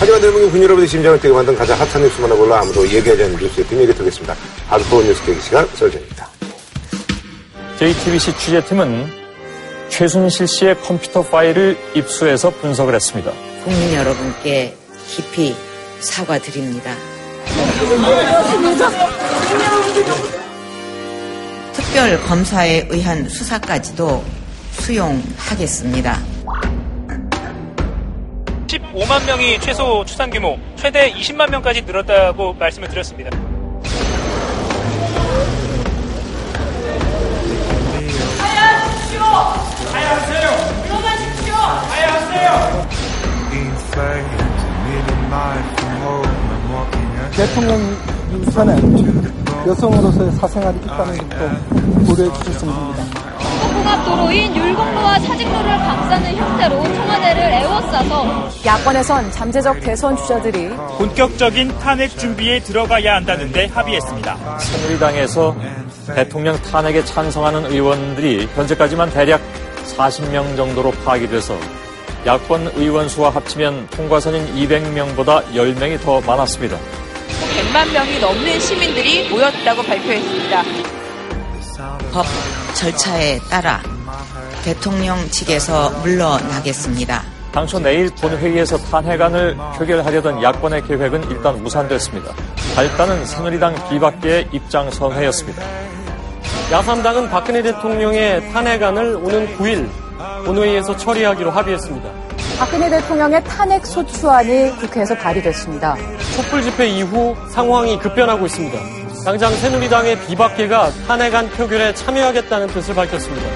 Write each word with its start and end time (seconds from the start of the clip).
하지만 0.00 0.20
대한민국 0.20 0.52
군 0.52 0.62
여러분의 0.62 0.88
심장을 0.88 1.20
뛰게 1.20 1.34
만든 1.34 1.56
가장 1.56 1.78
핫한 1.80 2.02
뉴스만을 2.02 2.36
골라 2.36 2.60
아무도 2.60 2.86
얘기하지 2.86 3.20
않는 3.24 3.36
뉴스의 3.36 3.66
뒷얘기 3.66 3.92
듣겠습니다. 3.94 4.36
하드코어 4.68 5.02
뉴스 5.02 5.24
계기 5.24 5.40
시간 5.40 5.66
설정입니다. 5.74 6.28
JTBC 7.78 8.36
취재팀은 8.38 9.08
최순실 9.88 10.46
씨의 10.46 10.80
컴퓨터 10.82 11.22
파일을 11.22 11.76
입수해서 11.94 12.50
분석을 12.50 12.94
했습니다. 12.94 13.32
국민 13.64 13.94
여러분께 13.94 14.76
깊이 15.08 15.56
사과드립니다. 15.98 16.94
특별 21.72 22.22
검사에 22.22 22.86
의한 22.90 23.28
수사까지도 23.28 24.22
수용하겠습니다. 24.72 26.37
15만 28.68 29.24
명이 29.24 29.58
최소 29.60 30.04
추산 30.04 30.30
규모, 30.30 30.58
최대 30.76 31.10
20만 31.12 31.50
명까지 31.50 31.82
늘었다고 31.82 32.52
말씀을 32.54 32.88
드렸습니다. 32.88 33.30
하야하십시오! 38.38 39.20
하야하세요! 39.92 40.84
일어나십시오! 40.84 41.54
하야하세요! 41.54 42.88
대통령 47.36 47.96
유산에 48.44 48.76
여성으로서의 49.66 50.32
사생활이 50.32 50.78
있다는 50.78 51.16
것도 51.18 51.38
고려해 52.06 52.38
주셨으면 52.38 52.74
합니다. 52.74 53.17
고속공합도로인 53.58 54.54
율곡로와 54.56 55.18
사직로를 55.20 55.78
감싸는 55.78 56.36
형태로 56.36 56.82
청와대를 56.94 57.42
에워싸서 57.42 58.48
야권에선 58.64 59.30
잠재적 59.32 59.80
대선 59.80 60.16
주자들이 60.16 60.68
본격적인 60.98 61.78
탄핵 61.78 62.16
준비에 62.18 62.60
들어가야 62.60 63.16
한다는데 63.16 63.66
합의했습니다. 63.66 64.58
새누리당에서 64.58 65.56
대통령 66.14 66.56
탄핵에 66.62 67.04
찬성하는 67.04 67.66
의원들이 67.66 68.48
현재까지만 68.54 69.10
대략 69.10 69.40
40명 69.96 70.56
정도로 70.56 70.90
파악이 71.04 71.28
돼서 71.28 71.56
야권 72.26 72.72
의원 72.76 73.08
수와 73.08 73.30
합치면 73.30 73.88
통과선인 73.90 74.54
200명보다 74.54 75.44
10명이 75.52 76.00
더 76.02 76.20
많았습니다. 76.20 76.76
100만 76.78 77.92
명이 77.92 78.20
넘는 78.20 78.60
시민들이 78.60 79.28
모였다고 79.28 79.82
발표했습니다. 79.82 80.62
법 82.12 82.24
절차에 82.74 83.38
따라 83.50 83.80
대통령 84.64 85.18
측에서 85.30 85.90
물러나겠습니다. 86.02 87.22
당초 87.52 87.78
내일 87.78 88.10
본회의에서 88.20 88.76
탄핵안을 88.78 89.56
표결하려던 89.76 90.42
야권의 90.42 90.86
계획은 90.86 91.30
일단 91.30 91.62
무산됐습니다. 91.62 92.32
발단은 92.74 93.24
새누리당 93.24 93.88
비박계의 93.88 94.48
입장 94.52 94.90
선회였습니다. 94.90 95.62
야3당은 96.70 97.30
박근혜 97.30 97.62
대통령의 97.62 98.52
탄핵안을 98.52 99.16
오는 99.16 99.56
9일 99.56 99.88
본회의에서 100.44 100.96
처리하기로 100.96 101.50
합의했습니다. 101.50 102.10
박근혜 102.58 102.90
대통령의 102.90 103.42
탄핵 103.44 103.86
소추안이 103.86 104.76
국회에서 104.78 105.14
발의됐습니다. 105.16 105.96
촛불 106.36 106.62
집회 106.62 106.88
이후 106.88 107.34
상황이 107.50 107.98
급변하고 107.98 108.46
있습니다. 108.46 109.07
당장 109.24 109.52
새누리당의 109.54 110.26
비박계가 110.26 110.90
탄핵안 111.06 111.50
표결에 111.50 111.92
참여하겠다는 111.94 112.68
뜻을 112.68 112.94
밝혔습니다. 112.94 113.46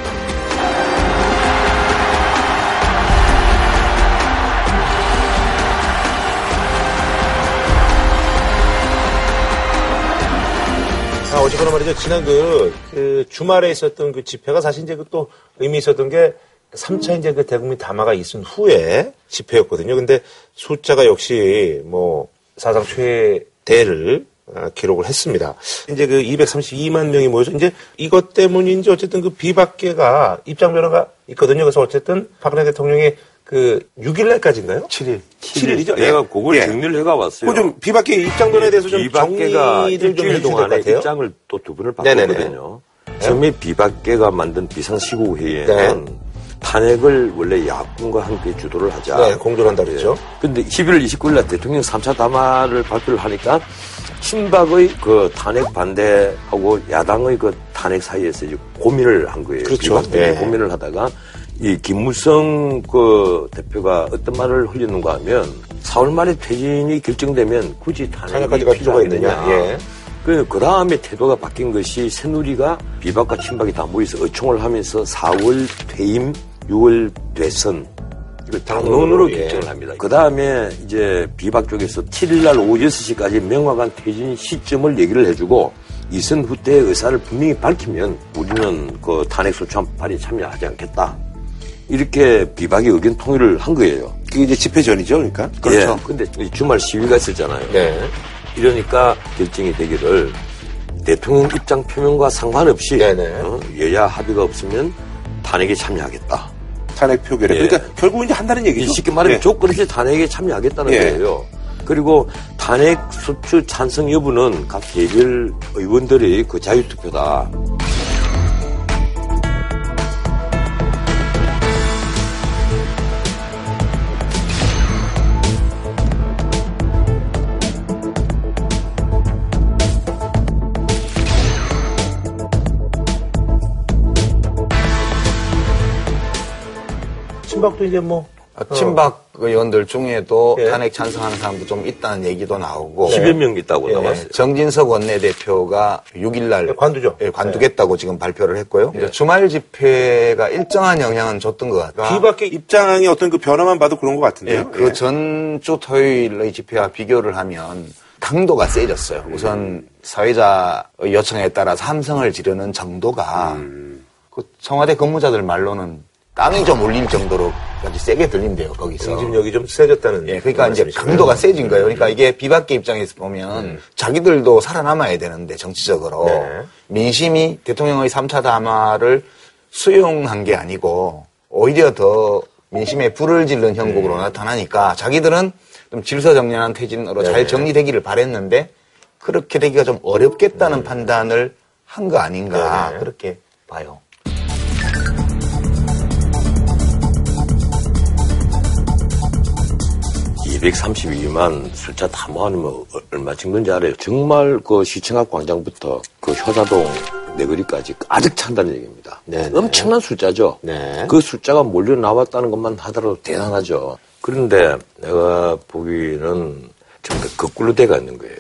아, 11.33 11.41
어쨌거나 11.41 11.71
말이죠. 11.71 11.95
지난 11.95 12.23
그, 12.25 12.75
그 12.91 13.25
주말에 13.31 13.71
있었던 13.71 14.13
그 14.13 14.23
집회가 14.23 14.61
사실 14.61 14.83
이제 14.83 14.97
그 14.97 15.05
또 15.11 15.31
의미 15.59 15.79
있었던 15.79 16.09
게 16.11 16.35
3차 16.75 17.19
이제 17.19 17.33
그 17.33 17.47
대국민 17.47 17.79
담화가 17.79 18.13
있은 18.15 18.43
후에 18.43 19.13
집회였거든요. 19.29 19.95
근데 19.97 20.21
숫자가 20.55 21.07
역시 21.07 21.81
뭐 21.85 22.29
사상 22.57 22.85
최대를 22.85 24.27
아, 24.27 24.32
기록을 24.75 25.07
했습니다. 25.07 25.55
이제 25.91 26.07
그 26.07 26.23
232만 26.23 27.09
명이 27.11 27.29
모여서 27.29 27.53
이제 27.53 27.73
이것 27.97 28.35
때문인지 28.35 28.91
어쨌든 28.91 29.21
그 29.21 29.31
비박계가 29.31 30.39
입장 30.45 30.73
변화가 30.75 31.07
있거든요. 31.29 31.65
그래서 31.65 31.81
어쨌든 31.81 32.29
박근혜 32.41 32.65
대통령의 32.65 33.17
그 33.45 33.87
6일 33.99 34.29
날까지인가요? 34.29 34.87
7일. 34.89 35.21
7일이죠? 35.41 35.95
내가 35.97 36.23
그걸 36.23 36.57
예. 36.57 36.67
정리를 36.67 36.97
해가 37.01 37.15
왔어요. 37.15 37.51
그좀 37.51 37.79
비박계 37.81 38.15
입장 38.15 38.51
변화에 38.51 38.71
대해서 38.71 38.89
좀 38.89 39.03
비박계가 39.03 39.83
정리를 39.83 40.17
좀 40.17 40.27
일주일 40.27 40.43
동안에 40.43 40.79
같아요. 40.79 40.97
입장을 40.97 41.33
또두 41.49 41.75
번을 41.75 41.95
네네네. 42.03 42.27
바꿨거든요. 42.27 42.81
처음에 43.19 43.51
비박계가 43.53 44.31
만든 44.31 44.67
비상시국 44.69 45.39
회의에는 45.39 46.05
네. 46.05 46.13
탄핵을 46.61 47.35
원래 47.37 47.67
야권과 47.67 48.23
함께 48.23 48.57
주도를 48.57 48.93
하자. 48.93 49.17
네, 49.19 49.35
공조한다 49.35 49.85
그랬죠. 49.85 50.17
근데 50.41 50.63
11월 50.65 51.05
29일 51.05 51.35
날 51.35 51.47
대통령 51.47 51.83
3차 51.83 52.17
담화를 52.17 52.83
발표를 52.85 53.19
하니까 53.19 53.61
친박의 54.23 54.89
그 55.01 55.31
탄핵 55.35 55.73
반대하고 55.75 56.81
야당의 56.91 57.39
그 57.39 57.55
탄핵 57.73 58.03
사이에서 58.03 58.47
이제 58.47 58.57
고민을 58.79 59.29
한 59.29 59.45
거예요. 59.45 59.65
그렇죠. 59.65 60.03
예. 60.15 60.33
고민을 60.35 60.73
하다가 60.73 61.11
이 61.61 61.77
김무성 61.83 62.83
그 62.83 63.49
대표가 63.53 64.09
어떤 64.11 64.35
말을 64.37 64.67
흘렸는가 64.69 65.15
하면 65.15 65.45
4월 65.83 66.11
말에 66.13 66.35
퇴진이 66.39 67.01
결정되면 67.01 67.77
굳이 67.81 68.11
탄핵까지 68.11 68.65
갈 68.65 68.79
필요가 68.79 69.03
있느냐. 69.03 69.45
예. 69.51 69.79
그, 70.25 70.47
그 70.49 70.59
다음에 70.61 71.01
태도가 71.01 71.37
바뀐 71.37 71.73
것이 71.73 72.09
새누리가 72.09 72.79
비박과 73.01 73.37
친박이 73.39 73.73
다 73.73 73.85
모여서 73.85 74.23
의총을 74.23 74.63
하면서 74.63 75.03
4월 75.03 75.67
퇴임, 75.89 76.33
6월 76.69 77.13
대선, 77.35 77.87
당론으로 78.61 79.31
예. 79.33 79.37
결정을 79.37 79.69
합니다. 79.69 79.95
그 79.99 80.09
다음에 80.09 80.69
이제 80.85 81.27
비박 81.37 81.69
쪽에서 81.69 82.03
7일날 82.03 82.59
오후 82.59 82.79
6시까지 82.79 83.41
명확한 83.43 83.93
퇴진 83.97 84.35
시점을 84.37 84.99
얘기를 84.99 85.27
해주고 85.27 85.73
이선 86.11 86.45
후 86.45 86.57
때의 86.57 86.81
의사를 86.81 87.17
분명히 87.19 87.55
밝히면 87.55 88.19
우리는 88.37 89.01
그 89.01 89.25
탄핵소추안 89.29 89.87
발의에 89.97 90.19
참여하지 90.19 90.67
않겠다. 90.67 91.17
이렇게 91.89 92.45
비박이 92.55 92.89
의견 92.89 93.17
통일을 93.17 93.59
한 93.59 93.75
거예요. 93.75 94.15
그게 94.31 94.45
이제 94.45 94.55
집회 94.55 94.83
전이죠, 94.83 95.17
그러니까. 95.17 95.51
예, 95.67 96.07
근데 96.07 96.51
주말 96.51 96.79
시위가 96.79 97.17
있었잖아요. 97.17 97.73
네. 97.73 97.99
이러니까 98.57 99.17
결정이 99.37 99.73
되기를 99.73 100.33
대통령 101.05 101.51
입장 101.55 101.83
표명과 101.85 102.31
상관없이 102.31 102.97
네네. 102.97 103.41
어, 103.41 103.61
여야 103.79 104.07
합의가 104.07 104.43
없으면 104.45 104.93
탄핵에 105.43 105.75
참여하겠다. 105.75 106.52
탄핵 107.03 107.25
표결에. 107.25 107.57
예. 107.57 107.67
그러니까 107.67 107.93
결국은 107.95 108.27
이제 108.27 108.35
한다는 108.35 108.65
얘기죠. 108.67 108.93
쉽게 108.93 109.11
말하면 109.11 109.37
예. 109.37 109.41
조건 109.41 109.71
없이 109.71 109.87
탄핵에 109.87 110.29
참여하겠다는 110.29 110.93
예. 110.93 110.99
거예요. 110.99 111.45
그리고 111.85 112.29
탄핵 112.57 112.97
소추 113.11 113.67
찬성 113.67 114.11
여부는 114.13 114.69
각 114.69 114.81
개별 114.93 115.53
의원들의 115.75 116.45
그 116.45 116.61
자유투표다. 116.61 117.51
친박도 137.63 137.85
이제 137.85 138.01
뭐 138.01 138.27
아, 138.55 138.65
친박 138.75 139.31
의원들 139.35 139.87
중에도 139.87 140.57
예. 140.61 140.69
탄핵 140.69 140.93
찬성하는 140.93 141.39
사람도 141.39 141.65
좀 141.65 141.87
있다는 141.87 142.27
얘기도 142.27 142.59
나오고 142.59 143.09
10여 143.09 143.33
명 143.33 143.57
있다고 143.57 143.89
예, 143.89 143.95
나왔어요. 143.95 144.29
정진석 144.29 144.91
원내대표가 144.91 146.03
6일날 146.15 146.67
네, 146.67 146.73
관두죠. 146.77 147.17
예, 147.23 147.31
관두겠다고 147.31 147.97
지금 147.97 148.19
발표를 148.19 148.59
했고요. 148.59 148.93
이제 148.95 149.11
주말 149.11 149.49
집회가 149.49 150.51
일정한 150.51 151.01
영향은 151.01 151.41
줬던 151.41 151.71
것 151.71 151.79
같아요. 151.79 152.15
비박계 152.15 152.47
입장의 152.47 153.07
어떤 153.09 153.31
그 153.31 153.39
변화만 153.39 153.79
봐도 153.79 153.97
그런 153.97 154.17
것 154.17 154.21
같은데요. 154.23 154.59
예, 154.59 154.65
그 154.65 154.93
전주 154.93 155.79
토요일의 155.81 156.53
집회와 156.53 156.89
비교를 156.89 157.39
하면 157.39 157.91
강도가 158.21 158.67
세졌어요. 158.67 159.25
우선 159.33 159.89
사회자 160.03 160.85
요청에 161.03 161.49
따라 161.49 161.75
삼성을 161.75 162.31
지르는 162.33 162.75
정도가 162.75 163.57
그 164.31 164.43
청와대 164.61 164.95
근무자들 164.95 165.43
말로는 165.43 166.05
땅이 166.35 166.65
좀 166.65 166.81
울릴 166.83 167.07
정도로까지 167.09 167.99
세게 167.99 168.31
들린대요, 168.31 168.73
거기서. 168.73 169.13
응집력이 169.13 169.53
좀 169.53 169.67
세졌다는. 169.67 170.29
예, 170.29 170.41
그러니까 170.41 170.69
이제. 170.69 170.85
강도가 170.95 171.37
세진 171.37 171.69
거예요. 171.69 171.85
그러니까 171.85 172.09
이게 172.09 172.33
비박계 172.33 172.75
입장에서 172.77 173.15
보면 173.17 173.79
자기들도 173.97 174.61
살아남아야 174.63 175.19
되는데 175.19 175.57
정치적으로 175.57 176.25
네. 176.27 176.63
민심이 176.89 177.59
대통령의 177.65 178.09
3차 178.09 178.43
담화를 178.43 179.25
수용한 179.71 180.45
게 180.45 180.55
아니고 180.57 181.27
오히려 181.51 181.93
더 181.93 182.41
민심에 182.71 183.13
불을 183.13 183.47
질른 183.47 183.77
형국으로 183.77 184.17
나타나니까 184.17 184.95
자기들은 184.95 185.53
좀 185.91 186.03
질서정연한 186.03 186.73
퇴진으로 186.73 187.23
잘 187.25 187.35
네네. 187.35 187.47
정리되기를 187.47 188.03
바랬는데 188.03 188.71
그렇게 189.19 189.59
되기가 189.59 189.85
좀 189.85 189.99
어렵겠다는 190.03 190.83
판단을 190.83 191.55
한 191.85 192.09
거 192.09 192.17
아닌가 192.17 192.89
네네. 192.89 193.01
그렇게 193.01 193.39
봐요. 193.69 193.99
232만 200.63 201.75
숫자 201.75 202.07
다 202.09 202.29
모아놓으면 202.29 202.85
얼마 203.11 203.35
찍는지 203.35 203.71
알아요? 203.73 203.95
정말 203.97 204.61
그 204.61 204.85
시청앞 204.85 205.31
광장부터 205.31 206.01
그 206.21 206.33
효자동 206.33 206.87
내거리까지 207.37 207.95
가득 207.99 208.37
찬다는 208.37 208.75
얘기입니다. 208.77 209.21
네네. 209.25 209.59
엄청난 209.59 209.99
숫자죠. 209.99 210.59
네. 210.61 211.05
그 211.09 211.21
숫자가 211.21 211.63
몰려 211.63 211.97
나왔다는 211.97 212.51
것만 212.51 212.79
하더라도 212.79 213.21
대단하죠. 213.23 213.99
그런데 214.21 214.77
내가 214.99 215.57
보기에는 215.67 216.71
정말 217.03 217.29
거꾸로 217.37 217.75
돼가 217.75 217.99
있는 217.99 218.17
거예요. 218.17 218.37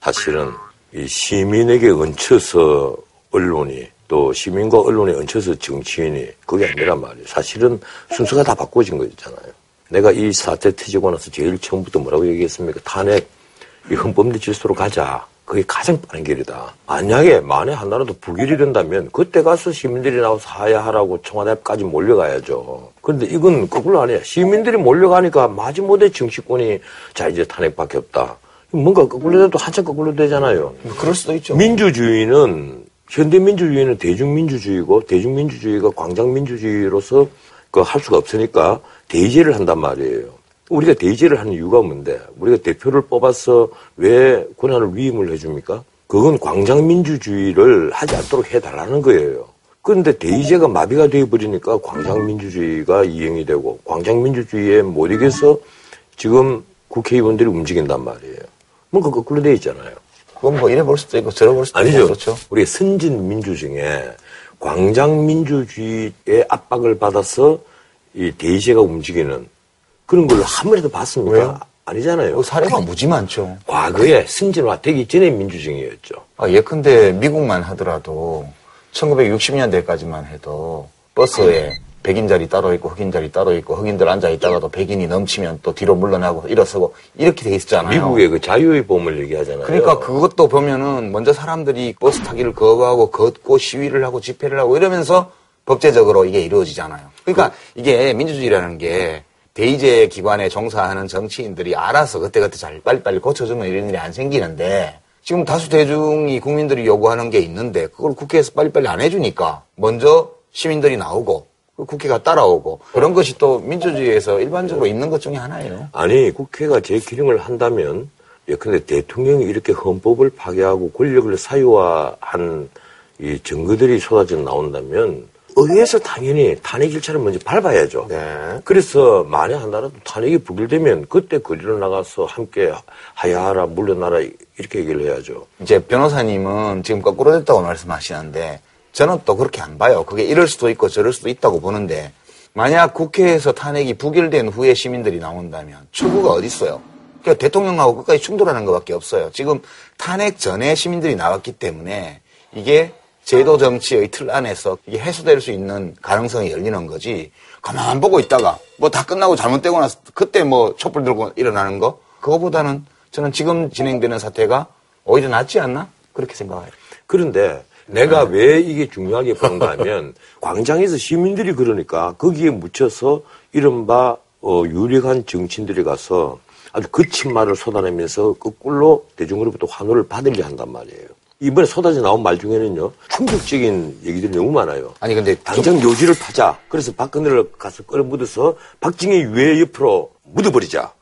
사실은 0.00 0.52
이 0.92 1.06
시민에게 1.08 1.90
얹혀서 1.90 2.96
언론이 3.32 3.88
또 4.06 4.32
시민과 4.32 4.78
언론에 4.80 5.12
얹혀서 5.14 5.56
정치인이 5.56 6.28
그게 6.46 6.68
아니란 6.68 7.00
말이에요. 7.00 7.26
사실은 7.26 7.80
순서가 8.14 8.44
다 8.44 8.54
바꿔진 8.54 8.96
거잖아요. 8.98 9.52
내가 9.94 10.10
이 10.10 10.32
사태 10.32 10.74
터지고 10.74 11.12
나서 11.12 11.30
제일 11.30 11.56
처음부터 11.56 12.00
뭐라고 12.00 12.26
얘기했습니까? 12.26 12.80
탄핵, 12.82 13.28
이 13.90 13.94
헌법내 13.94 14.38
질서로 14.38 14.74
가자. 14.74 15.24
그게 15.44 15.62
가장 15.66 16.00
빠른 16.00 16.24
길이다. 16.24 16.74
만약에 16.86 17.40
만에 17.40 17.72
하나라도 17.74 18.14
부결이 18.18 18.56
된다면 18.56 19.08
그때 19.12 19.42
가서 19.42 19.70
시민들이 19.70 20.16
나와서 20.16 20.48
하야하라고 20.48 21.20
청와대까지 21.22 21.84
몰려가야죠. 21.84 22.90
그런데 23.02 23.26
이건 23.26 23.68
거꾸로 23.68 24.00
아니야. 24.00 24.20
시민들이 24.24 24.78
몰려가니까 24.78 25.48
마지못해 25.48 26.10
정치권이 26.10 26.80
자 27.12 27.28
이제 27.28 27.44
탄핵밖에 27.44 27.98
없다. 27.98 28.38
뭔가 28.70 29.06
거꾸로 29.06 29.38
돼도 29.38 29.58
한참 29.58 29.84
거꾸로 29.84 30.16
되잖아요. 30.16 30.74
그럴 30.98 31.14
수도 31.14 31.34
있죠. 31.34 31.54
민주주의는 31.56 32.86
현대 33.10 33.38
민주주의는 33.38 33.98
대중민주주의고 33.98 35.02
대중민주주의가 35.02 35.90
광장민주주의로서 35.94 37.28
그 37.74 37.82
할 37.82 38.00
수가 38.00 38.18
없으니까 38.18 38.80
대의제를 39.08 39.54
한단 39.54 39.78
말이에요. 39.78 40.44
우리가 40.70 40.94
대의제를 40.94 41.38
하는 41.38 41.52
이유가 41.52 41.82
뭔데? 41.82 42.20
우리가 42.38 42.62
대표를 42.62 43.02
뽑아서 43.02 43.68
왜 43.96 44.46
권한을 44.56 44.96
위임을 44.96 45.30
해줍니까? 45.32 45.84
그건 46.06 46.38
광장민주주의를 46.38 47.90
하지 47.92 48.16
않도록 48.16 48.52
해달라는 48.52 49.02
거예요. 49.02 49.48
그런데 49.82 50.16
대의제가 50.16 50.68
마비가 50.68 51.08
되어버리니까 51.08 51.78
광장민주주의가 51.82 53.04
이행이 53.04 53.44
되고 53.44 53.78
광장민주주의에 53.84 54.82
못 54.82 55.08
이겨서 55.08 55.58
지금 56.16 56.64
국회의원들이 56.88 57.48
움직인단 57.48 58.02
말이에요. 58.02 58.38
뭔가 58.90 59.10
거꾸로 59.10 59.42
돼 59.42 59.52
있잖아요. 59.54 59.92
그건 60.34 60.58
뭐 60.58 60.70
이래 60.70 60.82
볼 60.82 60.96
수도 60.96 61.18
있고 61.18 61.30
저래 61.30 61.52
볼 61.52 61.66
수도 61.66 61.78
아니죠. 61.78 61.98
있고 61.98 62.06
그렇죠. 62.08 62.36
우리 62.48 62.64
선진 62.64 63.28
민주 63.28 63.56
중에 63.56 64.10
광장 64.60 65.26
민주주의의 65.26 66.46
압박을 66.48 66.98
받아서 66.98 67.58
이 68.14 68.32
대의제가 68.32 68.80
움직이는 68.80 69.48
그런 70.06 70.26
걸로 70.26 70.42
한 70.42 70.64
번이라도 70.64 70.90
봤습니까? 70.90 71.36
왜요? 71.36 71.60
아니잖아요. 71.86 72.36
그 72.36 72.42
사례가 72.42 72.80
무지 72.80 73.06
많죠. 73.06 73.56
과거에 73.66 74.24
승진화 74.26 74.80
되기 74.80 75.06
전에 75.06 75.30
민주주의였죠. 75.30 76.14
아, 76.38 76.48
예컨대 76.48 77.12
미국만 77.12 77.62
하더라도 77.62 78.46
1960년대까지만 78.92 80.26
해도 80.26 80.88
버스에 81.14 81.74
백인 82.02 82.28
자리 82.28 82.48
따로 82.48 82.74
있고 82.74 82.90
흑인 82.90 83.10
자리 83.10 83.32
따로 83.32 83.54
있고 83.54 83.76
흑인들 83.76 84.06
앉아 84.08 84.28
있다가도 84.28 84.68
백인이 84.68 85.06
넘치면 85.06 85.60
또 85.62 85.74
뒤로 85.74 85.94
물러나고 85.94 86.48
일어서고 86.48 86.94
이렇게 87.16 87.44
돼 87.44 87.56
있잖아요. 87.56 87.90
미국의 87.90 88.28
그 88.28 88.40
자유의 88.40 88.86
봄을 88.86 89.20
얘기하잖아요. 89.22 89.64
그러니까 89.64 89.98
그것도 89.98 90.48
보면은 90.48 91.12
먼저 91.12 91.32
사람들이 91.32 91.94
버스 91.98 92.22
타기를 92.22 92.52
거부하고 92.52 93.10
걷고 93.10 93.56
시위를 93.56 94.04
하고 94.04 94.20
집회를 94.20 94.58
하고 94.58 94.76
이러면서 94.76 95.32
법제적으로 95.66 96.24
이게 96.24 96.40
이루어지잖아요. 96.40 97.00
그러니까 97.24 97.52
이게 97.74 98.12
민주주의라는 98.12 98.78
게 98.78 99.24
대의제 99.54 100.08
기관에 100.08 100.48
종사하는 100.48 101.06
정치인들이 101.06 101.76
알아서 101.76 102.18
그때그때 102.18 102.56
잘 102.56 102.80
빨리빨리 102.80 103.20
고쳐주면 103.20 103.68
이런 103.68 103.88
일이 103.88 103.96
안 103.96 104.12
생기는데 104.12 104.98
지금 105.22 105.44
다수 105.44 105.70
대중이 105.70 106.40
국민들이 106.40 106.86
요구하는 106.86 107.30
게 107.30 107.38
있는데 107.38 107.86
그걸 107.86 108.14
국회에서 108.14 108.52
빨리빨리 108.52 108.88
안 108.88 109.00
해주니까 109.00 109.62
먼저 109.76 110.32
시민들이 110.52 110.96
나오고 110.96 111.46
그 111.76 111.84
국회가 111.84 112.22
따라오고 112.22 112.80
그런 112.92 113.14
것이 113.14 113.38
또 113.38 113.58
민주주의에서 113.60 114.40
일반적으로 114.40 114.86
있는 114.86 115.08
것 115.10 115.20
중에 115.20 115.36
하나예요. 115.36 115.88
아니 115.92 116.30
국회가 116.30 116.80
제 116.80 116.98
기능을 116.98 117.38
한다면 117.38 118.10
예컨대 118.48 118.84
대통령이 118.84 119.44
이렇게 119.44 119.72
헌법을 119.72 120.30
파괴하고 120.30 120.90
권력을 120.90 121.36
사유화한 121.36 122.68
이 123.18 123.38
증거들이 123.42 123.98
쏟아져 124.00 124.36
나온다면 124.36 125.28
의회에서 125.56 125.98
당연히 126.00 126.56
탄핵 126.62 126.90
절차를 126.90 127.20
먼저 127.20 127.38
밟아야죠. 127.44 128.06
네. 128.08 128.60
그래서 128.64 129.24
만에 129.24 129.54
하나라도 129.54 129.92
탄핵이 130.04 130.38
부결되면 130.38 131.06
그때 131.08 131.38
거리로 131.38 131.78
나가서 131.78 132.24
함께 132.24 132.72
하야하라 133.14 133.66
물러나라 133.66 134.20
이렇게 134.58 134.80
얘기를 134.80 135.02
해야죠. 135.02 135.46
이제 135.60 135.78
변호사님은 135.78 136.82
지금 136.82 137.02
거꾸로 137.02 137.38
됐다고 137.38 137.60
말씀하시는데 137.60 138.60
저는 138.92 139.20
또 139.24 139.36
그렇게 139.36 139.60
안 139.60 139.78
봐요. 139.78 140.04
그게 140.04 140.24
이럴 140.24 140.48
수도 140.48 140.68
있고 140.70 140.88
저럴 140.88 141.12
수도 141.12 141.28
있다고 141.28 141.60
보는데 141.60 142.12
만약 142.52 142.94
국회에서 142.94 143.52
탄핵이 143.52 143.94
부결된 143.94 144.48
후에 144.48 144.74
시민들이 144.74 145.18
나온다면 145.18 145.88
추구가 145.90 146.30
어디 146.30 146.46
있어요? 146.46 146.80
그러니까 147.22 147.40
대통령하고 147.40 147.96
끝까지 147.96 148.20
충돌하는 148.20 148.64
것밖에 148.64 148.92
없어요. 148.92 149.30
지금 149.32 149.60
탄핵 149.96 150.38
전에 150.38 150.74
시민들이 150.74 151.16
나왔기 151.16 151.52
때문에 151.52 152.20
이게 152.54 152.92
제도 153.24 153.56
정치의 153.56 154.08
틀 154.10 154.30
안에서 154.30 154.76
이게 154.86 154.98
해소될 154.98 155.40
수 155.40 155.50
있는 155.50 155.94
가능성이 156.02 156.50
열리는 156.52 156.86
거지. 156.86 157.32
가만 157.62 158.00
보고 158.00 158.20
있다가 158.20 158.58
뭐 158.76 158.90
다 158.90 159.04
끝나고 159.04 159.34
잘못되고 159.36 159.80
나서 159.80 159.98
그때 160.12 160.44
뭐 160.44 160.76
촛불 160.76 161.04
들고 161.04 161.32
일어나는 161.36 161.78
거 161.78 161.98
그거보다는 162.20 162.84
저는 163.10 163.32
지금 163.32 163.70
진행되는 163.70 164.18
사태가 164.18 164.66
오히려 165.04 165.28
낫지 165.28 165.58
않나 165.60 165.88
그렇게 166.12 166.34
생각해요. 166.34 166.70
그런데 167.06 167.64
내가 167.86 168.24
왜 168.24 168.60
이게 168.60 168.88
중요하게 168.88 169.34
보는가 169.34 169.72
하면 169.72 170.14
광장에서 170.40 170.96
시민들이 170.96 171.52
그러니까 171.54 172.12
거기에 172.18 172.50
묻혀서 172.50 173.22
이른바 173.52 174.16
어, 174.42 174.62
유력한 174.66 175.24
정치인들이 175.26 175.84
가서 175.84 176.38
아주 176.72 176.88
거친 176.88 177.32
말을 177.32 177.56
쏟아내면서 177.56 178.34
거꾸로 178.34 179.06
대중으로부터 179.16 179.66
환호를 179.66 180.08
받으려 180.08 180.44
한단 180.44 180.72
말이에요. 180.72 181.08
이번에 181.44 181.66
쏟아져 181.66 182.00
나온 182.00 182.22
말 182.22 182.38
중에는요 182.38 182.90
충격적인 183.10 184.00
얘기들이 184.04 184.34
너무 184.34 184.50
많아요. 184.50 184.94
아니 185.00 185.14
근데 185.14 185.34
당장 185.36 185.80
요지를 185.80 186.14
파자. 186.18 186.58
그래서 186.68 186.92
박근혜를 186.92 187.52
가서 187.58 187.82
끌어묻어서 187.82 188.56
박정희 188.80 189.20
유해 189.20 189.60
옆으로 189.60 190.10
묻어버리자. 190.24 190.92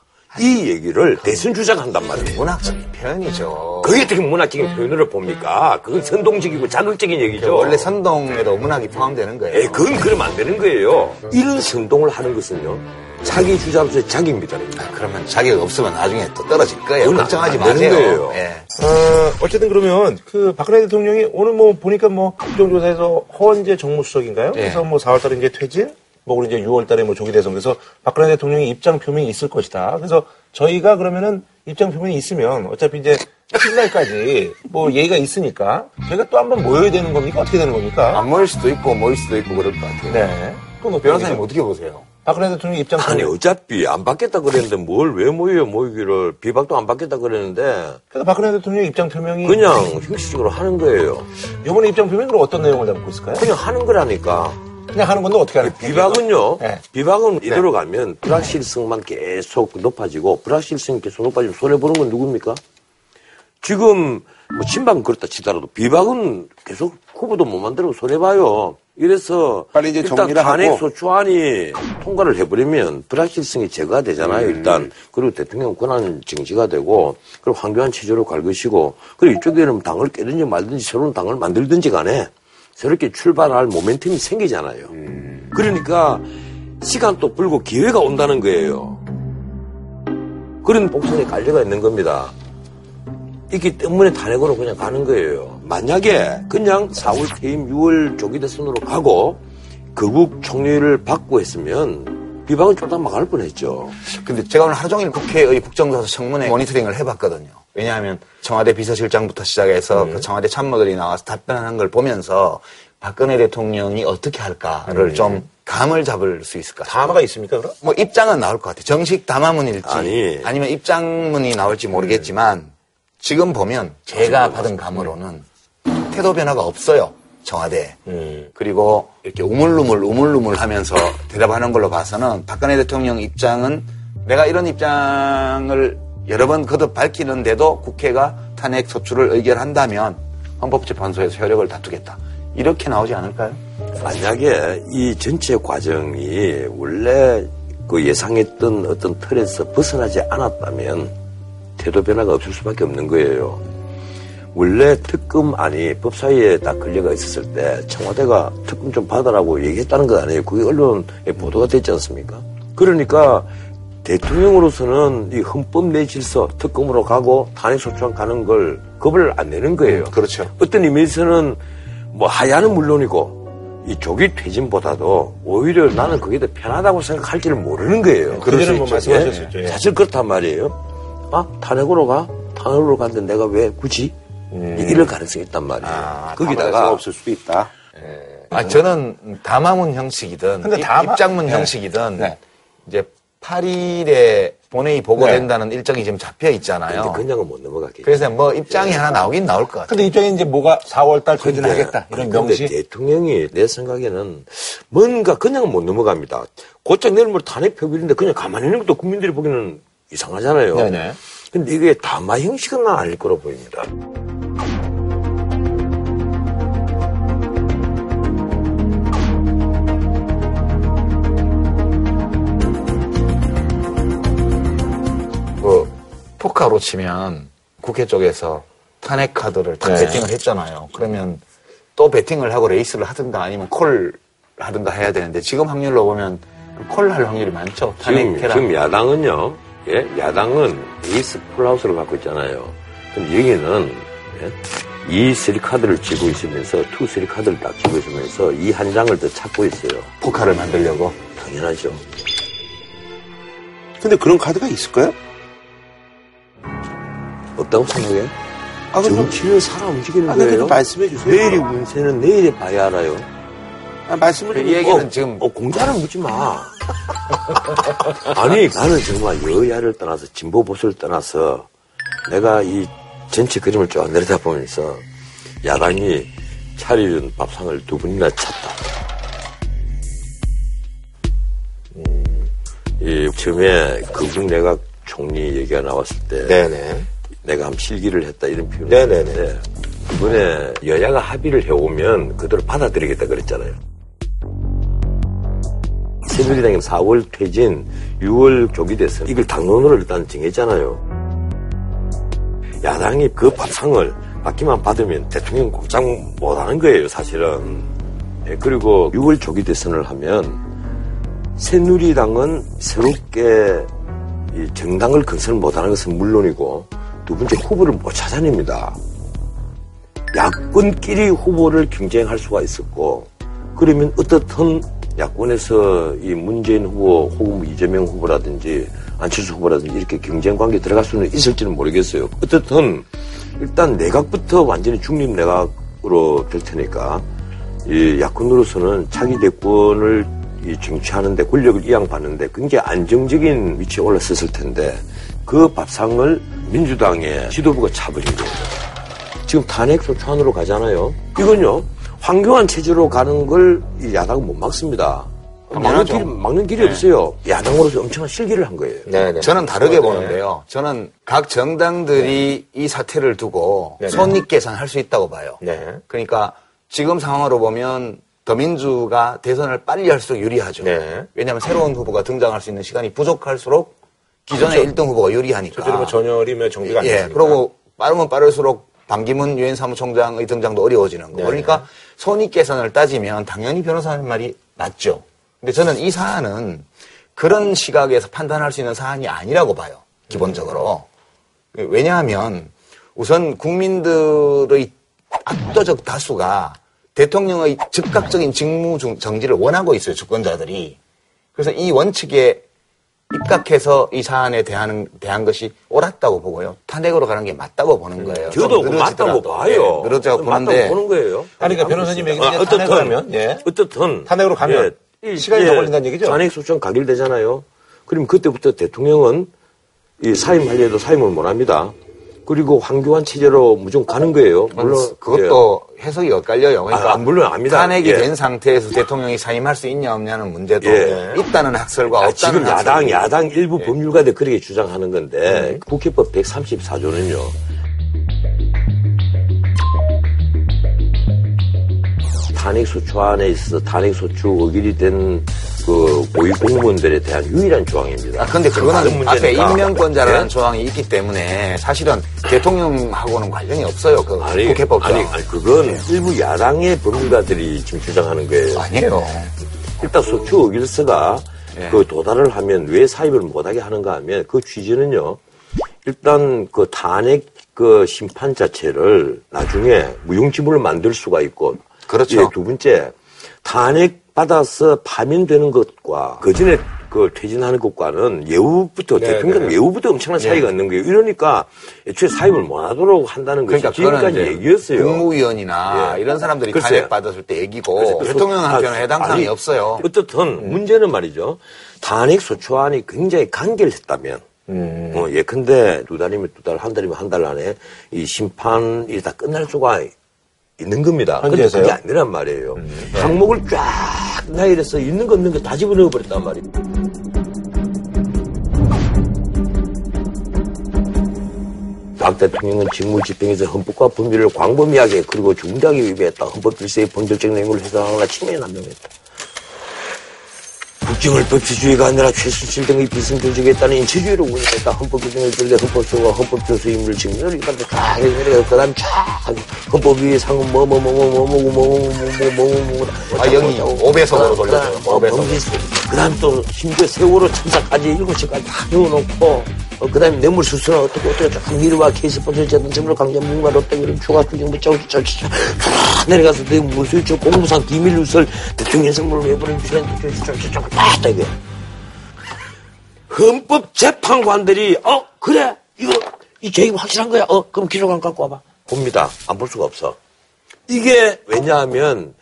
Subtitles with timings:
[0.40, 2.38] 이 얘기를 대선 주장한단 말이에요.
[2.38, 3.82] 문학적인 표현이죠.
[3.84, 5.78] 그게 어떻게 문학적인 표현으로 봅니까?
[5.82, 7.54] 그건 선동적이고 자극적인 얘기죠.
[7.54, 9.58] 원래 선동에도 문학이 포함되는 거예요.
[9.58, 11.14] 에 그건 그러면 안 되는 거예요.
[11.34, 12.78] 이런 선동을 하는 것은요.
[13.24, 14.56] 자기 주장으로서의 자기입니다.
[14.56, 17.12] 아, 그러면 자격 없으면 나중에 또 떨어질 거예요.
[17.14, 18.30] 걱정하지 마세요.
[18.34, 18.46] 예.
[18.84, 24.52] 어, 어쨌든 그러면 그 박근혜 대통령이 오늘 뭐 보니까 뭐 국정조사에서 허원재 정무수석인가요?
[24.56, 24.60] 예.
[24.60, 28.68] 그래서 뭐 4월달에 이제 퇴진, 뭐 그리고 이제 6월달에 뭐 조기 대선 그래서 박근혜 대통령의
[28.68, 29.96] 입장 표명이 있을 것이다.
[29.96, 33.16] 그래서 저희가 그러면은 입장 표명이 있으면 어차피 이제
[33.52, 37.40] 끝날까지 뭐 예의가 있으니까 저희가 또 한번 모여야 되는 겁니까?
[37.40, 38.18] 어떻게 되는 겁니까?
[38.18, 40.12] 안 모일 수도 있고 모일 수도 있고 그럴 것 같아요.
[40.12, 40.54] 네.
[40.82, 41.40] 어떻게 변호사님?
[41.40, 42.02] 어떻게 보세요?
[42.24, 43.22] 박근혜 대통령 입장 아니.
[43.24, 48.84] 어차피 안 받겠다 그랬는데 뭘 왜 모여요 모이기를 비박도 안 받겠다 그랬는데 그래서 박근혜 대통령
[48.84, 51.26] 입장 표명이 그냥 형식적으로 하는 거예요.
[51.66, 53.34] 이번에 입장 표명이 그럼 어떤 내용을 담고 있을까요?
[53.36, 54.52] 그냥 하는 거라니까.
[54.86, 55.74] 그냥 하는 건데 어떻게 하는?
[55.78, 56.58] 비박은요.
[56.58, 56.80] 네.
[56.92, 62.54] 비박은 이대로 가면 불확실성만 계속 높아지고 불확실성이 계속 높아지면 손해 보는 건 누굽니까?
[63.62, 68.76] 지금 뭐 친박은 그렇다 치더라도 비박은 계속 후보도 못 만들고 손해 봐요.
[68.96, 70.76] 이래서 빨리 이제 일단 하고.
[70.76, 71.72] 소추안이
[72.02, 74.46] 통과를 해버리면 불확실성이 제거가 되잖아요.
[74.46, 74.54] 음.
[74.54, 80.44] 일단 그리고 대통령 권한 정지가 되고 그리고 황교안 체제로 갈 것이고 그리고 이쪽에는 당을 깨든지
[80.44, 82.28] 말든지 새로운 당을 만들든지 간에
[82.75, 84.87] 새롭게 출발할 모멘텀이 생기잖아요.
[84.90, 85.50] 음.
[85.54, 86.20] 그러니까
[86.82, 88.99] 시간도 불고 기회가 온다는 거예요.
[90.64, 92.30] 그런 복선에 깔려가 있는 겁니다.
[93.52, 95.61] 있기 때문에 탄핵으로 그냥 가는 거예요.
[95.64, 99.38] 만약에 그냥 4월 퇴임 6월 조기 대선으로 가고
[99.94, 103.90] 거국 총리를 받고 했으면 비방은 쫄딱 망할 뻔했죠.
[104.25, 107.49] 근데 제가 오늘 하루 종일 국회의 국정조사 청문회 모니터링을 해봤거든요.
[107.75, 112.61] 왜냐하면 청와대 비서실장부터 시작해서 그 청와대 참모들이 나와서 답변하는 걸 보면서
[113.00, 115.14] 박근혜 대통령이 어떻게 할까를 음.
[115.14, 117.02] 좀 감을 잡을 수 있을 것 같아요.
[117.02, 117.73] 담화가 있습니까, 그럼?
[117.80, 118.85] 뭐 입장은 나올 것 같아요.
[118.85, 120.40] 정식 담화문일지 아니.
[120.44, 122.71] 아니면 입장문이 나올지 모르겠지만
[123.22, 125.44] 지금 보면 제가 받은 감으로는
[126.12, 127.12] 태도 변화가 없어요.
[127.44, 127.94] 청와대.
[128.52, 130.96] 그리고 이렇게 우물루물 우물루물 하면서
[131.28, 133.84] 대답하는 걸로 봐서는 박근혜 대통령 입장은
[134.26, 135.98] 내가 이런 입장을
[136.28, 140.16] 여러 번 거듭 밝히는데도 국회가 탄핵 소추를 의결한다면
[140.60, 142.18] 헌법재판소에서 효력을 다투겠다.
[142.56, 143.54] 이렇게 나오지 않을까요?
[144.02, 147.46] 만약에 이 전체 과정이 원래
[147.88, 151.21] 그 예상했던 어떤 틀에서 벗어나지 않았다면
[151.82, 153.60] 태도 변화가 없을 수밖에 없는 거예요.
[154.54, 160.42] 원래 특검안이 법사위에 딱 걸려가 있었을 때 청와대가 특검 좀 받으라고 얘기했다는 것 아니에요.
[160.44, 162.38] 그게 언론에 보도가 됐지 않습니까?
[162.76, 163.44] 그러니까
[164.04, 170.04] 대통령으로서는 이 헌법 내 질서 특검으로 가고 탄핵소추안 가는 걸 겁을 안 내는 거예요.
[170.04, 170.44] 그렇죠.
[170.60, 171.56] 어떤 의미에서는
[172.12, 178.38] 뭐 하야는 물론이고 이 조기 퇴진보다도 오히려 나는 그게 더 편하다고 생각할지를 모르는 거예요.
[178.38, 178.86] 그전에 뭐.
[178.88, 179.58] 말씀하셨었죠.
[179.58, 179.62] 예.
[179.64, 179.66] 예.
[179.66, 180.91] 사실 그렇단 말이에요.
[181.32, 182.28] 아 탄핵으로 가?
[182.54, 184.12] 탄핵으로 갔는데 내가 왜 굳이?
[184.52, 185.90] 이럴 가능성이 있단 말이에요.
[185.90, 187.70] 담화가 거기다가 없을 수도 있다.
[188.50, 191.52] 아, 저는 담화문 형식이든 근데 입- 담화- 입장문 네.
[191.52, 192.36] 형식이든 네.
[192.86, 193.02] 이제
[193.40, 197.02] 8일에 본회의 보고된다는 일정이 지금 잡혀 있잖아요.
[197.02, 198.02] 근데 그냥은 못 넘어가겠죠.
[198.04, 199.86] 그래서 뭐 입장이 하나 나오긴 나올 것 같아요.
[199.88, 202.06] 근데 입장에 이제 뭐가 4월달 퇴진하겠다.
[202.08, 202.66] 근데- 이런 명시.
[202.66, 204.44] 대통령이 내 생각에는
[204.90, 206.44] 뭔가 그냥은 못 넘어갑니다.
[206.84, 209.80] 곧장 내일 모레 탄핵 표결인데 그냥 가만히 있는 것도 국민들이 보기에는
[210.12, 210.76] 이상하잖아요.
[210.76, 211.12] 네네.
[211.50, 213.83] 근데 이게 담화 형식은 난 아닐 거로 보입니다.
[225.62, 225.88] 그
[226.38, 227.49] 포카로 치면
[227.81, 228.62] 국회 쪽에서
[229.00, 230.07] 탄핵 카드를 다 네.
[230.07, 230.88] 베팅을 했잖아요.
[230.95, 231.40] 그러면
[231.97, 234.12] 또 베팅을 하고 레이스를 하든가 아니면 콜
[234.59, 236.38] 하든가 해야 되는데 지금 확률로 보면
[236.88, 237.95] 콜 할 확률이 많죠.
[238.00, 238.49] 탄핵 지금.
[238.49, 239.54] 지금 야당은요,
[239.88, 240.06] 예?
[240.18, 242.72] 야당은 에이스 full house를 갖고 있잖아요.
[243.14, 243.92] 근데 여기는,
[244.42, 244.52] 예?
[245.08, 249.28] 이 three card를 쥐고 있으면서, two three card를 딱 쥐고 있으면서 이 한 장을 더
[249.28, 250.00] 찾고 있어요.
[250.20, 251.12] 포카를 만들려고.
[251.44, 251.92] 당연하죠.
[254.00, 255.12] 근데 그런 카드가 있을까요?
[257.56, 258.26] 없다고 생각해?
[258.92, 260.58] 아, 그럼- 정치를 살아 움직이는 아, 거예요.
[260.58, 261.34] 좀 말씀해 주세요.
[261.34, 263.16] 내일이 운세는 내일에 봐야 알아요.
[264.09, 266.62] 아, 말씀을 좀이 얘기는 어, 지금 어, 공자를 묻지 마.
[268.37, 271.66] 아니, 나는 정말 여야를 떠나서, 진보 보수를 떠나서,
[272.30, 272.87] 내가 이
[273.30, 274.99] 전체 그림을 쭉 내려다보면서,
[275.64, 276.26] 야당이
[276.76, 278.68] 차려준 밥상을 두 분이나 찼다.
[281.97, 282.49] 음,
[283.00, 287.02] 이 처음에 그중 내각 총리 얘기가 나왔을 때, 네네.
[287.44, 289.30] 내가 한 실기를 했다 이런 표현을 네네네.
[289.30, 289.61] 했는데,
[290.14, 293.91] 이번에 여야가 합의를 해오면 그대로 받아들이겠다 그랬잖아요.
[296.32, 297.86] 새누리당이 4월 퇴진,
[298.22, 301.22] 6월 조기 대선 이걸 당론으로 일단 정했잖아요.
[302.82, 306.02] 야당이 그 밥상을 받기만 받으면 대통령 꼼짝
[306.40, 307.82] 못하는 거예요, 사실은.
[308.48, 310.58] 예, 그리고 6월 조기 대선을 하면
[311.56, 313.84] 새누리당은 새롭게
[314.56, 316.86] 이 정당을 건설 못하는 것은 물론이고
[317.26, 318.96] 두 번째 후보를 못 찾아냅니다.
[320.34, 323.26] 야권끼리 후보를 경쟁할 수가 있었고
[323.76, 324.80] 그러면 어떻든
[325.19, 328.87] 야권에서 이 문재인 후보 혹은 뭐 이재명 후보라든지
[329.19, 332.28] 안철수 후보라든지 이렇게 경쟁 관계 들어갈 수는 있을지는 모르겠어요.
[332.42, 333.04] 어떻든
[333.61, 337.21] 일단 내각부터 완전히 중립 내각으로 될 테니까
[337.87, 340.26] 이 야권으로서는 차기 대권을
[340.64, 344.95] 이 정치하는데 권력을 이양받는데 굉장히 안정적인 위치에 올라섰을 텐데
[345.45, 346.40] 그 밥상을
[346.71, 348.52] 민주당의 지도부가 차버린 거예요.
[349.47, 351.12] 지금 탄핵 소추안으로 가잖아요.
[351.38, 351.83] 이건요,
[352.22, 355.26] 황교안 체제로 가는 걸이 야당은 못 막습니다.
[355.70, 356.04] 막는.
[356.04, 357.34] 길이, 막는 길이 없어요.
[357.48, 359.00] 야당으로서 엄청난 실기를 한 거예요.
[359.06, 359.40] 네네.
[359.40, 360.00] 저는 다르게 네.
[360.00, 360.62] 보는데요.
[360.68, 364.10] 저는 각 정당들이 이 사태를 두고 네네.
[364.10, 365.58] 손익 계산할 수 있다고 봐요.
[365.60, 365.96] 네.
[366.06, 366.52] 그러니까
[366.88, 370.84] 지금 상황으로 보면 더민주가 대선을 빨리 할수록 유리하죠.
[370.84, 371.24] 네.
[371.34, 373.96] 왜냐하면 새로운 후보가 등장할 수 있는 시간이 부족할수록
[374.46, 374.94] 기존의 그렇죠.
[374.94, 375.74] 1등 후보가 유리하니까.
[375.74, 377.34] 실제로 뭐 전열이면 정비가 안 예, 됐으니까.
[377.34, 381.37] 그리고 빠르면 빠를수록 반기문 유엔 사무총장의 등장도 어려워지는 거.
[381.37, 381.45] 네.
[381.45, 385.23] 그러니까 손익 계산을 따지면 당연히 변호사님 말이 맞죠.
[385.61, 386.83] 근데 저는 이 사안은
[387.35, 389.99] 그런 시각에서 판단할 수 있는 사안이 아니라고 봐요.
[390.31, 391.04] 기본적으로.
[391.75, 392.71] 왜냐하면
[393.14, 394.90] 우선 국민들의
[395.45, 396.73] 압도적 다수가
[397.14, 400.14] 대통령의 즉각적인 직무 중- 정지를 원하고 있어요.
[400.14, 400.97] 주권자들이.
[401.52, 402.62] 그래서 이 원칙에
[403.34, 406.76] 입각해서 이 사안에 대한, 대한 것이 옳았다고 보고요.
[406.86, 408.50] 탄핵으로 가는 게 맞다고 보는 거예요.
[408.50, 408.96] 저도 좀 그.
[408.96, 410.00] 맞다고 봐요.
[410.02, 410.88] 네, 늘어지고 보는데.
[410.88, 411.46] 보는 거예요.
[411.58, 413.58] 아니, 그러니까 변호사님 얘기는 이제 어떻든, 하면, 예.
[413.66, 414.24] 어떻든.
[414.24, 416.26] 탄핵으로 가면 예, 시간이 예, 더 걸린다는 얘기죠?
[416.26, 417.62] 탄핵 소추안 가결되잖아요.
[418.06, 419.46] 그럼 그때부터 대통령은
[420.24, 421.92] 이 사임하려도 사임을 못 합니다.
[422.44, 424.68] 그리고 황교안 체제로 무조건 가는 거예요.
[424.75, 426.84] 물론 그것도 해석이 엇갈려요.
[426.84, 427.78] 그러니까 아, 물론 압니다.
[427.78, 428.16] 탄핵이 예.
[428.16, 431.34] 된 상태에서 대통령이 사임할 수 있냐 없냐는 문제도 예.
[431.38, 433.87] 있다는 학설과 아, 없다는 지금 야당, 학설이 야당 일부 예.
[433.87, 437.38] 법률가들 그렇게 주장하는 건데, 국회법 134조는요,
[442.62, 445.45] 탄핵소추 안에 있어 탄핵소추 의결이 된
[445.85, 448.42] 그 고위 공무원들에 대한 유일한 조항입니다.
[448.42, 449.52] 아, 근데 그거는 앞에.
[449.52, 450.49] 임명권자라는 예?
[450.49, 454.25] 조항이 있기 때문에 사실은 대통령하고는 관련이 없어요.
[454.25, 455.09] 그 아니, 국회법과.
[455.09, 458.78] 아니, 아니, 그건 일부 야당의 법률가들이 지금 주장하는 거예요.
[458.78, 459.23] 아니에요.
[460.02, 461.38] 일단 소추 의결서가
[461.81, 461.88] 예.
[461.90, 465.37] 그 도달을 하면 왜 사입을 못하게 하는가 하면 그 취지는요.
[466.07, 471.76] 일단 그 탄핵 그 심판 자체를 나중에 무용지물을 만들 수가 있고.
[472.12, 472.42] 그렇죠.
[472.42, 473.12] 예, 두 번째
[473.62, 476.78] 탄핵 받아서 파면되는 것과 그 전에
[477.11, 479.75] 그 퇴진하는 것과는 예우부터 네, 대통령 네.
[479.75, 481.02] 예우부터 엄청난 차이가 있는 거예요.
[481.02, 481.66] 이러니까
[482.09, 485.04] 애초에 사입을 못하도록 한다는 것이 그러니까 지금까지 얘기였어요.
[485.04, 486.23] 국무위원이나 예.
[486.23, 486.73] 이런 사람들이.
[486.73, 490.00] 탄핵 받았을 때 얘기고 대통령한테는 소- 해당 사항이 아니, 없어요.
[490.02, 491.59] 어떻든 문제는 말이죠.
[492.00, 494.40] 탄핵 소추안이 굉장히 간결했다면
[494.71, 495.12] 음.
[495.14, 497.75] 어, 예컨대 두 달이면 두 달, 한 달이면 한 달 안에
[498.11, 500.00] 이 심판이 다 끝날 수가
[500.83, 501.40] 있는 겁니다.
[501.40, 501.68] 근데?
[501.68, 502.75] 그게 아니란 말이에요.
[503.14, 503.81] 항목을 쫙
[504.49, 506.66] 나열해서 있는 거 없는 거 다 집어넣어 버렸단 말이에요.
[512.18, 516.45] 박 대통령은 직무 집행에서 헌법과 법률을 광범위하게 그리고 중대하게 위배했다.
[516.47, 519.09] 헌법 질서의 본질적 내용을 해석하거나 침해 남용했다.
[521.22, 524.90] 국정을 법치주의가 아니라 최순실 등의 비승조직에 따른 인체주의로 운영했다.
[524.90, 529.54] 헌법 규정을 들대 헌법소가 헌법조수 임무를 증명을 이반도 쫙 내려가 그 다음 쫙
[529.92, 533.06] 헌법 위에 상은 뭐뭐뭐뭐뭐뭐뭐뭐뭐
[533.38, 535.00] 아, 여기 5배속으로 돌려줘요.
[535.04, 536.11] 5배속.
[536.11, 539.64] 그 다음 또 심지어 세월호 참사까지 일곱 시까지 다 외워놓고
[540.02, 543.96] 어, 그 다음에 뇌물 수수는 어떻게 어떻게 쫙 케이스 번들 제든 점을 강제 문과 롯데
[543.98, 545.54] 이런 추가 투쟁 뭐 짜고 짜고 짜고
[546.26, 546.64] 내려가서
[547.24, 548.44] 저 공무상 비밀 누설
[548.76, 550.04] 대통령 선물을 외부를 주는
[550.72, 551.44] 짜고 다 되게.
[553.38, 555.76] 헌법 재판관들이 어 그래.
[555.96, 556.12] 이거
[556.60, 557.44] 이 계획 확실한 거야.
[557.48, 558.60] 어 그럼 기록안 갖고 와봐.
[558.88, 559.30] 봅니다.
[559.46, 560.16] 안 볼 수가 없어.
[560.88, 562.34] 이게 왜냐하면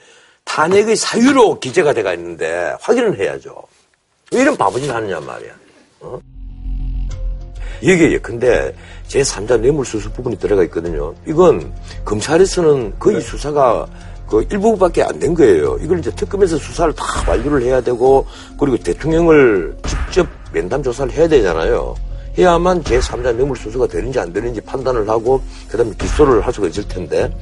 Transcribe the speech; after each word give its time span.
탄핵의 0.45 0.97
사유로 0.97 1.61
기재가 1.61 1.93
돼가 1.93 2.15
있는데 2.15 2.75
확인을 2.81 3.19
해야죠. 3.21 3.55
왜 4.33 4.41
이런 4.41 4.57
바보짓을 4.57 4.95
하느냐 4.95 5.21
말이야. 5.21 5.53
어? 6.01 6.19
이게 7.81 8.19
근데 8.19 8.75
제3자 9.09 9.59
뇌물수수 9.61 10.11
부분이 10.13 10.39
들어가 10.39 10.63
있거든요. 10.65 11.15
이건 11.27 11.73
검찰에서는 12.05 12.99
거의 12.99 13.21
수사가 13.21 13.87
그 14.29 14.47
일부밖에 14.51 15.03
안 15.03 15.19
된 15.19 15.35
거예요. 15.35 15.77
이걸 15.83 15.99
이제 15.99 16.11
특검에서 16.13 16.57
수사를 16.57 16.93
다 16.95 17.05
완료를 17.29 17.63
해야 17.63 17.81
되고 17.81 18.27
그리고 18.59 18.77
대통령을 18.77 19.77
직접 19.87 20.27
면담 20.53 20.83
조사를 20.83 21.13
해야 21.13 21.27
되잖아요. 21.27 21.95
해야만 22.39 22.85
제3자 22.85 23.35
뇌물수수가 23.35 23.89
되는지 23.89 24.21
안 24.21 24.33
되는지 24.33 24.61
판단을 24.61 25.09
하고 25.09 25.43
그다음에 25.69 25.91
기소를 25.99 26.47
할 26.47 26.53
수가 26.53 26.69
있을 26.69 26.87
텐데 26.87 27.35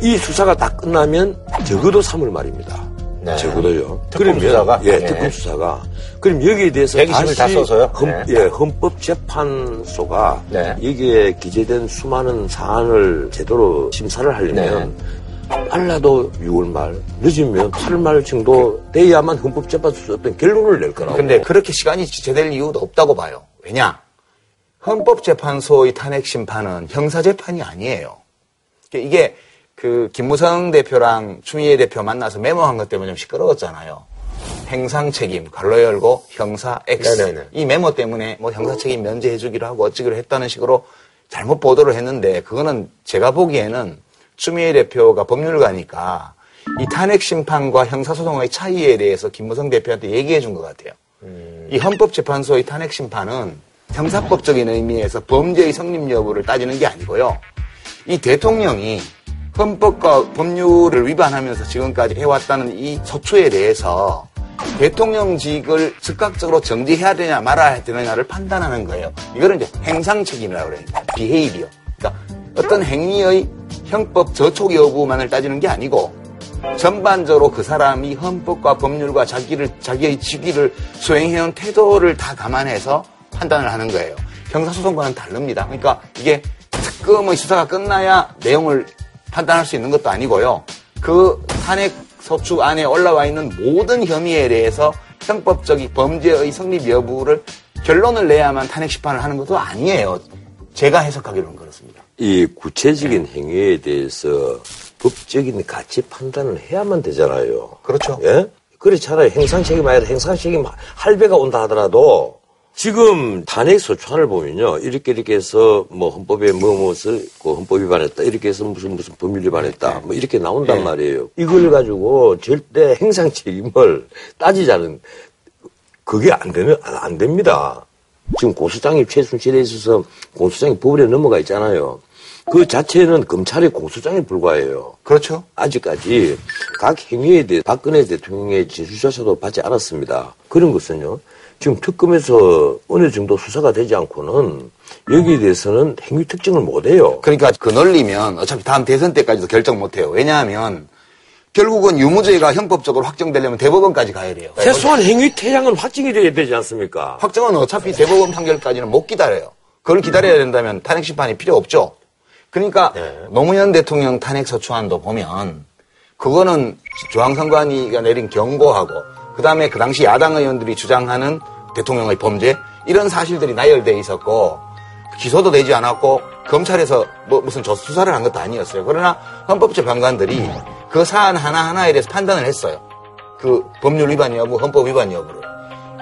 이 0.00 0.16
수사가 0.16 0.56
다 0.56 0.68
끝나면 0.76 1.38
적어도 1.64 2.00
3월 2.00 2.30
말입니다. 2.30 2.97
네. 3.20 3.36
적어도요. 3.36 4.00
특검 4.10 4.40
수사가? 4.40 4.80
예, 4.84 4.98
네. 4.98 5.06
특검 5.06 5.30
수사가. 5.30 5.82
그럼 6.20 6.42
여기에 6.42 6.70
대해서 6.70 6.98
120일 6.98 7.10
다시 7.10 7.36
다 7.36 7.48
써서요? 7.48 7.84
헌, 7.94 8.10
네. 8.10 8.24
예, 8.28 8.36
헌법재판소가 8.46 10.42
네. 10.50 10.70
여기에 10.82 11.36
기재된 11.40 11.88
수많은 11.88 12.48
사안을 12.48 13.30
제대로 13.32 13.90
심사를 13.92 14.34
하려면 14.34 14.96
네. 14.96 15.68
빨라도 15.68 16.30
6월 16.32 16.66
말, 16.66 16.94
늦으면 17.20 17.70
8월 17.70 18.00
말 18.00 18.22
정도 18.24 18.82
돼야만 18.92 19.38
헌법재판소에서 19.38 20.14
어떤 20.14 20.36
결론을 20.36 20.80
낼 20.80 20.94
거라고. 20.94 21.16
근데 21.16 21.40
그렇게 21.40 21.72
시간이 21.72 22.06
지체될 22.06 22.52
이유도 22.52 22.80
없다고 22.80 23.14
봐요. 23.14 23.42
왜냐? 23.64 24.00
헌법재판소의 24.86 25.94
탄핵 25.94 26.26
심판은 26.26 26.88
형사재판이 26.90 27.62
아니에요. 27.62 28.16
이게 28.94 29.36
그 29.80 30.08
김무성 30.12 30.72
대표랑 30.72 31.42
추미애 31.44 31.76
대표 31.76 32.02
만나서 32.02 32.40
메모한 32.40 32.76
것 32.78 32.88
때문에 32.88 33.10
좀 33.10 33.16
시끄러웠잖아요. 33.16 34.02
행상 34.66 35.12
책임, 35.12 35.48
갈로 35.52 35.80
열고 35.80 36.24
형사 36.30 36.80
X. 36.88 37.16
네네네. 37.22 37.48
이 37.52 37.64
메모 37.64 37.94
때문에 37.94 38.38
뭐 38.40 38.50
형사 38.50 38.76
책임 38.76 39.02
면제해 39.02 39.36
주기로 39.38 39.66
하고 39.66 39.84
어찌기로 39.84 40.16
했다는 40.16 40.48
식으로 40.48 40.84
잘못 41.28 41.60
보도를 41.60 41.94
했는데 41.94 42.40
그거는 42.40 42.90
제가 43.04 43.30
보기에는 43.30 43.98
추미애 44.36 44.72
대표가 44.72 45.22
법률가니까 45.24 46.34
이 46.80 46.86
탄핵 46.92 47.22
심판과 47.22 47.86
형사 47.86 48.14
소송의 48.14 48.48
차이에 48.48 48.96
대해서 48.96 49.28
김무성 49.28 49.70
대표한테 49.70 50.10
얘기해 50.10 50.40
준 50.40 50.54
것 50.54 50.62
같아요. 50.62 50.92
이 51.70 51.78
헌법재판소의 51.78 52.64
탄핵 52.64 52.92
심판은 52.92 53.56
형사법적인 53.92 54.68
의미에서 54.68 55.20
범죄의 55.20 55.72
성립 55.72 56.10
여부를 56.10 56.42
따지는 56.42 56.78
게 56.80 56.86
아니고요. 56.86 57.38
이 58.06 58.18
대통령이 58.18 59.00
헌법과 59.58 60.34
법률을 60.34 61.08
위반하면서 61.08 61.64
지금까지 61.64 62.14
해왔다는 62.14 62.78
이 62.78 63.00
소추에 63.02 63.48
대해서 63.50 64.28
대통령직을 64.78 65.96
즉각적으로 66.00 66.60
정지해야 66.60 67.14
되냐 67.14 67.40
말아야 67.40 67.82
되느냐를 67.82 68.26
판단하는 68.28 68.84
거예요. 68.84 69.12
이거는 69.36 69.60
이제 69.60 69.68
행상 69.82 70.24
책임이라고 70.24 70.70
그래요. 70.70 70.84
비헤이비어. 71.16 71.66
그러니까 71.96 72.22
어떤 72.56 72.84
행위의 72.84 73.48
형법 73.86 74.34
저촉 74.34 74.72
여부만을 74.72 75.28
따지는 75.28 75.58
게 75.58 75.66
아니고 75.66 76.14
전반적으로 76.76 77.50
그 77.50 77.62
사람이 77.62 78.14
헌법과 78.14 78.78
법률과 78.78 79.24
자기를 79.24 79.68
자기의 79.80 80.20
직위를 80.20 80.72
수행해온 80.94 81.52
태도를 81.52 82.16
다 82.16 82.34
감안해서 82.34 83.04
판단을 83.32 83.72
하는 83.72 83.88
거예요. 83.88 84.14
형사소송과는 84.50 85.14
다릅니다. 85.14 85.64
그러니까 85.64 86.00
이게 86.18 86.42
특검의 86.70 87.36
수사가 87.36 87.66
끝나야 87.66 88.34
내용을 88.42 88.86
판단할 89.30 89.64
수 89.64 89.76
있는 89.76 89.90
것도 89.90 90.08
아니고요. 90.08 90.64
그 91.00 91.42
탄핵 91.64 91.92
소추 92.20 92.62
안에 92.62 92.84
올라와 92.84 93.26
있는 93.26 93.50
모든 93.58 94.06
혐의에 94.06 94.48
대해서 94.48 94.92
형법적인 95.22 95.92
범죄의 95.94 96.52
성립 96.52 96.88
여부를 96.88 97.42
결론을 97.84 98.28
내야만 98.28 98.68
탄핵 98.68 98.90
심판을 98.90 99.22
하는 99.22 99.36
것도 99.36 99.58
아니에요. 99.58 100.20
제가 100.74 101.00
해석하기로는 101.00 101.56
그렇습니다. 101.56 102.02
이 102.18 102.46
구체적인 102.46 103.28
행위에 103.28 103.80
대해서 103.80 104.28
법적인 104.98 105.64
가치 105.66 106.02
판단을 106.02 106.60
해야만 106.60 107.02
되잖아요. 107.02 107.78
그렇죠. 107.82 108.18
예? 108.22 108.46
그렇잖아요. 108.78 109.30
행상 109.30 109.62
책임 109.62 109.86
아니라 109.86 110.06
행상 110.06 110.36
책임 110.36 110.64
할배가 110.94 111.36
온다 111.36 111.62
하더라도 111.62 112.37
지금 112.74 113.44
탄핵 113.44 113.80
소추안을 113.80 114.28
보면요. 114.28 114.78
이렇게 114.78 115.10
이렇게 115.12 115.34
해서 115.34 115.84
뭐 115.90 116.10
헌법에 116.10 116.52
뭐 116.52 116.76
무엇을 116.76 117.28
그 117.42 117.54
헌법 117.54 117.80
위반했다. 117.80 118.22
이렇게 118.22 118.48
해서 118.48 118.64
무슨 118.64 118.94
무슨 118.94 119.14
법률 119.16 119.44
위반했다. 119.44 120.02
뭐 120.04 120.14
이렇게 120.14 120.38
나온단 120.38 120.78
네. 120.78 120.84
말이에요. 120.84 121.30
이걸 121.36 121.70
가지고 121.70 122.38
절대 122.38 122.96
행상 123.00 123.32
책임을 123.32 124.06
따지자는 124.38 125.00
그게 126.04 126.30
안 126.30 126.52
되는 126.52 126.76
안, 126.82 126.94
안 126.96 127.18
됩니다. 127.18 127.84
지금 128.38 128.54
고소장이 128.54 129.06
최순실에 129.06 129.60
있어서 129.62 130.04
고소장이 130.34 130.78
법원에 130.78 131.06
넘어가 131.06 131.38
있잖아요. 131.40 132.00
그 132.50 132.66
자체는 132.66 133.26
검찰의 133.26 133.70
고소장에 133.70 134.22
불과해요. 134.22 134.94
그렇죠. 135.02 135.44
아직까지 135.54 136.38
각 136.78 136.98
행위에 137.12 137.46
대해 137.46 137.60
박근혜 137.62 138.04
대통령의 138.04 138.68
진술조사도 138.68 139.38
받지 139.38 139.60
않았습니다. 139.60 140.34
그런 140.48 140.72
것은요. 140.72 141.18
지금 141.60 141.76
특검에서 141.80 142.76
어느 142.88 143.10
정도 143.10 143.36
수사가 143.36 143.72
되지 143.72 143.94
않고는 143.94 144.70
여기에 145.10 145.38
대해서는 145.40 145.96
행위 146.02 146.24
특정을 146.24 146.60
못 146.60 146.86
해요. 146.86 147.18
그러니까 147.20 147.50
그 147.58 147.70
논리면 147.70 148.38
어차피 148.38 148.62
다음 148.62 148.84
대선 148.84 149.12
때까지도 149.12 149.48
결정 149.48 149.78
못 149.78 149.96
해요. 149.96 150.08
왜냐하면 150.10 150.88
결국은 151.52 151.98
유무죄가 151.98 152.52
형법적으로 152.52 153.04
확정되려면 153.04 153.58
대법원까지 153.58 154.12
가야 154.12 154.34
돼요. 154.34 154.52
최소한 154.60 155.02
행위 155.02 155.34
태양은 155.34 155.74
확정이 155.76 156.12
돼야 156.12 156.32
되지 156.32 156.54
않습니까? 156.54 157.16
확정은 157.20 157.56
어차피 157.56 157.92
대법원 157.92 158.30
판결까지는 158.30 158.88
못 158.88 159.06
기다려요. 159.06 159.50
그걸 159.82 160.00
기다려야 160.00 160.34
된다면 160.34 160.80
탄핵 160.82 161.04
심판이 161.04 161.36
필요 161.36 161.56
없죠. 161.56 161.96
그러니까 162.50 162.94
노무현 163.30 163.72
대통령 163.72 164.20
탄핵 164.20 164.46
서초안도 164.46 165.00
보면 165.00 165.64
그거는 166.16 166.78
중앙선관위가 167.10 168.02
내린 168.02 168.28
경고하고 168.28 168.92
그 169.38 169.42
다음에 169.42 169.68
그 169.68 169.78
당시 169.78 170.02
야당 170.02 170.34
의원들이 170.34 170.74
주장하는 170.74 171.38
대통령의 171.76 172.16
범죄 172.16 172.56
이런 172.86 173.08
사실들이 173.08 173.54
나열돼 173.54 173.96
있었고 174.00 174.58
기소도 175.20 175.52
되지 175.52 175.72
않았고 175.74 176.20
검찰에서 176.48 177.06
뭐 177.28 177.40
무슨 177.40 177.62
저 177.62 177.76
수사를 177.76 178.12
한 178.12 178.24
것도 178.24 178.40
아니었어요. 178.40 178.84
그러나 178.84 179.12
헌법재판관들이 179.46 180.50
그 180.90 181.04
사안 181.04 181.36
하나하나에 181.36 181.92
대해서 181.92 182.10
판단을 182.10 182.46
했어요. 182.46 182.80
그 183.38 183.64
법률 183.80 184.10
위반 184.10 184.34
여부, 184.34 184.56
헌법 184.56 184.88
위반 184.88 185.12
여부를. 185.12 185.40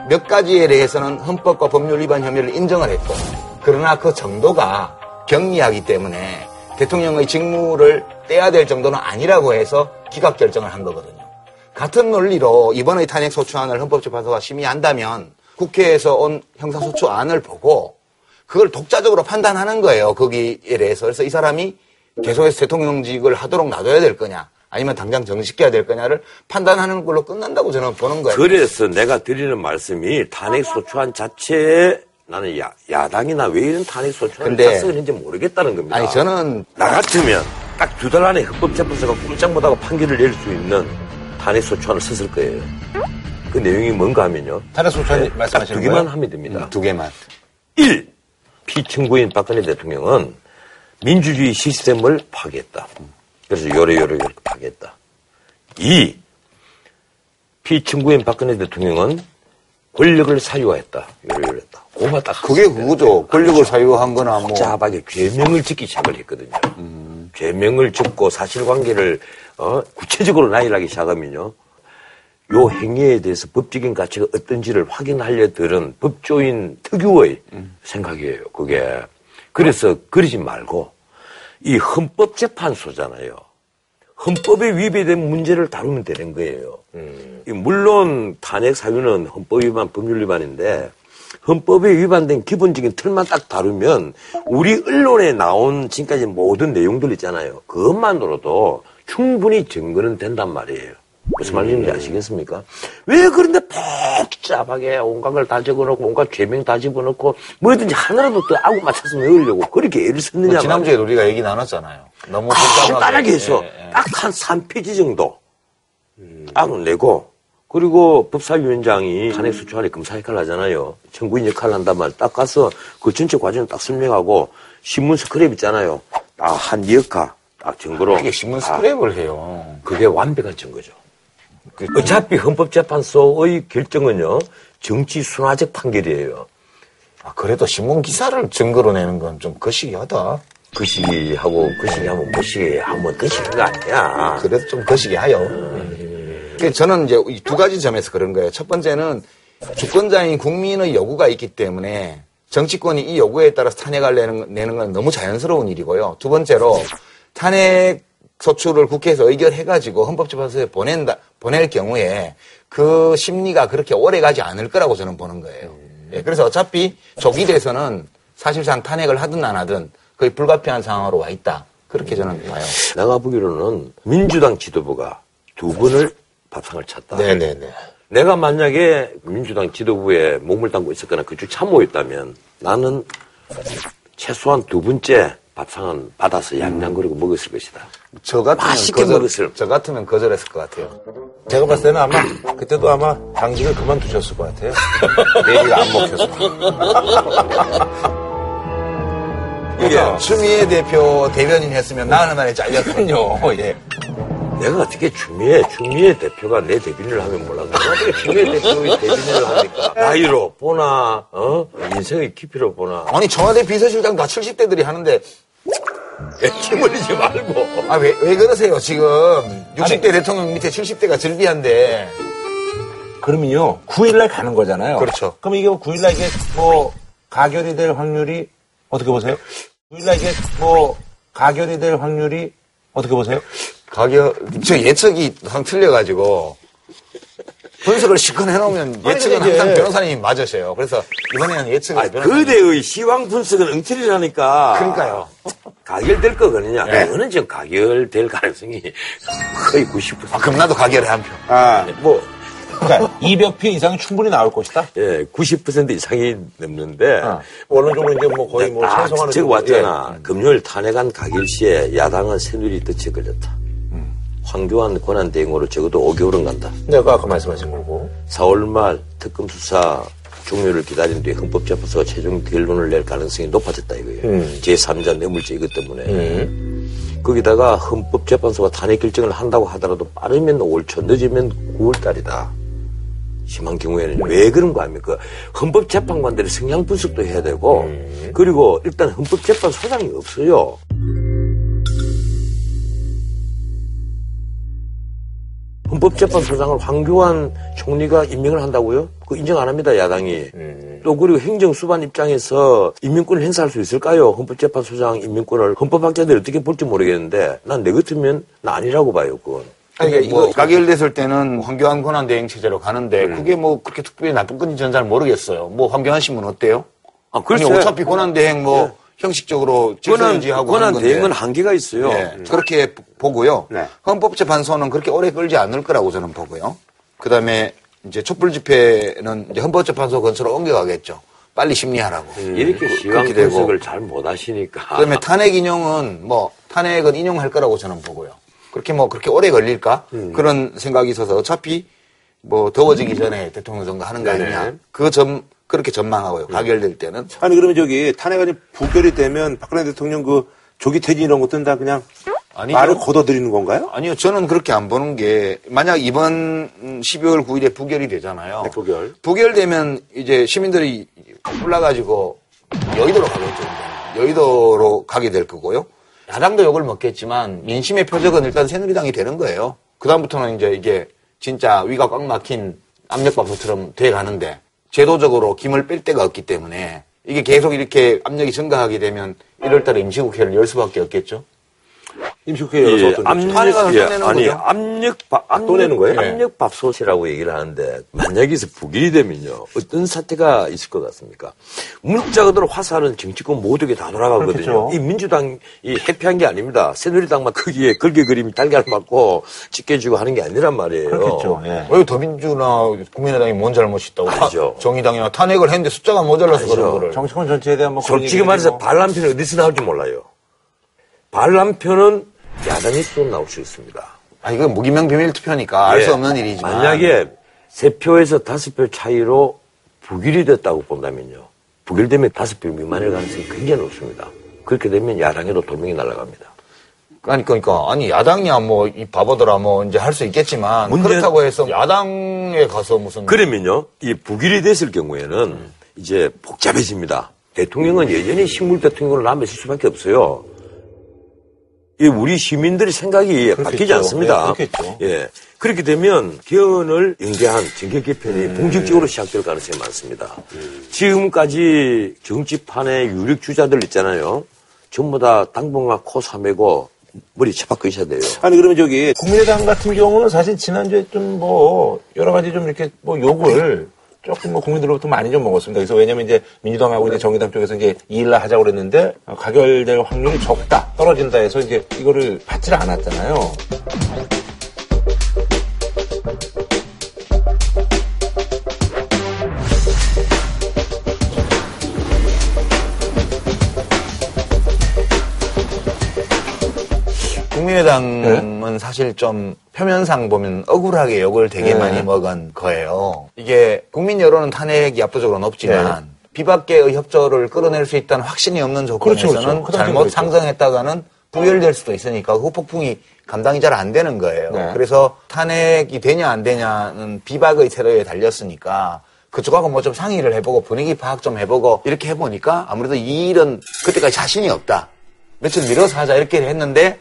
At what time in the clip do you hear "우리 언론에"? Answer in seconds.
94.47-95.33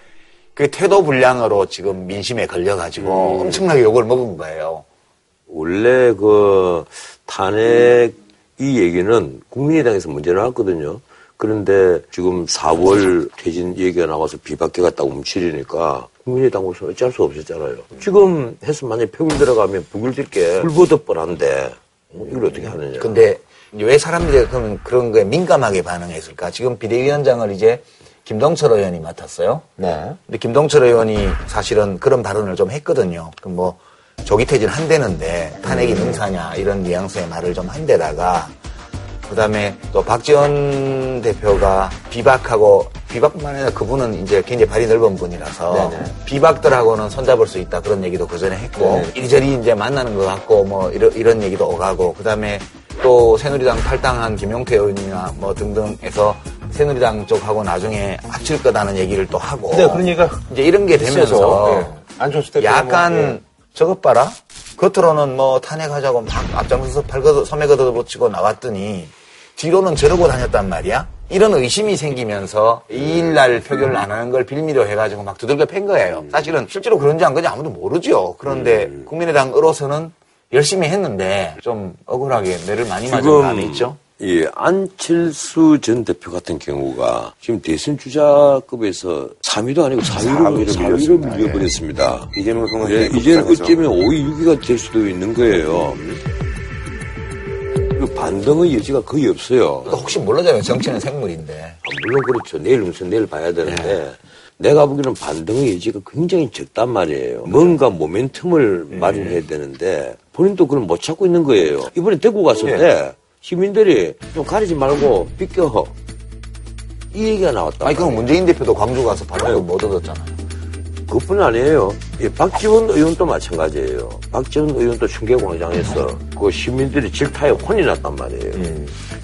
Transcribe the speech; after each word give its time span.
그 0.55 0.71
태도 0.71 1.03
불량으로 1.03 1.65
지금 1.65 2.07
민심에 2.07 2.47
걸려가지고 2.47 3.41
엄청나게 3.41 3.83
욕을 3.83 4.05
먹은 4.05 4.37
거예요. 4.37 4.85
원래 5.47 6.13
그 6.13 6.85
탄핵 7.25 8.13
이 8.57 8.79
얘기는 8.79 9.41
국민의당에서 9.49 10.09
문제 10.09 10.31
나왔거든요. 10.31 11.01
그런데 11.35 12.01
지금 12.09 12.45
4월 12.45 13.29
퇴진 13.37 13.77
얘기가 13.77 14.05
나와서 14.05 14.37
비박계가 14.41 14.91
딱 14.91 15.05
움츠리니까 15.05 16.07
국민의당으로서 16.23 16.85
어쩔 16.85 17.11
수 17.11 17.23
없었잖아요. 17.23 17.75
지금 17.99 18.57
해서 18.63 18.87
만약에 18.87 19.11
표결 19.11 19.37
들어가면 19.37 19.87
부결될 19.91 20.29
게 20.29 20.61
불보듯 20.61 21.05
뻔한데 21.05 21.73
이걸 22.13 22.45
어떻게 22.45 22.65
하느냐. 22.65 22.99
근데 22.99 23.37
왜 23.73 23.97
사람들이 23.97 24.47
그러면 24.47 24.79
그런 24.85 25.11
거에 25.11 25.25
민감하게 25.25 25.81
반응했을까? 25.81 26.51
지금 26.51 26.79
비대위원장을 26.79 27.51
이제 27.51 27.83
김동철 28.25 28.71
의원이 28.71 28.99
맡았어요. 28.99 29.61
네. 29.75 30.13
근데 30.25 30.37
김동철 30.39 30.83
의원이 30.83 31.29
사실은 31.45 31.99
그런 31.99 32.23
발언을 32.23 32.55
좀 32.55 32.71
했거든요. 32.71 33.29
그뭐 33.41 33.77
조기 34.23 34.45
퇴진 34.45 34.67
한대는데 34.67 35.59
탄핵이 35.63 35.93
능사냐 35.93 36.55
이런 36.55 36.81
뉘앙스의 36.81 37.27
말을 37.27 37.53
좀 37.53 37.67
한데다가 37.67 38.47
그다음에 39.29 39.75
또 39.91 40.03
박지원 40.03 41.21
대표가 41.21 41.89
비박하고 42.09 42.87
비박뿐만 43.09 43.55
아니라 43.55 43.69
그분은 43.71 44.15
이제 44.15 44.41
굉장히 44.41 44.69
발이 44.69 44.87
넓은 44.87 45.15
분이라서 45.15 45.89
네네. 45.89 46.03
비박들하고는 46.25 47.09
손잡을 47.09 47.47
수 47.47 47.59
있다 47.59 47.79
그런 47.81 48.03
얘기도 48.03 48.27
그 48.27 48.39
전에 48.39 48.55
했고 48.57 49.01
네. 49.03 49.11
이리저리 49.15 49.53
이제 49.55 49.73
만나는 49.75 50.15
것 50.15 50.25
같고 50.25 50.63
뭐 50.63 50.89
이런, 50.91 51.11
이런 51.13 51.43
얘기도 51.43 51.69
오가고 51.69 52.15
그다음에 52.15 52.59
또 53.03 53.37
새누리당 53.37 53.77
탈당한 53.79 54.35
김용태 54.35 54.75
의원이나 54.75 55.33
뭐 55.37 55.53
등등해서 55.53 56.35
새누리당 56.75 57.25
쪽하고 57.25 57.63
나중에 57.63 58.17
합칠 58.27 58.61
거다는 58.61 58.97
얘기를 58.97 59.25
또 59.27 59.37
하고 59.37 59.71
네, 59.75 59.87
얘기가 59.99 60.29
이제 60.51 60.63
이런 60.63 60.85
게 60.85 60.97
되면서 60.97 61.79
예. 61.79 61.87
안철수 62.19 62.51
대표가 62.51 62.77
약간 62.77 63.13
뭐, 63.13 63.23
예. 63.23 63.41
저것 63.73 64.01
봐라. 64.01 64.29
겉으로는 64.77 65.37
뭐 65.37 65.59
탄핵하자고 65.61 66.21
막 66.21 66.29
앞장서서 66.53 67.03
팔걷어, 67.03 67.45
소매 67.45 67.65
걷어붙이고 67.65 68.27
나왔더니 68.27 69.07
뒤로는 69.55 69.95
저러고 69.95 70.27
다녔단 70.27 70.67
말이야. 70.67 71.07
이런 71.29 71.53
의심이 71.53 71.95
생기면서 71.95 72.83
2일날 72.91 73.63
표결을 73.63 73.95
안 73.95 74.11
하는 74.11 74.29
걸 74.29 74.45
빌미로 74.45 74.85
해가지고 74.87 75.23
막 75.23 75.37
두들겨 75.37 75.65
팬 75.65 75.85
거예요. 75.87 76.25
사실은 76.29 76.67
실제로 76.69 76.99
그런지 76.99 77.23
안 77.23 77.33
그런지 77.33 77.47
아무도 77.47 77.69
모르죠. 77.69 78.35
그런데 78.37 78.85
음. 78.85 79.05
국민의당으로서는 79.07 80.11
열심히 80.53 80.89
했는데 80.89 81.55
좀 81.61 81.95
억울하게 82.05 82.57
매를 82.67 82.85
많이 82.85 83.09
맞은 83.09 83.41
감이 83.41 83.63
있죠. 83.67 83.97
이 84.19 84.45
안철수 84.55 85.77
전 85.81 86.05
대표 86.05 86.31
같은 86.31 86.57
경우가 86.57 87.33
지금 87.41 87.61
대선 87.61 87.97
주자급에서 87.97 89.29
3위도 89.41 89.83
아니고 89.83 90.01
4위로, 90.01 90.65
4위로 90.65 90.67
4위로 90.69 91.35
밀려버렸습니다. 91.37 92.29
이재명 92.37 92.65
성은 92.67 92.91
예, 92.91 93.07
이제는 93.07 93.43
어쩌면 93.43 93.91
5위, 93.91 94.39
6위가 94.39 94.65
될 94.65 94.77
수도 94.77 95.05
있는 95.05 95.33
거예요. 95.33 95.97
그 97.99 98.13
반등의 98.15 98.75
여지가 98.75 99.01
거의 99.01 99.27
없어요. 99.27 99.83
또 99.89 99.97
혹시 99.97 100.17
몰라잖아요. 100.19 100.61
정치는 100.61 100.99
생물인데. 101.01 101.73
물론 102.03 102.21
그렇죠. 102.23 102.57
내일 102.57 102.81
무슨 102.83 103.09
내일 103.09 103.25
봐야 103.27 103.51
되는데 103.51 104.13
내가 104.57 104.85
보기에는 104.85 105.13
반등의 105.13 105.75
여지가 105.75 105.99
굉장히 106.09 106.49
적단 106.49 106.87
말이에요. 106.87 107.47
뭔가 107.47 107.89
모멘텀을 107.89 108.95
마련해야 108.95 109.45
되는데 109.45 110.15
본인도 110.31 110.67
그걸 110.67 110.85
못 110.85 111.01
찾고 111.01 111.25
있는 111.25 111.43
거예요. 111.43 111.83
이번에 111.97 112.17
대구 112.17 112.43
갔을 112.43 112.77
때 112.77 113.13
시민들이 113.45 114.11
좀 114.33 114.43
가리지 114.43 114.73
말고 114.73 115.27
비껴 115.37 115.85
이 117.13 117.25
얘기가 117.25 117.51
나왔다. 117.51 117.85
아니, 117.85 117.95
그럼 117.95 118.15
문재인 118.15 118.43
대표도 118.43 118.73
광주 118.73 119.03
가서 119.03 119.23
발언도 119.23 119.61
못 119.61 119.83
얻었잖아요. 119.83 120.35
그뿐 121.07 121.39
아니에요. 121.39 121.93
이 122.19 122.27
박지원 122.27 122.89
의원도 122.89 123.23
마찬가지예요. 123.23 124.09
박지원 124.31 124.71
의원도 124.71 125.07
청계광장에서 125.07 126.17
그 126.39 126.49
시민들이 126.49 127.11
질타에 127.11 127.51
혼이 127.51 127.83
났단 127.83 128.15
말이에요. 128.15 128.51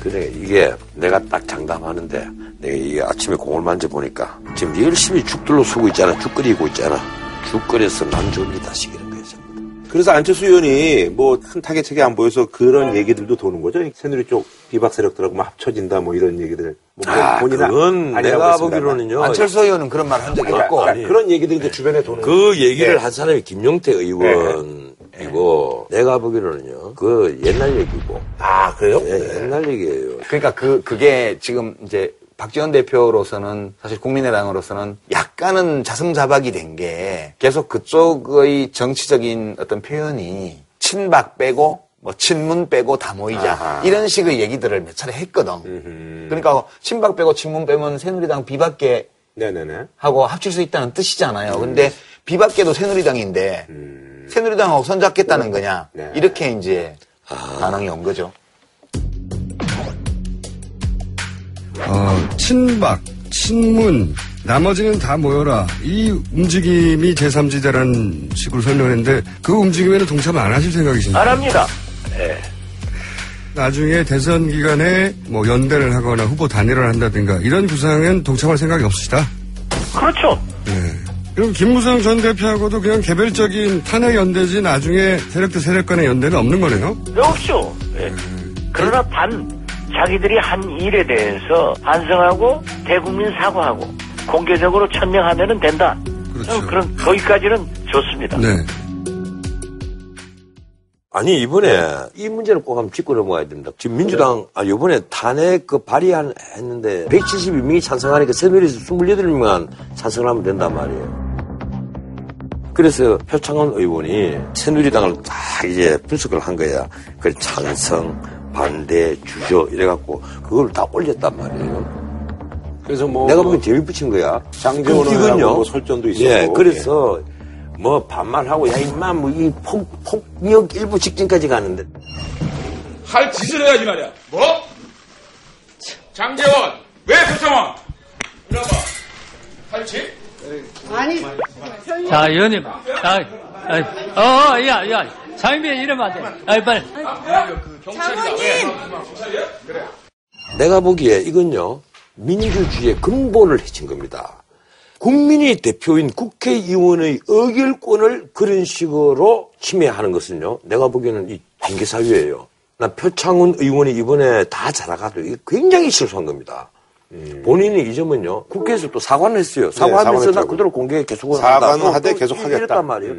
근데 0.04 0.32
이게 0.40 0.72
내가 0.94 1.18
딱 1.26 1.48
장담하는데 1.48 2.28
내가 2.60 2.76
이게 2.76 3.02
아침에 3.02 3.36
공을 3.36 3.64
만져보니까 3.64 4.40
지금 4.56 4.84
열심히 4.84 5.26
죽들로 5.26 5.64
서고 5.64 5.88
있잖아. 5.88 6.18
죽 6.20 6.36
끓이고 6.36 6.68
있잖아. 6.68 7.00
죽 7.50 7.68
끓여서 7.68 8.08
난 8.12 8.32
줍니다. 8.32 8.72
거예요. 8.72 9.11
그래서 9.92 10.12
안철수 10.12 10.46
의원이 10.46 11.10
뭐 11.10 11.38
큰 11.38 11.62
타겟책이 11.62 12.02
안 12.02 12.16
보여서 12.16 12.46
그런 12.46 12.96
얘기들도 12.96 13.36
도는 13.36 13.62
거죠. 13.62 13.80
새누리 13.94 14.26
쪽 14.26 14.46
비박 14.70 14.94
세력들하고 14.94 15.36
뭐 15.36 15.44
합쳐진다 15.44 16.00
뭐 16.00 16.16
이런 16.16 16.40
얘기들. 16.40 16.76
뭐 16.96 17.14
아, 17.14 17.40
본인은 17.40 17.68
그건 17.68 18.14
내가. 18.22 18.56
보기로는요. 18.58 19.22
안철수 19.24 19.60
의원은 19.64 19.90
그런 19.90 20.08
말 20.08 20.22
한 20.22 20.34
적이 20.34 20.54
없고. 20.54 20.78
그러니까 20.78 21.08
그런 21.08 21.30
얘기들이 21.30 21.60
이제 21.60 21.70
주변에 21.72 22.02
도는 22.04 22.22
그 22.22 22.58
얘기를 22.58 22.94
네. 22.96 23.00
한 23.02 23.12
사람이 23.12 23.42
김용태 23.42 23.92
의원이고 23.92 25.88
내가 25.90 26.18
보기로는요. 26.20 26.94
그 26.96 27.40
옛날 27.44 27.76
얘기고. 27.78 28.22
아 28.38 28.74
그래요? 28.76 29.02
예, 29.06 29.42
옛날 29.42 29.68
얘기예요. 29.68 30.18
그러니까 30.28 30.52
그 30.54 30.82
그게 30.86 31.38
지금 31.42 31.76
이제 31.84 32.14
박지원 32.42 32.72
대표로서는 32.72 33.76
사실 33.84 34.02
국민의당으로서는 34.02 34.98
약간은 35.12 35.84
자승자박이 35.84 36.52
된 36.52 36.72
게 36.76 37.34
계속 37.38 37.68
그쪽의 37.70 38.72
정치적인 38.72 39.58
어떤 39.60 39.82
표현이 39.84 40.64
친박 40.80 41.38
빼고 41.38 41.84
뭐 42.00 42.14
친문 42.18 42.70
빼고 42.70 42.98
다 42.98 43.14
모이자 43.14 43.52
아하. 43.52 43.82
이런 43.84 44.08
식의 44.08 44.40
얘기들을 44.40 44.82
몇 44.82 44.96
차례 44.96 45.14
했거든. 45.14 46.26
그러니까 46.30 46.64
친박 46.80 47.16
빼고 47.16 47.36
친문 47.36 47.66
빼면 47.68 48.00
새누리당 48.00 48.46
비박계 48.46 49.10
네네네. 49.36 49.84
하고 49.98 50.26
합칠 50.26 50.52
수 50.52 50.62
있다는 50.62 50.94
뜻이잖아요. 50.94 51.60
근데 51.60 51.92
비박계도 52.26 52.74
새누리당인데 52.74 53.68
새누리당하고 54.30 54.84
손잡겠다는 54.84 55.52
거냐 55.52 55.90
이렇게 56.16 56.52
이제 56.54 56.96
반응이 57.60 57.88
온 57.90 58.02
거죠. 58.02 58.32
어, 61.88 62.30
친박, 62.38 63.00
친문, 63.30 64.14
나머지는 64.44 64.98
다 65.00 65.18
모여라. 65.18 65.68
이 65.84 66.12
움직임이 66.34 67.14
제3지대라는 67.16 68.36
식으로 68.36 68.62
설명했는데 68.62 69.22
그 69.42 69.54
움직임에는 69.54 70.06
동참 70.06 70.38
안 70.38 70.54
하실 70.54 70.72
생각이신가요? 70.72 71.22
안 71.22 71.28
합니다. 71.30 71.68
나중에 73.54 74.04
대선 74.04 74.50
기간에 74.50 75.14
뭐 75.28 75.46
연대를 75.48 75.94
하거나 75.94 76.24
후보 76.24 76.48
단일화를 76.48 76.90
한다든가 76.90 77.38
이런 77.38 77.68
구상엔 77.68 78.24
동참할 78.24 78.58
생각이 78.58 78.84
없으시다. 78.84 79.28
그렇죠. 79.94 80.42
그럼 81.36 81.54
김무성 81.54 82.02
전 82.02 82.22
대표하고도 82.22 82.82
그냥 82.82 83.02
개별적인 83.02 83.84
탄핵 83.84 84.16
연대지 84.16 84.62
나중에 84.62 85.18
세력 85.30 85.52
대 85.52 85.60
세력 85.60 85.86
간의 85.86 86.06
연대는 86.06 86.38
없는 86.38 86.60
거네요? 86.62 86.98
왜 87.14 87.22
없죠. 87.22 87.76
예. 87.98 88.12
그러나 88.74 89.02
단 89.10 89.61
자기들이 89.94 90.38
한 90.40 90.64
일에 90.80 91.06
대해서 91.06 91.74
반성하고 91.84 92.64
대국민 92.86 93.32
사과하고 93.32 93.88
공개적으로 94.28 94.88
천명하면 94.90 95.60
된다. 95.60 95.98
그런 96.68 96.96
거기까지는 96.96 97.68
좋습니다. 97.92 98.38
네. 98.38 98.48
아니 101.14 101.42
이번에 101.42 101.78
이 102.16 102.30
문제를 102.30 102.62
꼭 102.64 102.78
한번 102.78 102.92
짚고 102.92 103.14
넘어가야 103.14 103.46
됩니다. 103.46 103.70
지금 103.78 103.98
민주당 103.98 104.46
아 104.54 104.64
이번에 104.64 105.02
탄핵 105.10 105.68
그 105.68 105.78
발의한 105.80 106.34
했는데 106.56 107.06
172명이 107.08 107.82
찬성하니까 107.84 108.32
새누리에서 108.32 108.80
28명만 108.80 109.68
찬성하면 109.96 110.44
된단 110.44 110.74
말이에요. 110.74 111.32
그래서 112.74 113.18
표창원 113.28 113.74
의원이 113.74 114.40
새누리당을 114.54 115.22
다 115.24 115.68
이제 115.68 115.98
분석을 116.08 116.40
한 116.40 116.56
거야. 116.56 116.88
그 117.20 117.34
찬성, 117.34 118.18
반대, 118.54 119.16
주저 119.22 119.68
이래갖고 119.72 120.22
그걸 120.44 120.72
다 120.72 120.86
올렸단 120.92 121.36
말이에요. 121.38 122.02
그래서 122.84 123.08
뭐 123.08 123.28
내가 123.28 123.42
보기엔 123.42 123.62
재미 123.62 123.84
붙인 123.86 124.10
거야. 124.10 124.42
장재원 124.52 125.06
그럼 125.06 125.22
의원하고 125.24 125.56
뭐 125.56 125.64
설전도 125.64 126.10
있었고. 126.10 126.30
예, 126.30 126.50
그래서 126.54 127.20
뭐 127.80 128.06
반말하고 128.06 128.68
야 128.70 128.78
임마 128.78 129.14
뭐이폭 129.14 130.04
폭력 130.04 130.76
일부 130.76 131.00
직전까지 131.00 131.48
가는데 131.48 131.84
할 133.06 133.32
짓을 133.32 133.62
해야지 133.66 133.86
말이야. 133.86 134.12
뭐? 134.32 134.42
장재원, 136.14 136.74
왜 137.08 137.16
표창원? 137.28 137.74
이리 138.50 138.58
와봐. 138.58 138.70
할 139.72 139.86
짓? 139.86 140.02
아니 140.92 141.22
자, 142.10 142.28
의원님. 142.28 142.66
아, 142.66 143.20
아, 143.68 143.78
어, 144.20 144.54
어, 144.56 144.68
야, 144.68 144.90
야. 144.92 145.08
장인비 145.38 145.68
이러면 145.70 146.12
안 146.12 146.14
돼. 146.14 146.24
아이, 146.46 146.64
빨리. 146.64 146.84
장모님! 147.84 148.36
내가 150.58 150.80
보기에 150.80 151.20
이건요, 151.22 151.82
민주주의의 152.16 152.96
근본을 153.02 153.60
해친 153.60 153.88
겁니다. 153.88 154.44
국민이 155.00 155.56
대표인 155.56 156.12
국회의원의 156.12 157.22
의결권을 157.28 158.30
그런 158.34 158.66
식으로 158.66 159.52
침해하는 159.60 160.12
것은요, 160.12 160.60
내가 160.64 160.90
보기에는 160.90 161.30
이 161.30 161.42
징계사유예요. 161.66 162.48
나 162.78 162.88
표창훈 162.90 163.56
의원이 163.58 163.94
이번에 163.94 164.44
다 164.46 164.72
자라가도 164.72 165.22
이게 165.22 165.38
굉장히 165.48 165.90
실수한 165.90 166.26
겁니다. 166.26 166.70
본인이 167.44 167.82
이 167.90 167.96
점은요, 167.96 168.46
국회에서 168.46 168.90
또 168.92 169.00
사과를 169.00 169.38
했어요. 169.38 169.72
사과하면서 169.72 170.12
나 170.12 170.20
사과했다고. 170.20 170.48
그대로 170.48 170.72
공개 170.72 171.04
계속 171.04 171.36
사과는 171.36 171.86
하되 171.88 172.14
계속 172.14 172.38
하겠다. 172.38 172.82
말이에요. 172.82 173.16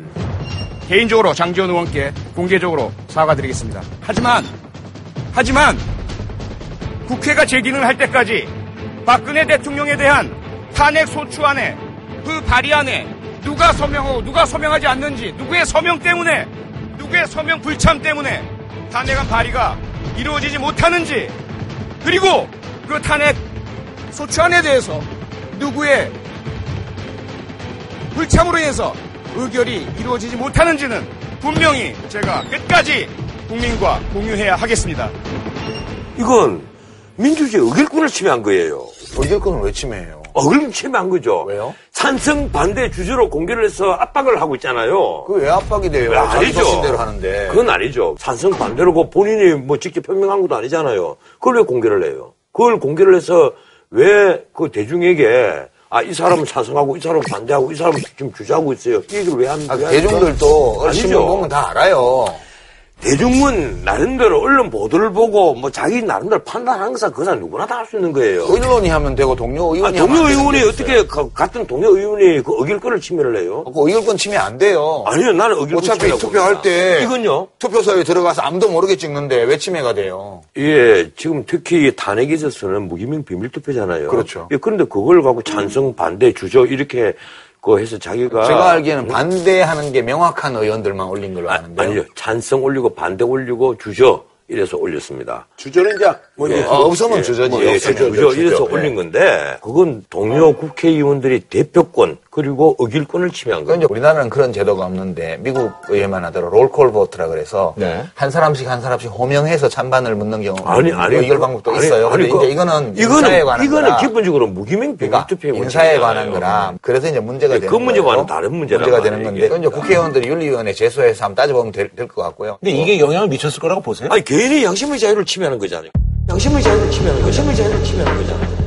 개인적으로 0.88 1.34
장지원 1.34 1.70
의원께 1.70 2.12
공개적으로 2.34 2.92
사과드리겠습니다. 3.08 3.80
하지만 4.00 4.44
하지만 5.32 5.78
국회가 7.06 7.44
재기능을 7.44 7.84
할 7.86 7.96
때까지 7.96 8.48
박근혜 9.06 9.46
대통령에 9.46 9.96
대한 9.96 10.34
탄핵 10.74 11.08
소추안에 11.08 11.76
그 12.24 12.40
발의안에 12.42 13.06
누가 13.42 13.72
서명하고 13.72 14.22
누가 14.22 14.46
서명하지 14.46 14.86
않는지 14.86 15.32
누구의 15.36 15.66
서명 15.66 15.98
때문에 15.98 16.46
누구의 16.98 17.26
서명 17.26 17.60
불참 17.60 18.00
때문에 18.00 18.42
탄핵안 18.90 19.28
발의가 19.28 19.76
이루어지지 20.16 20.58
못하는지 20.58 21.28
그리고 22.04 22.48
그 22.86 23.00
탄핵 23.00 23.36
소추안에 24.10 24.62
대해서 24.62 25.00
누구의 25.58 26.12
불참으로 28.14 28.58
인해서 28.58 28.94
의결이 29.36 29.86
이루어지지 29.98 30.36
못하는지는 30.36 31.02
분명히 31.40 31.94
제가 32.08 32.44
끝까지 32.50 33.08
국민과 33.48 34.00
공유해야 34.12 34.54
하겠습니다. 34.56 35.10
이건 36.18 36.62
민주주의 37.16 37.64
의결권을 37.66 38.08
침해한 38.08 38.42
거예요. 38.42 38.86
의결권을 39.18 39.60
왜 39.62 39.72
침해해요? 39.72 40.22
의결권 40.34 40.72
침해한 40.72 41.10
거죠. 41.10 41.44
왜요? 41.46 41.74
찬성 41.92 42.50
반대 42.50 42.90
주제로 42.90 43.28
공개를 43.28 43.64
해서 43.66 43.92
압박을 43.92 44.40
하고 44.40 44.54
있잖아요. 44.56 45.24
그 45.24 45.34
왜 45.34 45.48
압박이 45.50 45.90
돼요? 45.90 46.18
아니죠. 46.18 46.64
소신대로 46.64 46.96
하는데. 46.98 47.48
그건 47.48 47.68
아니죠. 47.70 48.16
찬성 48.18 48.50
반대로고 48.52 49.10
본인이 49.10 49.54
뭐 49.54 49.76
직접 49.78 50.02
표명한 50.02 50.40
것도 50.42 50.56
아니잖아요. 50.56 51.16
그걸 51.34 51.56
왜 51.58 51.62
공개를 51.62 52.04
해요? 52.04 52.32
그걸 52.52 52.78
공개를 52.80 53.14
해서 53.14 53.52
왜 53.90 54.40
그 54.54 54.70
대중에게 54.70 55.68
아, 55.94 56.00
이 56.00 56.14
사람은 56.14 56.46
찬성하고 56.46 56.96
이 56.96 57.00
사람은 57.00 57.20
반대하고 57.28 57.70
이 57.70 57.74
사람은 57.74 58.00
지금 58.16 58.32
주저하고 58.32 58.72
있어요. 58.72 59.02
이 59.10 59.14
얘기를 59.14 59.34
왜 59.38 59.46
하는 59.46 59.70
아, 59.70 59.76
거야? 59.76 59.90
대중들도 59.90 60.80
얼씨구 60.80 61.08
아니죠. 61.08 61.26
보면 61.26 61.48
다 61.50 61.68
알아요. 61.68 62.24
대중은 63.02 63.82
나름대로 63.84 64.40
언론 64.40 64.70
보도를 64.70 65.12
보고 65.12 65.54
뭐 65.54 65.68
자기 65.70 66.00
나름대로 66.02 66.40
판단하는 66.44 66.92
것은 66.92 67.10
그건 67.12 67.40
누구나 67.40 67.66
다 67.66 67.78
할 67.78 67.86
수 67.86 67.96
있는 67.96 68.12
거예요. 68.12 68.44
언론이 68.44 68.88
하면 68.88 69.14
되고 69.16 69.34
동료 69.34 69.72
아, 69.72 69.74
의원이 69.76 69.98
동료 69.98 70.14
하면 70.20 70.26
안 70.26 70.38
의원이 70.38 70.62
어떻게 70.68 71.04
가- 71.06 71.28
같은 71.34 71.66
동료 71.66 71.96
의원이 71.96 72.42
그 72.42 72.54
의결권을 72.60 73.00
침해를 73.00 73.36
해요? 73.38 73.64
그 73.64 73.72
의결권 73.88 74.16
침해 74.16 74.36
안 74.36 74.56
돼요. 74.56 75.02
아니요, 75.06 75.32
나는 75.32 75.56
의결권 75.58 75.78
어차피 75.78 76.16
투표할. 76.16 76.62
때 76.62 77.00
이건요. 77.02 77.48
투표소에 77.58 78.04
들어가서 78.04 78.42
아무도 78.42 78.68
모르게 78.70 78.94
찍는데 78.96 79.42
왜 79.44 79.58
침해가 79.58 79.94
돼요? 79.94 80.42
예, 80.58 81.10
지금 81.16 81.42
특히 81.44 81.92
탄핵에 81.96 82.34
있어서는 82.34 82.86
무기명 82.86 83.24
비밀 83.24 83.48
투표잖아요. 83.50 84.08
그렇죠. 84.08 84.48
예, 84.52 84.56
그런데 84.58 84.84
그걸 84.84 85.22
갖고 85.22 85.42
찬성, 85.42 85.96
반대, 85.96 86.32
주저 86.32 86.66
이렇게 86.66 87.14
그 87.62 87.78
해서 87.78 87.96
자기가 87.96 88.44
제가 88.44 88.70
알기에는 88.72 89.06
반대하는 89.06 89.92
게 89.92 90.02
명확한 90.02 90.56
의원들만 90.56 91.06
올린 91.06 91.32
걸로 91.32 91.48
아는데. 91.48 91.82
아니요, 91.82 92.04
찬성 92.16 92.64
올리고 92.64 92.92
반대 92.94 93.24
올리고 93.24 93.78
주저 93.78 94.24
이래서 94.52 94.76
올렸습니다. 94.76 95.46
주저는 95.56 95.96
이제 95.96 96.10
뭐 96.36 96.50
예. 96.50 96.62
어, 96.64 96.82
없으면 96.84 97.22
주저지. 97.22 97.48
뭐, 97.48 97.64
예, 97.64 97.78
주저, 97.78 98.10
주저. 98.10 98.32
이래서 98.34 98.66
네. 98.68 98.74
올린 98.74 98.94
건데 98.94 99.56
그건 99.62 100.04
동료 100.10 100.54
국회의원들이 100.54 101.40
대표권 101.48 102.18
그리고 102.30 102.76
의결권을 102.78 103.30
침해한. 103.30 103.62
이제 103.64 103.86
우리나라는 103.88 104.28
그런 104.28 104.52
제도가 104.52 104.84
없는데 104.84 105.38
미국에만 105.40 106.24
하더라 106.26 106.48
롤콜 106.50 106.92
보트라 106.92 107.28
그래서 107.28 107.72
네. 107.76 108.04
한 108.14 108.30
사람씩 108.30 108.68
한 108.68 108.82
사람씩 108.82 109.10
호명해서 109.10 109.68
찬반을 109.70 110.14
묻는 110.16 110.42
경우 110.42 110.56
아니, 110.64 110.92
아니. 110.92 111.16
의결 111.16 111.38
방법도 111.38 111.70
아니, 111.72 111.86
있어요. 111.86 112.08
아니, 112.08 112.24
근데 112.24 112.28
그- 112.38 112.44
이제 112.44 112.52
이거는 112.52 112.96
이거는, 112.96 113.18
인사에 113.20 113.42
관한 113.44 113.64
이거는 113.66 113.88
거라. 113.88 113.96
기본적으로 114.00 114.46
무기명 114.48 114.96
그러니까 114.98 115.26
비밀투표에 115.26 115.62
인사에 115.64 115.98
관한 115.98 116.30
거라. 116.30 116.74
그래서 116.82 117.08
이제 117.08 117.20
문제가 117.20 117.54
예, 117.54 117.58
되는 117.60 117.70
그 117.72 117.76
문제와는 117.78 118.12
거예요. 118.26 118.26
다른 118.26 118.54
문제란 118.54 118.82
문제가 118.82 119.02
되는 119.02 119.22
건데 119.22 119.46
이제 119.46 119.68
국회의원들이 119.68 120.28
윤리위원회 120.28 120.72
제소해서 120.74 121.24
한번 121.24 121.36
따져보면 121.36 121.72
될 121.72 121.90
것 122.08 122.20
같고요. 122.22 122.58
근데 122.60 122.72
이게 122.72 122.98
영향을 122.98 123.28
미쳤을 123.28 123.60
거라고 123.60 123.80
보세요? 123.80 124.08
아니 124.10 124.24
개 124.24 124.41
인의 124.44 124.64
양심의 124.64 124.98
자유를 124.98 125.24
침해하는 125.24 125.58
거잖아요. 125.58 125.90
양심의 126.28 126.62
자유를 126.62 126.90
침해하는 126.90 127.22
거죠. 127.22 127.38
양심의 127.38 127.56
자유를 127.56 127.84
침해하는 127.84 128.22
거잖아요. 128.22 128.62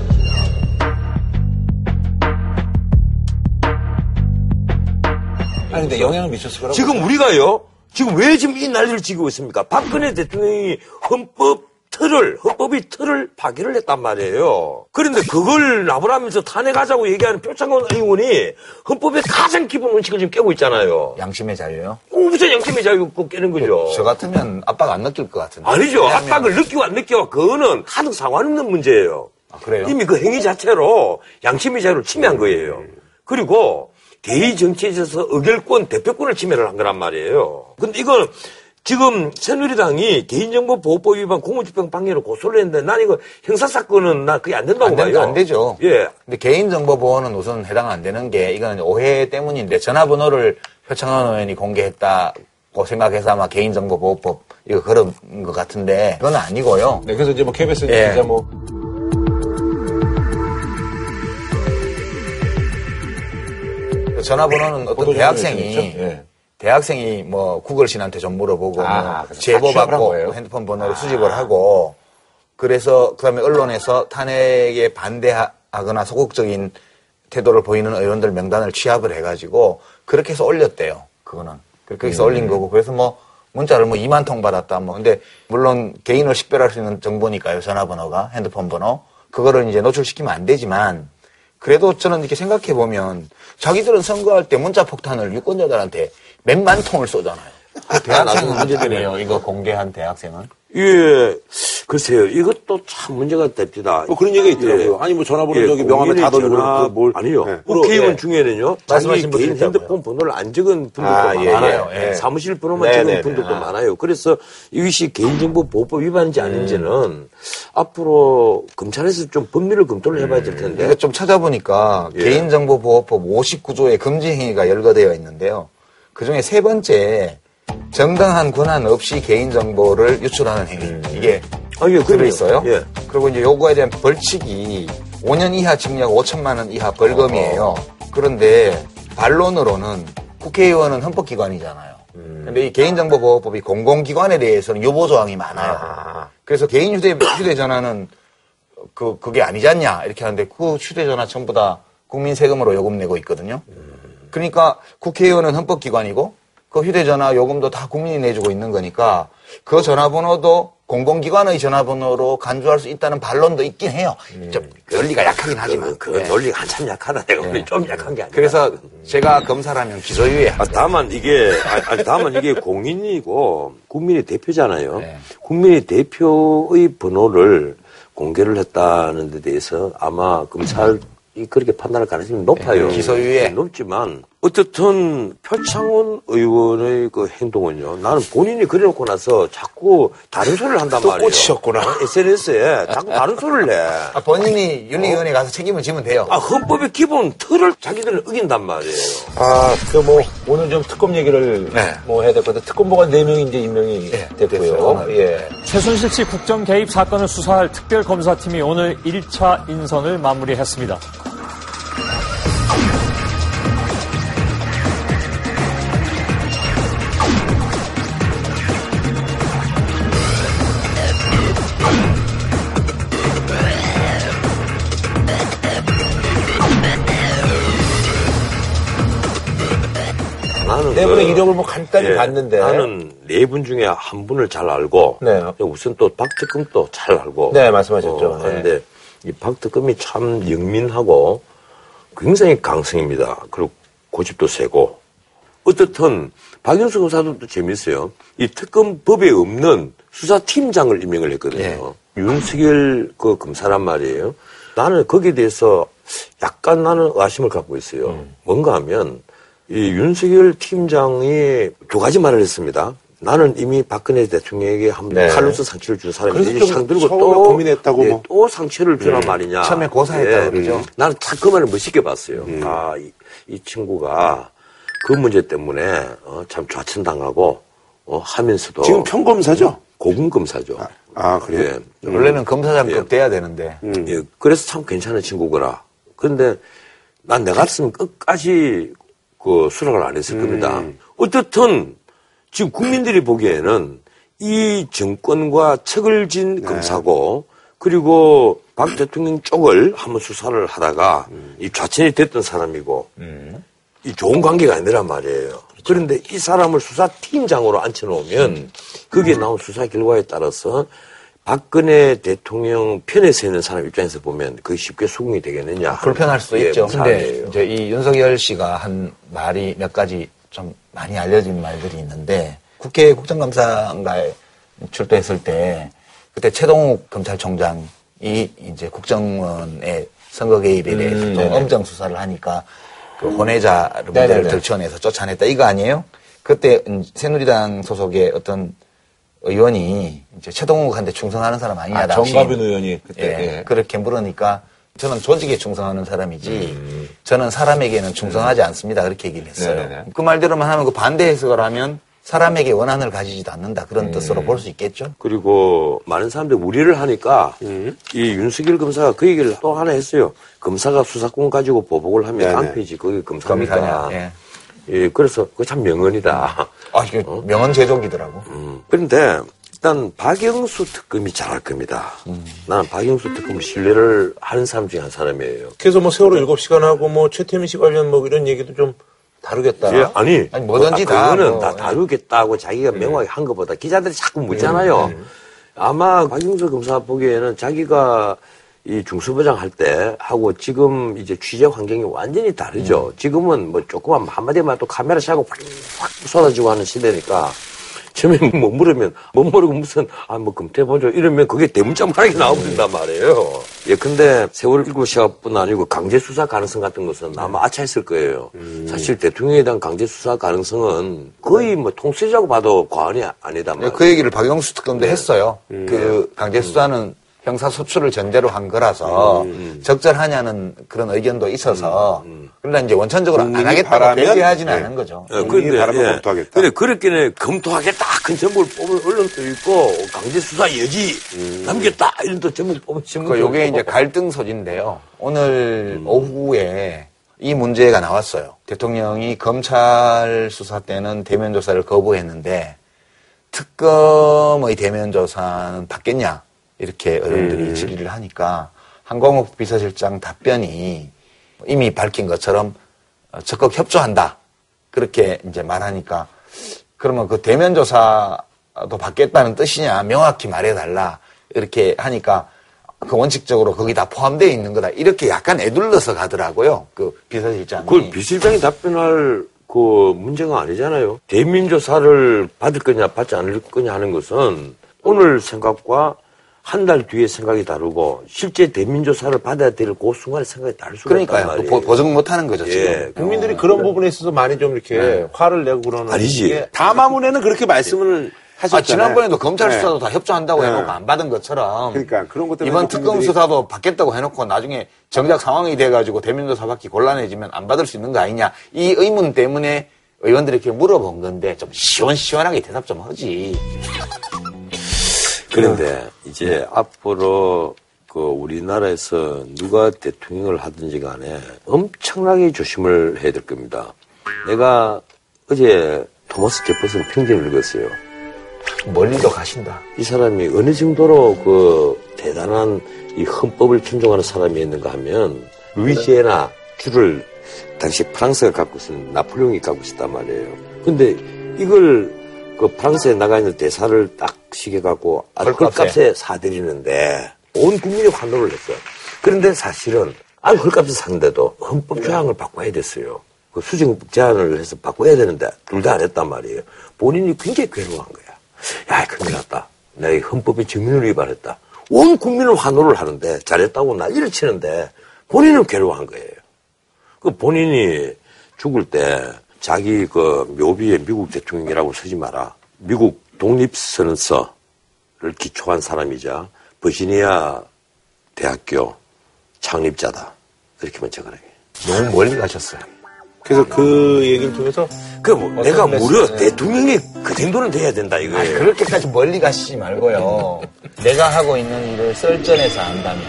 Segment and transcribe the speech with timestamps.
[5.71, 7.65] 아니 근데 영향을 미쳤을 거라고 지금 우리가요.
[7.93, 9.63] 지금 왜 지금 이 난리를 지고 있습니까?
[9.63, 10.77] 박근혜 대통령이
[11.09, 11.63] 헌법
[11.99, 14.85] 틀을 헌법이 틀을 파기를 했단 말이에요.
[14.91, 18.51] 그런데 그걸 나불하면서 탄핵하자고 얘기하는 표창원 의원이
[18.89, 21.15] 헌법의 가장 기본 원칙을 지금 깨고 있잖아요.
[21.17, 21.97] 양심의 자유요?
[22.11, 23.89] 무슨 양심의 자유 꼭 깨는 거죠.
[23.95, 25.69] 저 같으면 압박 안 느낄 것 같은데.
[25.69, 26.01] 아니죠.
[26.03, 29.29] 왜냐하면- 압박을 느끼고 안 느끼고 그거는 하등 상관없는 문제예요.
[29.51, 29.85] 아, 그래요?
[29.87, 32.83] 이미 그 행위 자체로 양심의 자유를 침해한 거예요.
[33.23, 33.91] 그리고
[34.21, 37.75] 대의 정치에 있어서 의결권, 대표권을 침해를 한 거란 말이에요.
[37.79, 38.27] 근데 이건
[38.89, 44.67] 지금 새누리당이 개인정보 보호법 위반 공무집행 방해로 고소를 했는데 난 이거 형사사건은 나 그게 안
[44.67, 45.21] 된다고 안, 된- 봐요.
[45.23, 45.75] 안 되죠.
[45.81, 46.07] 예.
[46.23, 52.85] 근데 개인정보 보호는 우선 해당 안 되는 게 이거는 오해 때문인데 전화번호를 표창원 의원이 공개했다고
[52.85, 55.11] 생각해서 아마 개인정보 보호법 이거 그런
[55.43, 57.01] 것 같은데 그건 아니고요.
[57.05, 58.13] 네, 그래서 이제 뭐 KBS 예.
[58.13, 58.47] 진짜 뭐
[64.23, 65.75] 전화번호는 어떤 대학생이?
[65.97, 66.23] 예.
[66.57, 70.33] 대학생이 뭐 구글 신한테 좀 물어보고 아, 뭐 제보 받고?
[70.33, 71.95] 핸드폰 번호를 수집을 하고
[72.55, 76.71] 그래서 그다음에 언론에서 탄핵에 반대하거나 소극적인
[77.29, 81.03] 태도를 보이는 의원들 명단을 취합을 해가지고 그렇게 해서 올렸대요.
[81.25, 81.53] 그거는
[81.85, 82.27] 그렇게 해서 음.
[82.27, 83.19] 올린 거고 그래서 뭐
[83.51, 88.69] 문자를 뭐 2만 통 받았다 뭐 근데 물론 개인을 식별할 수 있는 정보니까요 전화번호가 핸드폰
[88.69, 89.01] 번호
[89.31, 91.09] 그거를 이제 노출시키면 안 되지만
[91.59, 96.11] 그래도 저는 이렇게 생각해 보면 자기들은 선거할 때 문자 폭탄을 유권자들한테
[96.45, 97.55] 몇만 통을 쏘잖아요.
[97.87, 99.19] 그 대학생은 문제되네요.
[99.19, 100.47] 이거 공개한 대학생은.
[100.77, 101.37] 예.
[101.87, 102.25] 글쎄요.
[102.25, 104.03] 이것도 참 문제가 됩니다.
[104.07, 104.97] 뭐 그런 얘기가 있더라고요.
[104.97, 106.89] 아니, 뭐 전화번호 저기 명함에 다 그랬고.
[106.89, 107.45] 뭘 아니요.
[107.45, 107.57] 네.
[107.65, 108.15] 국회의원 예.
[108.15, 108.77] 중에는요.
[108.89, 109.57] 말씀하신 개인.
[109.57, 111.89] 핸드폰 번호를 안 적은 분들도 아, 예, 많아요.
[111.93, 112.13] 예, 예.
[112.13, 113.55] 사무실 번호만 네, 적은 네, 분들도 네.
[113.55, 113.59] 아.
[113.59, 113.95] 많아요.
[113.95, 114.37] 그래서
[114.71, 116.45] 이것이 개인정보보호법 위반인지 음.
[116.45, 117.29] 아닌지는
[117.73, 120.85] 앞으로 검찰에서 좀 법리를 검토를 해봐야 될 텐데.
[120.85, 122.23] 이거 좀 찾아보니까 예.
[122.23, 125.69] 개인정보보호법 59조의 금지 행위가 열거되어 있는데요.
[126.15, 127.39] 그 중에 세 번째
[127.91, 131.17] 정당한 권한 없이 개인 정보를 유출하는 행위.
[131.17, 131.41] 이게
[131.81, 132.03] 아, 예, 그럼요.
[132.05, 132.63] 들어 있어요.
[132.67, 132.85] 예.
[133.09, 134.87] 그리고 이제 요거에 대한 벌칙이
[135.23, 137.75] 5년 이하 징역 5천만 원 이하 벌금이에요.
[138.13, 138.81] 그런데
[139.17, 140.05] 반론으로는
[140.39, 141.95] 국회의원은 헌법기관이잖아요.
[142.13, 146.29] 근데 이 개인정보보호법이 공공기관에 대해서는 유보 조항이 많아요.
[146.45, 148.07] 그래서 개인 휴대, 휴대전화는
[148.93, 153.61] 그, 그게 아니지 않냐 이렇게 하는데 그 휴대전화 전부 다 국민 세금으로 요금 내고 있거든요.
[154.35, 156.33] 그러니까 국회의원은 헌법기관이고
[156.67, 159.29] 그 휴대전화 요금도 다 국민이 내주고 있는 거니까
[159.63, 164.13] 그 전화번호도 공공기관의 전화번호로 간주할 수 있다는 반론도 있긴 해요.
[164.51, 165.97] 좀 논리가 약하긴 하지만.
[165.97, 167.23] 그 논리가 한참 약하다.
[167.23, 168.35] 내가 보니 좀 약한 게 아니라.
[168.35, 168.71] 그래서
[169.05, 170.49] 제가 검사라면 기소유예.
[170.57, 171.53] 아, 다만 이게,
[171.87, 175.01] 아니, 다만 이게 공인이고 국민의 대표잖아요.
[175.43, 177.77] 국민의 대표의 번호를
[178.13, 180.99] 공개를 했다는 데 대해서 아마 검찰이
[181.49, 182.87] 그렇게 판단할 가능성이 높아요.
[182.87, 183.49] 네, 기소유예.
[183.49, 184.23] 높지만
[184.55, 187.97] 어떻든 표창원 의원의 그 행동은요.
[187.97, 191.25] 나는 본인이 그래놓고 나서 자꾸 다른 소리를 한단 또 말이에요.
[191.27, 191.79] 꽂히셨구나.
[191.79, 193.75] 어, SNS에 자꾸 다른 소리를 해.
[194.13, 196.27] 아, 본인이 윤리 위원회 가서 책임을 지면 돼요.
[196.29, 198.95] 아, 헌법의 기본 틀을 자기들은 어긴단 말이에요.
[199.37, 201.67] 아, 그 뭐, 오늘 좀 특검 얘기를
[202.05, 202.65] 뭐 해야 될 것 같아요.
[202.65, 205.05] 특검보가 4명이 이제 임명이 됐고요.
[205.09, 205.49] 예.
[205.63, 210.99] 최순실 씨 국정 개입 사건을 수사할 특별검사팀이 오늘 1차 인선을 마무리했습니다.
[230.95, 232.59] 네 분의 그- 이력을 뭐 간단히 예, 봤는데.
[232.59, 235.41] 나는 네 분 중에 한 분을 잘 알고 네.
[235.59, 238.25] 우선 또 박특검도 잘 알고 네, 말씀하셨죠.
[238.31, 238.81] 어, 하는데
[239.25, 241.41] 이 박특검이 참 영민하고
[242.17, 243.45] 굉장히 강성입니다.
[243.51, 243.71] 그리고
[244.09, 244.99] 고집도 세고
[245.65, 246.31] 어떻든
[246.63, 248.11] 박영수 검사도 또 재밌어요.
[248.37, 251.93] 이 특검 법에 없는 수사팀장을 임명을 했거든요.
[252.17, 254.33] 윤석열 그 검사란 말이에요.
[254.75, 255.85] 나는 거기에 대해서
[256.41, 258.25] 약간 나는 의심을 갖고 있어요.
[258.43, 259.21] 뭔가 하면
[259.67, 262.93] 이 윤석열 팀장이 두 가지 말을 했습니다.
[263.19, 265.27] 나는 이미 박근혜 대통령에게 한 네.
[265.29, 268.21] 칼로스 상처를 준 사람이 상 들고 처음에 또 고민했다고 예, 뭐.
[268.27, 269.25] 또 상처를 주란 네.
[269.27, 269.63] 말이냐.
[269.63, 270.81] 처음에 고사했다고 그러죠.
[270.95, 272.45] 나는 참그 말을 멋있게 봤어요.
[272.63, 273.11] 아, 이,
[273.47, 274.51] 이 친구가
[275.07, 277.61] 그 문제 때문에 어, 참 좌천당하고
[278.05, 279.79] 어, 하면서도 지금 평검사죠?
[279.97, 280.77] 고급 검사죠.
[281.15, 281.79] 아, 그래요?
[282.03, 282.09] 예.
[282.09, 283.07] 원래는 검사장급 예.
[283.07, 283.79] 돼야 되는데.
[284.07, 285.81] 예, 그래서 참 괜찮은 친구구나.
[286.15, 286.55] 그런데
[287.23, 288.93] 난 내가 같으면 끝까지
[289.45, 290.83] 그 수락을 안 했을 겁니다.
[291.17, 291.95] 어떻든
[292.51, 294.01] 지금 국민들이 보기에는
[294.39, 297.45] 이 정권과 척을 진 검사고
[297.77, 301.27] 그리고 박 대통령 쪽을 한번 수사를 하다가
[301.59, 303.09] 이 좌천이 됐던 사람이고
[304.03, 305.61] 이 좋은 관계가 아니란 말이에요.
[305.85, 308.71] 그런데 이 사람을 수사팀장으로 앉혀놓으면
[309.11, 310.87] 거기에 나온 수사 결과에 따라서
[311.45, 315.91] 박근혜 대통령 편에 서 있는 사람 입장에서 보면 그게 쉽게 수긍이 되겠느냐.
[315.91, 316.87] 아, 불편할 수도 예, 있죠.
[316.87, 317.47] 근데 사안이에요.
[317.47, 324.33] 이제 이 윤석열 씨가 한 말이 몇 가지 좀 많이 알려진 말들이 있는데 국회 국정감사인가에
[324.89, 325.91] 출두했을 때
[326.33, 327.85] 그때 최동욱 검찰총장이
[328.23, 331.55] 이제 국정원의 선거 개입에 음, 대해서 좀 네네.
[331.55, 332.63] 엄정 수사를 하니까
[333.19, 334.49] 그 혼외자 문제를 네네네.
[334.49, 336.03] 들춰내서 쫓아냈다 이거 아니에요?
[336.41, 338.73] 그때 음, 새누리당 소속의 어떤
[339.45, 342.07] 의원이 이제 최동욱한테 충성하는 사람 아니냐 아.
[342.07, 343.63] 정가빈 의원이 그때, 예, 예.
[343.63, 344.63] 그렇게 물으니까
[344.97, 347.09] 저는 조직에 충성하는 사람이지 음.
[347.23, 349.75] 저는 사람에게는 충성하지 않습니다 그렇게 얘기를 했어요.
[349.75, 350.05] 네네네.
[350.13, 354.67] 그 말대로만 하면 그 반대 해석을 하면 사람에게 원한을 가지지도 않는다 그런 뜻으로 볼 수
[354.69, 355.13] 있겠죠.
[355.19, 360.33] 그리고 많은 사람들이 우려를 하니까 이 윤석열 검사가 그 얘기를 또 하나 했어요.
[360.59, 362.51] 검사가 수사권 가지고 보복을 하면 네네.
[362.53, 363.75] 깡패지 그게 검사입니까?
[363.75, 364.31] 검사냐, 예.
[364.89, 366.67] 예, 그래서 그게 참 명언이다.
[366.95, 368.41] 아, 이게 명언 제독이더라고.
[368.47, 368.81] 음.
[368.89, 369.39] 그런데
[369.73, 372.13] 일단 박영수 특검이 잘할 겁니다.
[372.27, 372.43] 음.
[372.67, 375.69] 나는 박영수 특검을 신뢰를 하는 사람 중에 한 사람이에요.
[375.77, 378.93] 그래서 뭐 세월호 7시간 하고 뭐 최태민 씨 관련 뭐 이런 얘기도 좀
[379.41, 379.95] 다루겠다.
[379.95, 381.75] 예, 아니, 아니, 뭐든지 그- 다 그거는 뭐, 다 예.
[381.75, 385.11] 다루겠다고 자기가 명확히 한 것보다 기자들이 자꾸 묻잖아요.
[385.13, 385.25] 음,
[385.75, 388.37] 아마 박영수 검사 보기에는 자기가
[388.87, 393.07] 이 중수부장 할 때 하고 지금 이제 취재 환경이 완전히 다르죠.
[393.07, 393.13] 음.
[393.17, 395.59] 지금은 뭐 조그만 한마디만 또 카메라 샤고 확,
[395.99, 397.49] 확 쏟아지고 하는 시대니까
[398.13, 403.63] 처음에 뭐 물으면 못 모르고 무슨 아 뭐 금태보죠 이러면 그게 대문짝만하게 나와버린단 말이에요.
[403.89, 408.51] 예, 근데 세월 일곱 시간뿐 아니고 강제 수사 가능성 같은 것은 아마 아차했을 거예요.
[408.87, 413.91] 사실 대통령에 대한 강제 수사 가능성은 거의 뭐 통수자고 봐도 과언이 아니다 말이에요.
[413.93, 415.57] 그 얘기를 박영수 특검도 했어요.
[415.71, 415.85] 음.
[415.89, 417.13] 그 강제 수사는
[417.45, 422.25] 형사 소출을 전제로 한 거라서 음, 적절하냐는 그런 의견도 있어서
[422.59, 424.83] 그러나 이제 원천적으로 안 하겠다고 배제하지는 네.
[424.83, 425.27] 않은 거죠.
[425.31, 426.11] 예, 근데, 바라면 예.
[426.13, 426.49] 검토하겠다.
[426.51, 428.05] 근데 그렇게는 검토하겠다.
[428.25, 431.13] 큰 제목을 뽑은 언론도 있고, 강제 수사 여지
[431.63, 432.11] 남겼다.
[432.23, 434.99] 이런 또 제목 뽑은 그 요게 이제 갈등 소지인데요.
[435.19, 436.07] 오늘 음.
[436.07, 437.07] 오후에
[437.39, 438.55] 이 문제가 나왔어요.
[438.65, 442.77] 대통령이 검찰 수사 때는 대면 조사를 거부했는데
[443.51, 446.41] 특검의 대면 조사는 받겠냐
[446.77, 447.75] 이렇게 의원들이 음.
[447.75, 448.71] 질의를 하니까
[449.03, 451.09] 한광욱 비서실장 답변이
[451.67, 452.73] 이미 밝힌 것처럼
[453.31, 454.37] 어, 적극 협조한다.
[454.91, 456.27] 그렇게 이제 말하니까
[456.97, 460.03] 그러면 그 대면 조사도 받겠다는 뜻이냐?
[460.03, 461.19] 명확히 말해달라.
[461.53, 462.49] 이렇게 하니까
[462.99, 464.89] 그 원칙적으로 거기 다 포함되어 있는 거다.
[464.89, 466.87] 이렇게 약간 애둘러서 가더라고요.
[466.93, 467.85] 그 비서실장이.
[467.85, 471.19] 그걸 비실장이 답변할 그 문제가 아니잖아요.
[471.27, 476.15] 대민조사를 받을 거냐 받지 않을 거냐 하는 것은 오늘 생각과
[476.67, 481.57] 한 달 뒤에 생각이 다르고 실제 대민조사를 받아야 될 그 순간에 생각이 다를 수가 그러니까요.
[481.57, 482.71] 또 보- 보증 못하는 거죠, 예.
[482.71, 483.13] 지금.
[483.13, 485.27] 국민들이 그런 부분에 있어서 많이 좀 이렇게 네.
[485.31, 486.47] 화를 내고 그러는 아니지.
[486.49, 488.79] 게 다마문에는 그렇게 말씀을 하셨잖아요.
[488.79, 489.75] 아, 지난번에도 검찰 네.
[489.75, 490.69] 수사도 다 협조한다고 네.
[490.69, 491.93] 해놓고 안 받은 것처럼.
[491.93, 496.65] 그러니까 그런 것 때문에 이번 특검 국민들이- 수사도 받겠다고 해놓고 나중에 정작 상황이 돼가지고 대면조사
[496.65, 498.51] 받기 곤란해지면 안 받을 수 있는 거 아니냐.
[498.73, 499.87] 이 의문 때문에
[500.21, 503.55] 의원들이 이렇게 물어본 건데 좀 시원시원하게 대답 좀 하지.
[505.55, 507.75] 그런데 이제 앞으로
[508.07, 513.93] 그 우리나라에서 누가 대통령을 하든지 간에 엄청나게 조심을 해야 될 겁니다.
[514.47, 515.01] 내가
[515.49, 517.87] 어제 토마스 제퍼슨 평전을 읽었어요.
[518.93, 519.81] 멀리도 가신다.
[519.97, 522.81] 이 사람이 어느 정도로 그 대단한
[523.17, 525.45] 이 헌법을 존중하는 사람이었는가 하면
[525.75, 527.25] 루이지애나 주를
[527.79, 530.47] 당시 프랑스가 갖고 있었는 나폴레옹이 갖고 있었단 말이에요.
[530.85, 531.15] 근데
[531.57, 532.14] 이걸
[532.57, 536.13] 그 프랑스에 나가 있는 대사를 딱 시켜갖고 아주 헐값에.
[536.15, 538.77] 사들이는데 온 국민이 환호를 했어요.
[539.21, 543.21] 그런데 사실은 아주 헐값에 샀는데도 헌법 조항을 바꿔야 됐어요.
[543.51, 546.61] 그 수정 제안을 해서 바꿔야 되는데 둘 다 안 했단 말이에요.
[546.97, 548.25] 본인이 굉장히 괴로워한 거야.
[548.99, 549.67] 야, 큰일 났다.
[549.95, 551.57] 내가 이 헌법의 정면을 위반했다.
[551.89, 554.91] 온 국민을 환호를 하는데 잘했다고 난리를 치는데
[555.29, 556.29] 본인은 괴로워한 거예요.
[557.19, 558.11] 그 본인이
[558.57, 559.21] 죽을 때
[559.65, 562.53] 자기 그 묘비에 미국 대통령이라고 쓰지 마라.
[562.77, 564.51] 미국 독립선언서를
[565.39, 566.47] 기초한 사람이자
[566.81, 567.63] 버지니아
[568.35, 568.93] 대학교
[569.61, 570.31] 창립자다.
[570.77, 571.35] 그렇게만 적어라.
[571.87, 572.79] 너무 멀리 가셨어요.
[573.43, 574.87] 그래서 그 얘기를 통해서
[575.23, 578.59] 그 뭐, 내가 무려 대통령이 그 정도는 돼야 된다 이거예요.
[578.59, 580.61] 그렇게까지 멀리 가시지 말고요.
[580.97, 583.23] 내가 하고 있는 일을 썰전에서 한다면.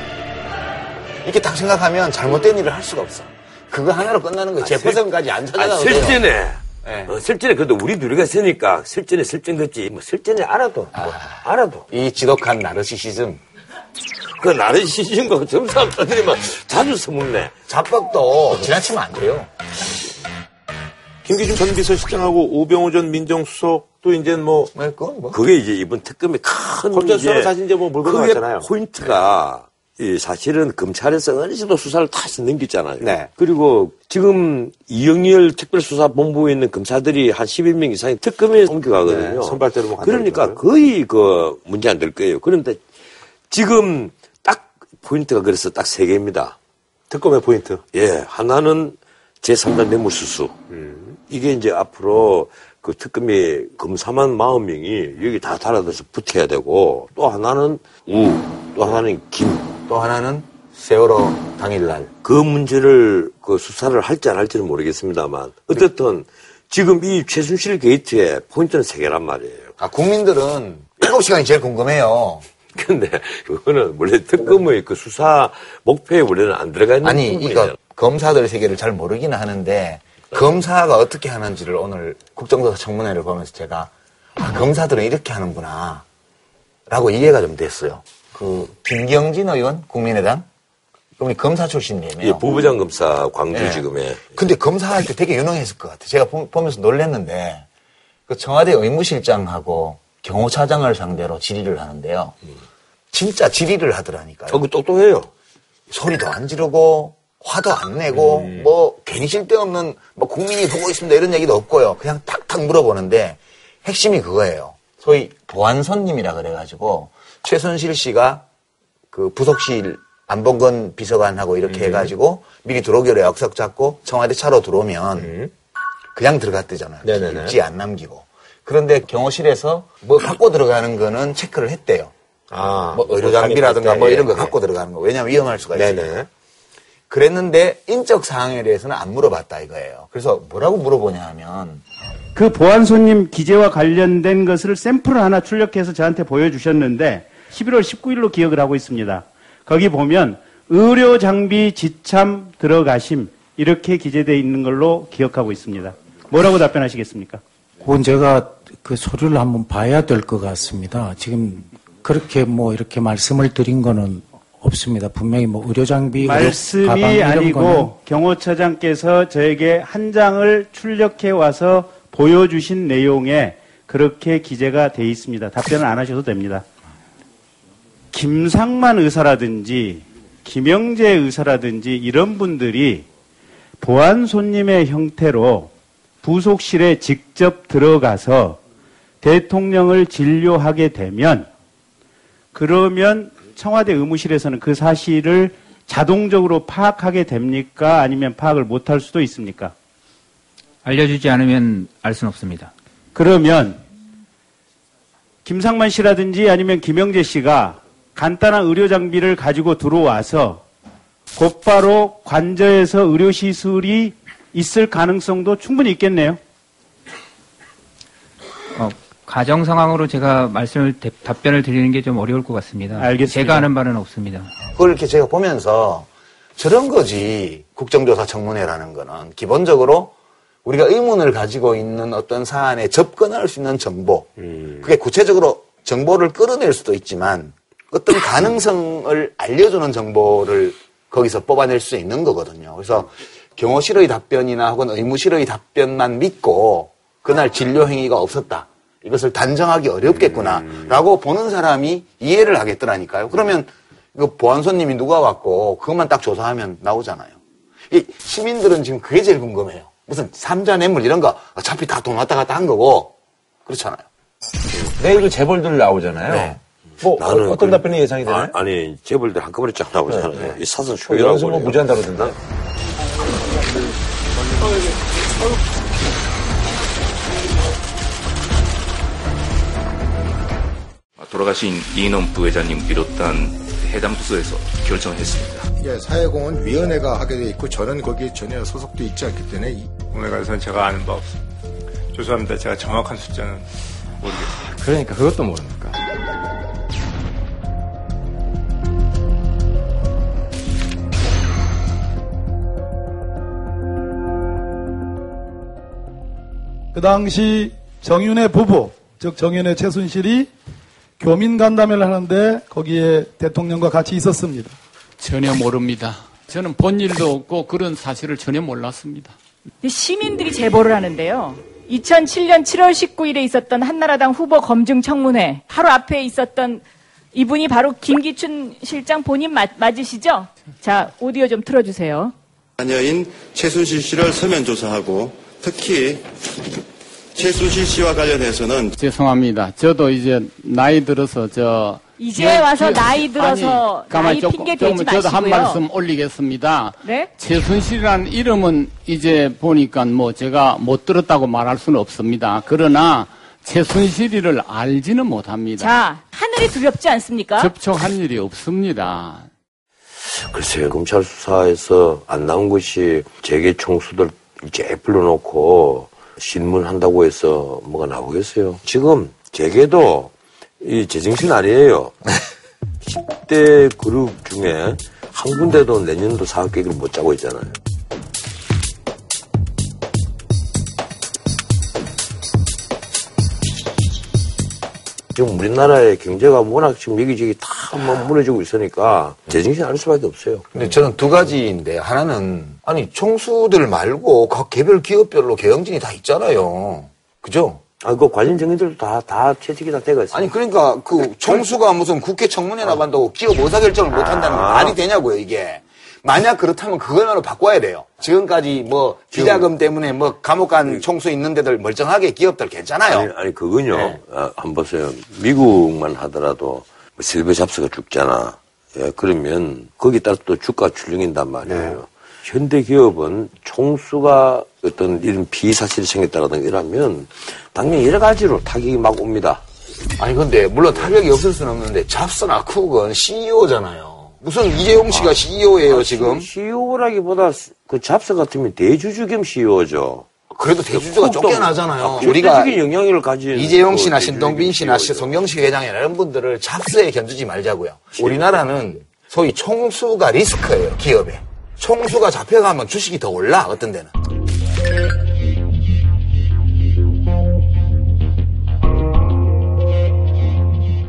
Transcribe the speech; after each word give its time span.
이렇게 1.25 1.41
딱 1.41 1.57
생각하면 1.57 2.13
잘못된 2.13 2.59
일을 2.59 2.75
할 2.75 2.83
수가 2.83 3.01
없어. 3.01 3.25
그거 3.71 3.93
하나로 3.93 4.21
끝나는 4.23 4.53
거예요. 4.55 4.65
제퍼선까지 4.67 5.31
안 5.31 5.43
아, 5.43 5.47
찾아가도 5.47 5.85
돼요. 5.85 5.95
실전에. 5.95 6.53
네. 6.85 7.07
어, 7.09 7.19
실전에 7.19 7.55
그래도 7.55 7.77
우리 7.83 7.99
둘이가 7.99 8.23
있으니까 8.23 8.83
실전에 8.85 9.25
실전 9.25 9.57
걷지. 9.57 9.91
뭐 9.91 10.01
실전에 10.01 10.43
알아도. 10.45 10.87
뭐 10.97 11.13
알아도. 11.45 11.85
이 11.93 12.11
지독한 12.13 12.59
나르시시즘. 12.61 13.39
그 14.41 14.55
시즌거 14.87 15.45
점수 15.47 15.75
떠들이면 15.75 16.37
자주 16.69 16.97
서먹네. 16.97 17.51
자뻑도 17.67 18.61
지나치면 18.61 19.03
안 19.03 19.13
돼요. 19.15 19.47
김기춘 21.25 21.57
전 21.57 21.75
비서실장하고 21.75 22.61
우병우 22.63 22.93
전 22.93 23.11
민정수석도 23.11 24.13
이제 24.13 24.37
뭐 24.37 24.69
그게 25.33 25.57
이제 25.57 25.73
이번 25.73 26.01
특검의 26.01 26.39
큰 26.41 26.93
검찰 26.93 27.19
수사로 27.19 27.41
이제 27.41 27.43
사실 27.43 27.65
이제 27.65 27.75
뭐 27.75 27.91
물건 27.91 28.15
나왔잖아요. 28.15 28.61
포인트가 28.69 29.66
이 29.99 30.19
사실은 30.19 30.73
검찰에서 30.77 31.41
어느 31.41 31.55
정도 31.55 31.75
수사를 31.77 32.07
다시 32.09 32.43
넘겼잖아요. 32.43 32.99
네. 33.01 33.29
그리고 33.35 33.93
지금 34.11 34.71
이영렬 34.89 35.53
특별수사본부에 35.53 36.53
있는 36.53 36.71
검사들이 36.71 37.31
한 37.31 37.47
11명 37.47 37.93
이상이 37.93 38.17
특검에 38.19 38.67
옮겨가거든요. 38.67 39.41
네, 39.41 39.47
선발대로 39.49 39.89
뭐 39.89 39.97
그러니까 39.99 40.53
거의 40.53 41.07
그 41.07 41.59
문제 41.65 41.89
안 41.89 41.99
될 41.99 42.11
거예요. 42.13 42.39
그런데 42.41 42.75
지금 43.49 44.11
딱 44.43 44.71
포인트가 45.01 45.41
그래서 45.41 45.71
딱 45.71 45.87
세 45.87 46.05
개입니다. 46.05 46.59
특검의 47.09 47.41
포인트. 47.41 47.79
예, 47.95 48.23
하나는 48.27 48.95
제3자 49.41 49.87
뇌물수수. 49.89 50.49
이게 51.31 51.53
이제 51.53 51.71
앞으로 51.71 52.51
그 52.83 52.93
특검이 52.93 53.77
검사만 53.79 54.37
40명이 54.37 55.25
여기 55.25 55.41
다 55.41 55.57
달아들어서 55.57 56.05
붙어야 56.13 56.47
되고 56.47 57.09
또 57.15 57.29
하나는 57.29 57.79
우, 58.07 58.31
또 58.77 58.85
하나는 58.85 59.19
김. 59.31 59.49
또 59.89 60.01
하나는 60.01 60.43
세월호 60.75 61.33
당일날. 61.59 62.09
그 62.23 62.33
문제를 62.33 63.31
그 63.41 63.57
수사를 63.59 63.99
할지 64.01 64.29
안 64.29 64.37
할지는 64.37 64.67
모르겠습니다만 64.67 65.53
어쨌든 65.69 66.25
지금 66.69 67.03
이 67.05 67.25
최순실 67.25 67.79
게이트의 67.79 68.41
포인트는 68.51 68.83
세 68.83 68.99
개란 68.99 69.25
말이에요. 69.25 69.59
아, 69.79 69.89
국민들은 69.89 70.77
7시간이 71.01 71.45
제일 71.47 71.61
궁금해요. 71.61 72.41
근데 72.77 73.09
그거는 73.47 73.95
원래 73.99 74.23
특검의 74.23 74.85
그 74.85 74.95
수사 74.95 75.51
목표에 75.85 76.21
원래는 76.21 76.53
안 76.53 76.73
들어가 76.73 76.97
있는 76.97 77.09
아니, 77.09 77.33
부분이에요. 77.33 77.51
이거 77.51 77.77
검사들 77.95 78.49
세계를 78.49 78.77
잘 78.77 78.93
모르기는 78.93 79.37
하는데 79.39 80.01
검사가 80.35 80.99
어떻게 80.99 81.31
하는지를 81.31 81.77
오늘 81.77 82.15
국정조사 82.35 82.77
청문회를 82.77 83.23
보면서 83.23 83.53
제가 83.53 83.89
아, 84.35 84.53
검사들은 84.53 85.05
이렇게 85.05 85.33
하는구나 85.33 86.05
라고 86.89 87.09
이해가 87.11 87.41
좀 87.41 87.57
됐어요. 87.57 88.03
그 88.37 88.71
김경진 88.85 89.49
의원 89.49 89.83
국민의당 89.89 90.45
그분이 91.17 91.39
검사 91.39 91.67
출신이에요. 91.67 92.13
예, 92.21 92.33
부부장 92.33 92.77
검사 92.77 93.27
광주지검에 93.33 94.09
예. 94.09 94.17
근데 94.35 94.55
검사할 94.55 95.07
때 95.07 95.15
되게 95.15 95.37
유능했을 95.37 95.79
것 95.79 95.89
같아요. 95.89 96.07
제가 96.07 96.27
보- 96.27 96.47
보면서 96.51 96.81
놀랐는데 96.83 97.65
그 98.27 98.37
청와대 98.37 98.73
의무실장하고 98.73 99.97
경호차장을 100.21 100.95
상대로 100.95 101.39
질의를 101.39 101.81
하는데요. 101.81 102.35
진짜 103.11 103.49
질의를 103.49 103.93
하더라니까요. 103.97 104.51
어, 104.53 104.59
그 104.59 104.69
똑똑해요. 104.69 105.23
소리도 105.91 106.27
안 106.29 106.47
지르고 106.47 107.15
화도 107.43 107.73
안 107.73 107.97
내고 107.97 108.41
뭐 108.63 108.99
괜히 109.07 109.27
쓸데없는 109.29 109.95
뭐 110.15 110.29
국민이 110.29 110.69
보고 110.69 110.91
있습니다 110.91 111.17
이런 111.17 111.33
얘기도 111.33 111.55
없고요. 111.55 111.97
그냥 111.99 112.21
탁탁 112.27 112.67
물어보는데 112.67 113.39
핵심이 113.87 114.21
그거예요. 114.21 114.75
소위 114.99 115.31
보안 115.47 115.83
손님이라 115.83 116.35
그래가지고 116.35 117.09
최순실 117.47 117.95
씨가 117.95 118.45
그 119.09 119.31
부속실 119.31 119.97
안봉건 120.27 120.97
비서관하고 120.97 121.57
이렇게 121.57 121.85
해가지고 121.85 122.43
미리 122.65 122.83
들어오기로 122.83 123.21
약속 123.21 123.55
잡고 123.55 124.01
청와대 124.03 124.35
차로 124.35 124.63
들어오면 124.63 125.53
그냥 126.17 126.39
들어갔대잖아요. 126.41 127.03
네네네. 127.05 127.41
일지 127.43 127.63
안 127.63 127.77
남기고. 127.77 128.25
그런데 128.65 128.99
경호실에서 128.99 129.87
뭐 130.01 130.19
갖고 130.19 130.51
들어가는 130.51 130.97
거는 130.97 131.35
체크를 131.35 131.71
했대요. 131.71 132.11
아, 132.51 132.95
뭐 132.97 133.07
의료 133.11 133.31
장비라든가 133.31 133.93
때, 133.93 133.99
뭐 133.99 134.09
예, 134.09 134.15
이런 134.15 134.27
거 134.27 134.33
예. 134.33 134.37
갖고 134.37 134.59
들어가는 134.59 134.93
거. 134.93 134.99
왜냐면 134.99 135.31
위험할 135.31 135.61
수가 135.61 135.77
있어요. 135.77 135.95
네네. 135.95 136.27
그랬는데 137.07 137.83
인적 137.87 138.25
사항에 138.25 138.65
대해서는 138.65 138.97
안 138.97 139.15
물어봤다 139.15 139.61
이거예요. 139.61 140.09
그래서 140.11 140.43
뭐라고 140.49 140.79
물어보냐 140.79 141.25
하면 141.29 141.81
그 142.35 142.51
보안 142.51 142.85
손님 142.85 143.31
기재와 143.31 143.71
관련된 143.71 144.45
것을 144.45 144.75
샘플을 144.75 145.21
하나 145.23 145.41
출력해서 145.41 145.93
저한테 145.93 146.25
보여주셨는데 146.25 147.36
11월 147.53 147.81
19일로 147.81 148.33
기억을 148.33 148.61
하고 148.61 148.75
있습니다. 148.75 149.25
거기 149.65 149.89
보면 149.89 150.39
의료 150.69 151.19
장비 151.19 151.73
지참 151.73 152.53
들어가심 152.59 153.29
이렇게 153.57 153.97
기재되어 153.97 154.35
있는 154.35 154.63
걸로 154.63 155.09
기억하고 155.13 155.53
있습니다. 155.53 155.93
뭐라고 156.31 156.59
답변하시겠습니까? 156.59 157.39
그건 157.81 158.03
제가 158.03 158.51
그 158.83 158.97
서류를 158.97 159.39
한번 159.39 159.67
봐야 159.69 160.05
될 160.05 160.23
것 160.23 160.41
같습니다. 160.41 161.15
지금 161.17 161.63
그렇게 162.03 162.45
뭐 162.45 162.75
이렇게 162.75 163.01
말씀을 163.01 163.55
드린 163.55 163.81
거는 163.83 164.23
없습니다. 164.61 165.09
분명히 165.09 165.47
뭐 165.47 165.65
의료 165.67 165.85
장비, 165.85 166.27
말씀이 166.27 166.87
가방 166.87 167.23
아니고 167.23 167.61
거는 167.61 167.91
경호처장께서 168.05 169.29
저에게 169.29 169.79
한 169.79 170.13
장을 170.13 170.67
출력해 170.73 171.31
와서 171.31 171.93
보여주신 172.11 172.89
내용에 172.89 173.57
그렇게 173.87 174.41
기재가 174.41 174.93
돼 174.93 175.07
있습니다. 175.09 175.51
답변을 175.51 175.87
안 175.87 175.99
하셔도 175.99 176.23
됩니다. 176.23 176.65
김상만 178.17 178.99
의사라든지 178.99 180.01
김영재 180.45 181.07
의사라든지 181.07 181.97
이런 181.97 182.39
분들이 182.39 183.05
보안 183.83 184.25
손님의 184.25 184.87
형태로 184.87 185.71
부속실에 186.23 186.99
직접 186.99 187.69
들어가서 187.69 188.59
대통령을 189.21 190.07
진료하게 190.07 190.89
되면 190.89 191.47
그러면 192.53 193.31
청와대 193.55 193.93
의무실에서는 193.93 194.61
그 194.61 194.75
사실을 194.75 195.55
자동적으로 195.87 196.65
파악하게 196.65 197.25
됩니까? 197.25 198.01
아니면 198.01 198.35
파악을 198.35 198.65
못할 198.65 198.99
수도 198.99 199.21
있습니까? 199.21 199.75
알려주지 200.85 201.29
않으면 201.29 201.87
알 202.01 202.15
수는 202.15 202.31
없습니다. 202.31 202.73
그러면 203.13 203.77
김상만 205.45 205.91
씨라든지 205.91 206.49
아니면 206.49 206.81
김영재 206.81 207.23
씨가 207.23 207.83
간단한 208.17 208.65
의료 208.67 208.89
장비를 208.89 209.37
가지고 209.37 209.77
들어와서 209.79 210.65
곧바로 211.39 212.21
관저에서 212.25 213.01
의료 213.03 213.31
시술이 213.31 214.15
있을 214.55 214.89
가능성도 214.89 215.57
충분히 215.57 215.91
있겠네요. 215.93 216.39
어, 218.79 218.89
가정 219.27 219.65
상황으로 219.65 220.07
제가 220.07 220.49
말씀을 220.49 220.99
대- 220.99 221.11
답변을 221.25 221.63
드리는 221.63 221.91
게 221.93 222.01
좀 222.03 222.17
어려울 222.19 222.43
것 222.43 222.55
같습니다. 222.55 222.99
알겠습니다. 223.01 223.33
제가 223.43 223.57
아는 223.57 223.75
바는 223.75 223.97
없습니다. 223.97 224.43
그걸 224.73 224.91
이렇게 224.91 225.07
제가 225.07 225.27
보면서 225.27 226.07
저런 226.57 226.89
거지 226.89 227.65
국정조사 227.75 228.25
청문회라는 228.25 228.95
거는 228.95 229.33
기본적으로 229.35 230.15
우리가 230.65 230.85
의문을 230.87 231.33
가지고 231.33 231.75
있는 231.77 232.15
어떤 232.15 232.45
사안에 232.47 232.89
접근할 232.89 233.47
수 233.47 233.61
있는 233.61 233.77
정보 233.79 234.27
그게 234.35 234.97
구체적으로 234.97 235.65
정보를 235.85 236.31
끌어낼 236.31 236.73
수도 236.73 236.95
있지만 236.95 237.53
어떤 237.93 238.19
가능성을 238.19 239.35
알려주는 239.37 239.93
정보를 239.93 240.75
거기서 241.11 241.41
뽑아낼 241.41 241.81
수 241.81 241.97
있는 241.97 242.25
거거든요. 242.25 242.75
그래서 242.75 243.09
경호실의 243.57 244.09
답변이나 244.09 244.71
혹은 244.71 244.91
의무실의 244.91 245.47
답변만 245.47 246.19
믿고 246.19 246.91
그날 247.23 247.51
진료 247.51 247.89
행위가 247.89 248.17
없었다. 248.19 248.67
이것을 249.05 249.33
단정하기 249.33 249.89
어렵겠구나라고 249.89 251.21
보는 251.21 251.49
사람이 251.51 252.05
이해를 252.19 252.59
하겠더라니까요. 252.59 253.29
그러면 253.31 253.67
이거 254.17 254.33
보안소님이 254.37 254.97
누가 254.97 255.21
왔고 255.21 255.79
그것만 255.79 256.09
딱 256.09 256.21
조사하면 256.21 256.79
나오잖아요. 256.81 257.31
이 257.93 258.05
시민들은 258.19 258.83
지금 258.83 259.01
그게 259.01 259.23
제일 259.23 259.39
궁금해요. 259.39 259.85
무슨 260.07 260.29
삼자 260.33 260.77
뇌물 260.77 261.05
이런 261.05 261.21
거 261.21 261.37
어차피 261.55 261.87
다 261.87 262.01
돈 262.01 262.17
왔다 262.17 262.35
갔다 262.35 262.57
한 262.57 262.67
거고 262.67 263.15
그렇잖아요. 263.65 263.99
내일 265.03 265.21
그 265.21 265.31
재벌들 265.31 265.79
나오잖아요. 265.79 266.57
뭐 267.03 267.17
어, 267.17 267.29
나는 267.29 267.49
어떤 267.51 267.69
그- 267.69 267.77
답변이 267.77 267.99
예상이 268.01 268.25
되나요? 268.25 268.49
아, 268.53 268.63
니 268.63 268.97
재벌들 269.05 269.43
한꺼번에 269.45 269.73
쫙 269.73 269.89
나오잖아요. 269.93 270.33
네, 270.33 270.39
네. 270.49 270.55
이 270.61 270.65
사선 270.65 270.95
어, 270.95 270.97
뭐 271.09 271.37
그래요. 271.39 271.59
무제한 271.59 271.87
다루던데. 271.87 272.33
돌아가신 281.31 281.75
이인원 281.97 282.33
부회장님 282.33 282.87
비롯한 282.87 283.35
해당 283.91 284.15
부서에서 284.15 284.57
결정했습니다. 284.87 285.85
예, 285.85 285.99
사회공헌 285.99 286.65
위원회가 286.65 287.19
하게 287.21 287.37
돼 287.37 287.45
있고 287.51 287.69
저는 287.69 288.01
거기에 288.03 288.33
전혀 288.33 288.65
소속돼 288.65 289.05
있지 289.05 289.25
않기 289.27 289.51
때문에 289.51 289.73
이- 289.73 289.89
오늘 290.15 290.31
가서는 290.31 290.61
제가 290.61 290.87
아는 290.87 291.05
바 291.05 291.15
없습니다. 291.15 291.47
죄송합니다. 292.17 292.57
제가 292.59 292.77
정확한 292.77 293.17
숫자는 293.17 293.59
모르겠습니다. 294.27 294.77
그러니까 294.85 295.15
그것도 295.15 295.45
모릅니까? 295.45 295.93
그 306.95 307.01
당시 307.01 307.73
정윤의 308.01 308.53
부부, 308.53 308.91
즉 309.19 309.37
정윤의 309.37 309.77
최순실이 309.77 310.49
교민 311.21 311.57
간담회를 311.57 312.05
하는데 312.05 312.61
거기에 312.69 313.25
대통령과 313.39 313.91
같이 313.91 314.17
있었습니다. 314.17 314.71
전혀 315.19 315.55
모릅니다. 315.55 316.17
저는 316.47 316.75
본 316.75 317.01
일도 317.01 317.33
없고 317.33 317.67
그런 317.67 317.95
사실을 317.95 318.37
전혀 318.37 318.61
몰랐습니다. 318.61 319.33
시민들이 319.87 320.53
제보를 320.53 320.95
하는데요. 320.95 321.57
2007년 321.91 322.63
7월 322.65 322.91
19일에 322.93 323.39
있었던 323.45 323.83
한나라당 323.83 324.33
후보 324.33 324.61
검증 324.61 325.03
청문회 325.03 325.63
하루 325.67 325.89
앞에 325.89 326.23
있었던 326.25 326.81
이분이 327.33 327.69
바로 327.69 327.95
김기춘 328.01 328.75
실장 328.83 329.23
본인 329.23 329.53
맞, 329.53 329.71
맞으시죠? 329.77 330.47
자, 330.81 331.13
오디오 331.21 331.47
좀 331.47 331.63
틀어주세요. 331.63 332.33
자녀인 332.79 333.27
최순실 333.53 334.01
씨를 334.01 334.33
서면 334.33 334.65
조사하고 334.65 335.33
특히 335.61 336.19
최순실 337.35 337.85
씨와 337.85 338.15
관련해서는 338.15 338.93
죄송합니다. 338.93 339.73
저도 339.77 340.11
이제 340.11 340.41
나이 340.63 341.05
들어서 341.05 341.47
저 341.47 342.01
이제 342.19 342.59
와서 342.59 342.91
나이 342.91 343.31
들어서 343.31 343.99
아니, 344.01 344.09
가만히 344.09 344.35
나이 344.35 344.41
조금, 344.41 344.57
핑계 344.65 344.77
조금 344.77 344.97
대지 345.05 345.11
저도 345.11 345.29
한 345.29 345.43
마시고요. 345.43 345.63
말씀 345.63 345.91
올리겠습니다. 345.91 346.93
네? 347.03 347.29
최순실이라는 347.37 348.33
이름은 348.33 348.91
이제 349.07 349.55
보니까 349.61 350.05
뭐 350.07 350.33
제가 350.33 350.79
못 350.81 351.05
들었다고 351.05 351.47
말할 351.47 351.79
수는 351.79 352.01
없습니다. 352.01 352.63
그러나 352.67 353.27
최순실이를 353.65 354.63
알지는 354.67 355.27
못합니다. 355.27 355.83
자, 355.83 356.23
하늘이 356.31 356.69
두렵지 356.69 357.09
않습니까? 357.09 357.61
접촉한 357.61 358.13
일이 358.13 358.39
없습니다. 358.39 359.43
글쎄요, 360.53 360.89
검찰 360.89 361.23
수사에서 361.23 362.23
안 362.27 362.47
나온 362.47 362.69
것이 362.69 363.23
재계 363.43 363.73
총수들 363.75 364.31
이제 364.67 364.95
불러놓고 365.03 366.09
신문한다고 366.39 367.25
해서 367.25 367.81
뭐가 367.85 368.07
나오겠어요. 368.07 368.79
지금 368.85 369.31
재계도 369.53 370.31
이 370.81 371.07
제정신 371.07 371.51
아니에요. 371.53 372.11
10대 373.01 373.97
그룹 373.99 374.31
중에 374.49 374.73
한 375.33 375.59
군데도 375.59 376.01
내년도 376.01 376.45
사업 376.45 376.73
계획을 376.73 376.93
못 376.95 377.13
짜고 377.13 377.33
있잖아요. 377.35 377.63
지금 385.35 385.59
우리나라의 385.59 386.19
경제가 386.19 386.61
워낙 386.61 386.99
지금 386.99 387.21
여기저기 387.21 387.55
다 387.61 387.77
뭐 387.97 388.15
무너지고 388.25 388.61
있으니까 388.63 389.35
제정신 389.49 389.85
아닐 389.85 389.97
수밖에 389.97 390.27
없어요. 390.27 390.61
근데 390.73 390.89
저는 390.91 391.17
두 391.17 391.29
가지인데 391.31 391.99
하나는 391.99 392.79
아니 392.85 393.09
총수들 393.11 393.87
말고 393.87 394.49
각 394.49 394.71
개별 394.71 395.01
기업별로 395.03 395.57
경영진이 395.57 395.99
다 396.01 396.13
있잖아요. 396.13 397.05
그죠? 397.41 397.81
아, 398.05 398.15
그 398.15 398.29
관련 398.29 398.59
정인들도 398.59 398.99
다, 398.99 399.21
다 399.21 399.55
채찍이 399.59 399.91
다 399.91 400.01
돼가 400.01 400.23
있어요. 400.25 400.37
아니 400.37 400.51
그러니까 400.51 401.01
그 401.03 401.33
총수가 401.39 401.95
무슨 401.95 402.21
국회 402.21 402.47
청문회 402.47 402.85
나간다고 402.85 403.33
기업 403.33 403.59
의사결정을 403.59 404.11
못 404.11 404.19
한다는 404.19 404.57
건 404.57 404.67
아. 404.67 404.73
말이 404.75 404.95
되냐고요 404.95 405.39
이게. 405.39 405.81
만약 406.23 406.59
그렇다면 406.59 406.99
그걸로 406.99 407.41
바꿔야 407.41 407.81
돼요. 407.81 408.05
지금까지 408.21 408.85
뭐 408.89 409.19
비자금 409.31 409.79
때문에 409.79 410.13
뭐 410.13 410.41
감옥 410.43 410.69
간 410.69 411.01
총수 411.01 411.31
있는 411.31 411.55
데들 411.55 411.79
멀쩡하게 411.79 412.33
기업들 412.33 412.69
괜찮아요. 412.69 413.19
아니, 413.21 413.33
아니 413.37 413.55
그건요. 413.55 413.97
네. 413.97 414.21
아, 414.33 414.51
한번 414.57 414.75
보세요. 414.85 415.09
미국만 415.41 416.17
하더라도 416.17 416.67
뭐 416.67 417.23
실버 417.23 417.55
잡스가 417.55 417.89
죽잖아. 417.95 418.59
예, 418.99 419.13
그러면 419.15 419.89
거기 419.97 420.19
따라 420.21 420.37
또 420.45 420.57
주가 420.57 420.89
출렁인단 420.91 421.51
말이에요. 421.51 421.81
네. 421.81 421.97
현대 422.47 422.81
기업은 422.81 423.49
총수가 423.65 424.63
어떤 424.85 425.21
이런 425.25 425.45
비사실이 425.51 426.07
생겼다라든가 426.07 426.65
이러면 426.65 427.27
당연히 427.73 428.07
여러 428.07 428.21
가지로 428.21 428.61
타격이 428.63 428.97
막 428.99 429.21
옵니다. 429.21 429.61
아니 430.21 430.33
근데 430.33 430.69
물론 430.69 430.95
타격이 430.95 431.29
없을 431.29 431.53
수는 431.53 431.73
없는데 431.73 432.07
잡스나 432.07 432.63
쿡은 432.63 433.13
CEO잖아요. 433.15 434.31
무슨 434.39 434.65
이재용 434.79 435.11
씨가 435.11 435.35
CEO예요 435.35 436.05
지금? 436.05 436.39
CEO라기보다 436.39 437.51
그 437.89 438.01
잡스 438.01 438.33
같으면 438.37 438.73
대주주 438.77 439.27
겸 439.27 439.43
CEO죠. 439.43 440.25
그래도 440.57 440.85
대주주가 440.85 441.29
쫓겨나잖아요. 441.33 442.05
아, 442.05 442.21
우리가 442.25 442.79
영향력을 442.79 443.23
가진 443.23 443.59
이재용 443.59 443.97
씨나 443.97 444.21
그 444.21 444.25
신동빈 444.25 444.71
씨나 444.71 444.99
송경식 444.99 445.59
회장이나 445.59 445.99
이런 445.99 446.17
분들을 446.17 446.61
잡스에 446.61 447.11
견주지 447.11 447.45
말자고요. 447.45 447.91
우리나라는 448.23 449.01
소위 449.27 449.53
총수가 449.53 450.31
리스크예요 450.31 450.97
기업에. 450.97 451.41
총수가 451.79 452.31
잡혀가면 452.31 452.89
주식이 452.89 453.19
더 453.19 453.29
올라 453.29 453.67
어떤 453.69 453.93
데는. 453.93 454.11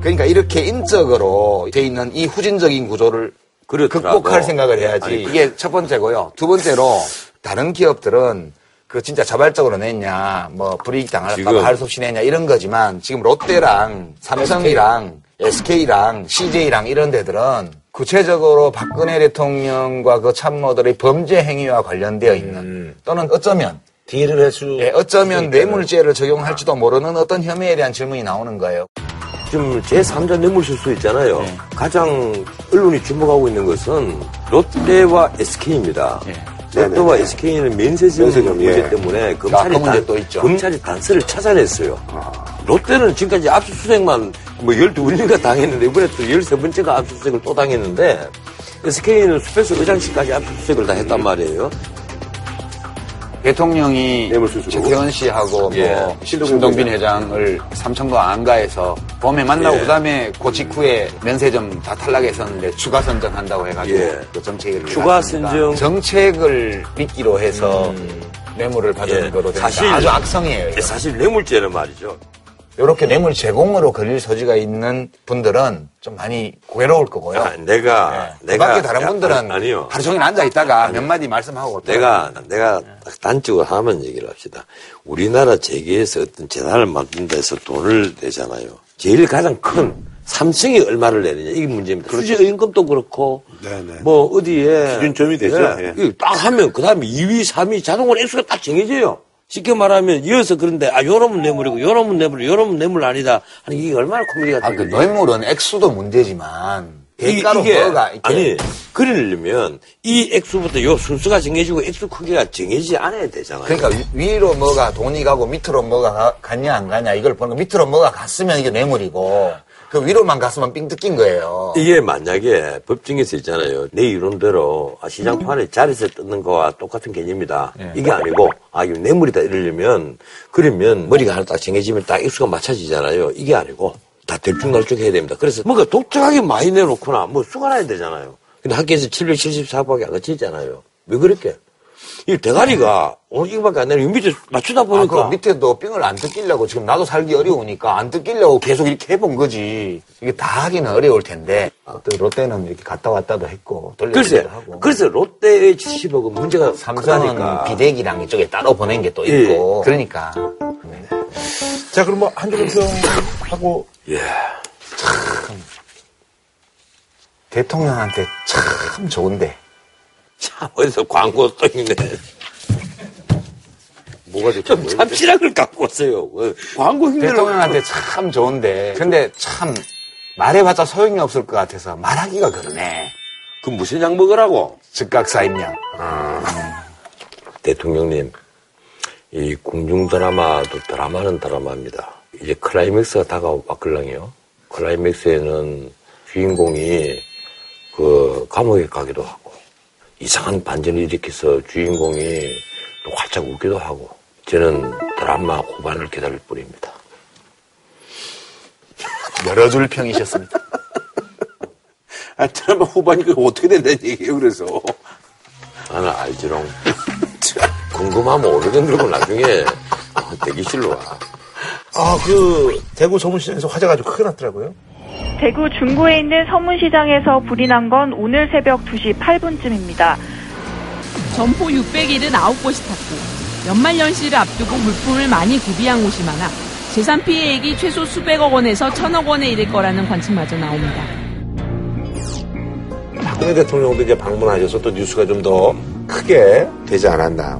그러니까 0.01 0.26
이렇게 0.26 0.61
인적으로 0.61 1.68
돼 1.74 1.82
있는 1.82 2.13
이 2.15 2.26
후진적인 2.26 2.88
구조를 2.88 3.34
그렇더라고. 3.68 4.22
극복할 4.22 4.43
생각을 4.43 4.80
해야지. 4.80 5.05
아니, 5.05 5.24
이게 5.24 5.53
첫 5.57 5.70
번째고요. 5.72 6.32
두 6.38 6.47
번째로 6.47 6.97
다른 7.41 7.74
기업들은 7.74 8.53
그 8.88 9.01
진짜 9.01 9.26
자발적으로 9.26 9.76
냈냐, 9.76 10.49
뭐 10.53 10.78
불이익 10.78 11.11
당할까 11.11 11.36
지금- 11.36 11.53
봐할수 11.61 11.84
없이 11.84 11.99
냈냐 11.99 12.22
이런 12.22 12.45
거지만 12.45 13.01
지금 13.01 13.22
롯데랑 13.22 14.13
삼성이랑 14.22 15.22
SK랑 15.41 16.26
CJ랑 16.30 16.88
이런 16.88 17.11
데들은 17.11 17.72
구체적으로 17.97 18.69
박근혜 18.69 19.17
대통령과 19.17 20.19
그 20.19 20.31
참모들의 20.31 20.99
범죄 20.99 21.43
행위와 21.43 21.81
관련되어 21.81 22.35
있는 22.35 22.93
또는 23.03 23.27
어쩌면 23.31 23.79
딜을 24.05 24.39
할수 24.39 24.77
예, 24.79 24.91
어쩌면 24.93 25.49
뇌물죄를 25.49 26.13
적용할지도 26.13 26.75
모르는 26.75 27.17
어떤 27.17 27.41
혐의에 27.41 27.75
대한 27.75 27.91
질문이 27.91 28.21
나오는 28.21 28.55
거예요. 28.59 28.85
지금 29.49 29.81
제3자 29.81 30.37
뇌물실수 30.37 30.93
있잖아요. 30.93 31.41
네. 31.41 31.57
가장 31.75 32.45
언론이 32.71 33.01
주목하고 33.01 33.47
있는 33.47 33.65
것은 33.65 34.21
롯데와 34.51 35.33
SK입니다. 35.39 36.19
롯데와 36.76 37.18
SK는 37.18 37.78
면세점 37.78 38.26
면세점, 38.26 38.57
문제 38.57 38.80
예. 38.84 38.89
때문에 38.89 39.34
아, 39.34 39.38
검찰이, 39.38 39.70
그 39.70 39.78
문제 39.78 39.91
단- 39.91 40.05
또 40.05 40.18
있죠. 40.18 40.41
검찰이 40.41 40.82
단서를 40.82 41.22
찾아냈어요. 41.24 41.99
롯데는 42.65 43.15
지금까지 43.15 43.49
압수수색만 43.49 44.34
뭐 44.61 44.74
12번인가 44.74 45.41
당했는데 45.41 45.86
이번에 45.86 46.07
또 46.07 46.24
13번째가 46.24 46.89
압수수색을 46.89 47.41
또 47.43 47.53
당했는데 47.53 48.30
SK는 48.84 49.39
수펙스 49.39 49.73
의장실까지 49.74 50.34
압수수색을 50.34 50.86
다 50.86 50.93
했단 50.93 51.24
말이에요. 51.24 51.70
대통령이 53.47 54.29
최태원 54.69 55.09
씨하고 55.09 55.71
예. 55.75 55.95
뭐 55.95 56.17
신동빈 56.25 56.85
회장을 56.89 57.57
삼청도 57.75 58.19
안가에서 58.19 58.93
봄에 59.21 59.41
만나고 59.45 59.77
예. 59.77 59.79
그다음에 59.81 60.31
그 60.37 60.51
직후에 60.51 61.07
면세점 61.23 61.81
다 61.81 61.95
탈락했었는데 61.95 62.71
추가 62.71 63.01
선정한다고 63.01 63.65
해가지고 63.69 63.97
예. 63.99 64.19
그 64.33 64.41
정책을 64.41 64.85
추가. 64.87 65.21
선정. 65.21 65.73
정책을 65.75 66.83
미끼로 66.97 67.39
해서 67.39 67.93
뇌물을 68.57 68.91
받은 68.91 69.25
예. 69.27 69.29
거로 69.29 69.49
사실- 69.53 69.87
아주 69.87 70.09
악성이에요. 70.09 70.69
이거. 70.71 70.81
사실 70.81 71.17
뇌물죄는 71.17 71.71
말이죠. 71.71 72.17
이렇게 72.78 73.07
뇌물 73.07 73.34
제공으로 73.34 73.91
걸릴 73.91 74.19
소지가 74.19 74.55
있는 74.55 75.09
분들은 75.25 75.89
좀 75.99 76.15
많이 76.15 76.53
괴로울 76.71 77.07
거고요. 77.07 77.39
아, 77.39 77.55
내가 77.57 78.36
그 78.39 78.45
내가 78.45 78.67
밖에 78.67 78.82
다른 78.84 79.01
야, 79.01 79.07
분들은 79.07 79.51
아 79.51 79.59
니, 79.59 79.71
요 79.71 79.88
하루 79.89 80.03
종일 80.03 80.21
앉아 80.21 80.43
있다가 80.43 80.89
몇 80.89 81.01
마디 81.01 81.28
말씀하고 81.28 81.82
또 81.82 81.91
내가 81.91 82.32
내가 82.47 82.82
딱 83.03 83.19
단적으로 83.19 83.65
하나만 83.65 84.03
얘기를 84.05 84.30
합시다. 84.30 84.65
우리나라 85.05 85.57
재계에서 85.57 86.21
어떤 86.21 86.47
재단을 86.47 86.86
만든다 86.86 87.36
해서 87.36 87.55
돈을 87.55 88.15
내잖아요. 88.21 88.67
제일 88.97 89.25
가장 89.28 89.55
큰 89.59 89.95
삼성이 90.25 90.80
얼마를 90.82 91.23
내느냐 91.23 91.49
이게 91.51 91.65
문제입니다. 91.65 92.11
수지의금도 92.11 92.86
그렇고 92.86 93.43
뭐 94.01 94.25
어디에 94.25 94.95
기준점이 94.95 95.38
되죠. 95.38 95.57
예. 95.80 95.93
이거 95.97 96.11
딱 96.19 96.45
하면 96.45 96.71
그 96.73 96.82
다음에 96.82 97.07
2위, 97.07 97.49
3위 97.49 97.84
자동으로 97.84 98.19
액수가 98.19 98.43
딱 98.43 98.61
정해져요. 98.61 99.19
쉽게 99.49 99.73
말하면 99.73 100.25
이어서 100.25 100.55
그런데 100.57 100.87
아 100.89 101.03
요놈은 101.03 101.41
뇌물이고 101.41 101.79
요놈은 101.79 102.17
뇌물, 102.17 102.45
요놈은 102.45 102.77
뇌물 102.77 103.03
아니다. 103.05 103.41
하는 103.63 103.79
이게 103.79 103.93
얼마나 103.95 104.25
코미디가 104.33 104.59
아, 104.61 104.71
그 104.71 104.81
뇌물은 104.83 105.43
액수도 105.45 105.89
문제지만 105.91 107.05
대가로 107.15 107.61
이게 107.61 107.79
뭐가 107.81 108.09
이렇게 108.11 108.19
아니 108.23 108.57
그러려면 108.93 109.79
이 110.03 110.29
액수부터 110.33 110.83
요 110.83 110.97
순수가 110.97 111.39
정해지고 111.39 111.81
액수 111.83 112.07
크기가 112.09 112.43
정해지지 112.51 112.97
않아야 112.97 113.27
되잖아요. 113.29 113.65
그러니까 113.65 113.87
위- 114.13 114.25
위로 114.33 114.53
뭐가 114.53 114.91
돈이 114.91 115.23
가고 115.23 115.45
밑으로 115.47 115.81
뭐가 115.81 116.11
가- 116.11 116.35
갔냐 116.41 116.75
안 116.75 116.89
가냐 116.89 117.13
이걸 117.13 117.35
보는 117.35 117.55
거 117.55 117.59
밑으로 117.63 117.85
뭐가 117.87 118.11
갔으면 118.11 118.59
이게 118.59 118.69
뇌물이고 118.69 119.53
그 119.89 120.05
위로만 120.05 120.38
갔으면 120.39 120.73
삥 120.73 120.88
뜯긴 120.88 121.15
거예요. 121.15 121.73
이게 121.77 122.01
만약에 122.01 122.79
법정에서 122.85 123.38
있잖아요. 123.38 123.88
내 123.91 124.03
이론대로 124.03 124.97
아, 125.01 125.07
시장판에 125.07 125.67
자리에서 125.69 126.07
뜯는 126.07 126.43
거와 126.43 126.71
똑같은 126.71 127.13
개념이다. 127.13 127.73
이게 127.95 128.11
아니고 128.11 128.49
아 128.71 128.83
이거 128.83 128.99
뇌물이다 128.99 129.41
이러려면 129.41 130.17
그러면 130.51 131.07
머리가 131.07 131.33
하나 131.33 131.45
딱 131.45 131.57
정해지면 131.57 132.03
딱 132.05 132.21
액수가 132.21 132.47
맞춰지잖아요. 132.47 133.31
이게 133.35 133.55
아니고 133.55 133.93
다 134.25 134.38
들쭉날쭉 134.38 134.99
해야 134.99 135.11
됩니다. 135.11 135.35
그래서 135.39 135.63
뭔가 135.65 135.85
독특하게 135.85 136.41
많이 136.41 136.69
내놓거나 136.71 137.27
뭐 137.27 137.43
수가 137.43 137.69
나야 137.69 137.88
되잖아요. 137.88 138.35
근데 138.61 138.75
학교에서 138.75 139.07
774밖에 139.07 140.03
안 140.03 140.11
거치잖아요. 140.11 140.83
왜 141.05 141.17
그렇게? 141.17 141.55
이 142.27 142.37
대가리가 142.37 143.15
오늘 143.29 143.53
이거밖에 143.53 143.79
안 143.81 143.87
되는 143.87 144.11
밑에 144.11 144.31
맞추다 144.49 144.81
아, 144.81 144.83
보니까 144.83 145.23
그 145.25 145.29
밑에도 145.29 145.77
삥을 145.77 146.03
안 146.03 146.15
뜯기려고 146.15 146.67
지금 146.67 146.85
나도 146.85 147.05
살기 147.05 147.33
어려우니까 147.33 147.97
안 147.97 148.09
뜯기려고 148.09 148.59
계속 148.59 148.87
이렇게 148.87 149.13
해본 149.13 149.35
거지. 149.35 150.01
이게 150.21 150.31
다 150.31 150.65
하기는 150.65 150.91
어려울 150.91 151.21
텐데 151.23 151.69
또 151.85 152.17
롯데는 152.17 152.67
이렇게 152.67 152.83
갔다 152.83 153.09
왔다도 153.09 153.47
했고 153.47 153.93
글쎄, 153.97 154.45
하고. 154.49 154.79
그래서 154.79 155.07
롯데의 155.07 155.75
70억은 155.75 156.31
문제가 156.31 156.73
삼성은 156.73 157.35
크다니까. 157.35 157.63
비대기랑 157.65 158.21
이쪽에 158.23 158.47
따로 158.49 158.73
보낸 158.73 159.01
게또 159.01 159.27
예. 159.27 159.43
있고 159.43 159.81
그러니까 159.81 160.33
자, 161.91 162.05
그럼 162.05 162.19
뭐 162.19 162.31
한줄 162.35 162.65
평 162.67 162.87
하고 163.51 163.87
예. 164.09 164.19
대통령한테 167.49 168.25
참 168.47 169.09
좋은데 169.09 169.55
참 170.38 170.69
어디서 170.75 171.03
광고 171.03 171.47
써 171.49 171.67
있네. 171.73 171.95
뭐가 174.25 174.51
좀 174.61 174.88
참치락을 174.88 175.53
갖고 175.53 175.83
왔어요. 175.83 176.19
어, 176.19 176.53
광고 176.75 177.07
흉내를 177.07 177.29
대통령한테 177.29 177.81
참 177.83 178.31
좋은데 178.31 178.93
근데 178.97 179.31
참 179.38 179.73
말해봤자 180.38 180.85
소용이 180.85 181.19
없을 181.19 181.45
것 181.45 181.55
같아서 181.55 181.95
말하기가 181.95 182.51
그러네. 182.51 183.11
그 183.63 183.69
무슨 183.71 184.01
약 184.01 184.15
먹으라고? 184.15 184.79
즉각사임약. 184.93 185.75
대통령님, 187.63 188.31
이 189.31 189.55
궁중 189.55 190.07
드라마도 190.07 190.79
드라마는 190.88 191.39
드라마입니다. 191.39 192.13
이제 192.41 192.53
클라이맥스가 192.53 193.25
다가왔걸랑요. 193.25 194.31
클라이맥스에는 194.69 195.91
주인공이 196.31 197.19
그 197.95 198.45
감옥에 198.49 198.85
가기도 198.88 199.23
하고 199.23 199.46
이상한 200.20 200.63
반전을 200.63 201.03
일으켜서 201.03 201.61
주인공이 201.68 202.41
또 203.03 203.11
활짝 203.15 203.43
웃기도 203.43 203.78
하고 203.78 204.09
저는 204.45 204.91
드라마 205.18 205.59
후반을 205.59 206.09
기다릴 206.09 206.39
뿐입니다. 206.47 206.91
여러 209.47 209.70
줄 209.70 209.88
평이셨습니다. 209.88 210.59
아, 212.38 212.47
드라마 212.47 212.86
후반이 212.86 213.24
그 213.24 213.34
어떻게 213.34 213.68
된다는 213.68 213.97
얘기예요, 214.03 214.39
그래서. 214.39 214.65
나는 215.89 216.09
알지롱. 216.09 216.68
궁금하면 217.93 218.45
오르건 218.45 218.86
들고 218.86 219.09
나중에 219.09 219.65
대기실로 220.45 220.89
와. 220.89 221.20
아, 221.95 222.18
그 222.26 222.82
대구 222.95 223.18
소문시장에서 223.18 223.68
화재가 223.68 223.93
아주 223.93 224.03
크게 224.03 224.24
났더라고요. 224.24 224.74
대구 225.39 225.69
중구에 225.69 226.19
있는 226.19 226.45
서문시장에서 226.47 227.41
불이 227.41 227.67
난 227.67 227.89
건 227.89 228.11
오늘 228.13 228.49
새벽 228.51 228.83
2시 228.85 229.13
8분쯤입니다. 229.19 230.15
점포 231.35 231.65
679곳이 231.67 232.88
탔고 232.88 233.69
연말연시를 233.69 234.38
앞두고 234.38 234.75
물품을 234.75 235.27
많이 235.29 235.57
구비한 235.59 236.01
곳이 236.03 236.23
많아 236.25 236.47
재산 236.93 237.21
피해액이 237.23 237.77
최소 237.77 238.03
수백억 238.05 238.51
원에서 238.53 238.89
천억 238.93 239.27
원에 239.27 239.49
이를 239.49 239.67
거라는 239.67 240.07
관측마저 240.07 240.57
나옵니다. 240.57 241.03
박근혜 243.23 243.53
대통령도 243.53 244.01
이제 244.03 244.17
방문하셔서 244.17 244.81
또 244.81 244.89
뉴스가 244.89 245.25
좀 245.25 245.41
더 245.43 245.73
크게 246.07 246.67
되지 246.88 247.07
않았나. 247.07 247.59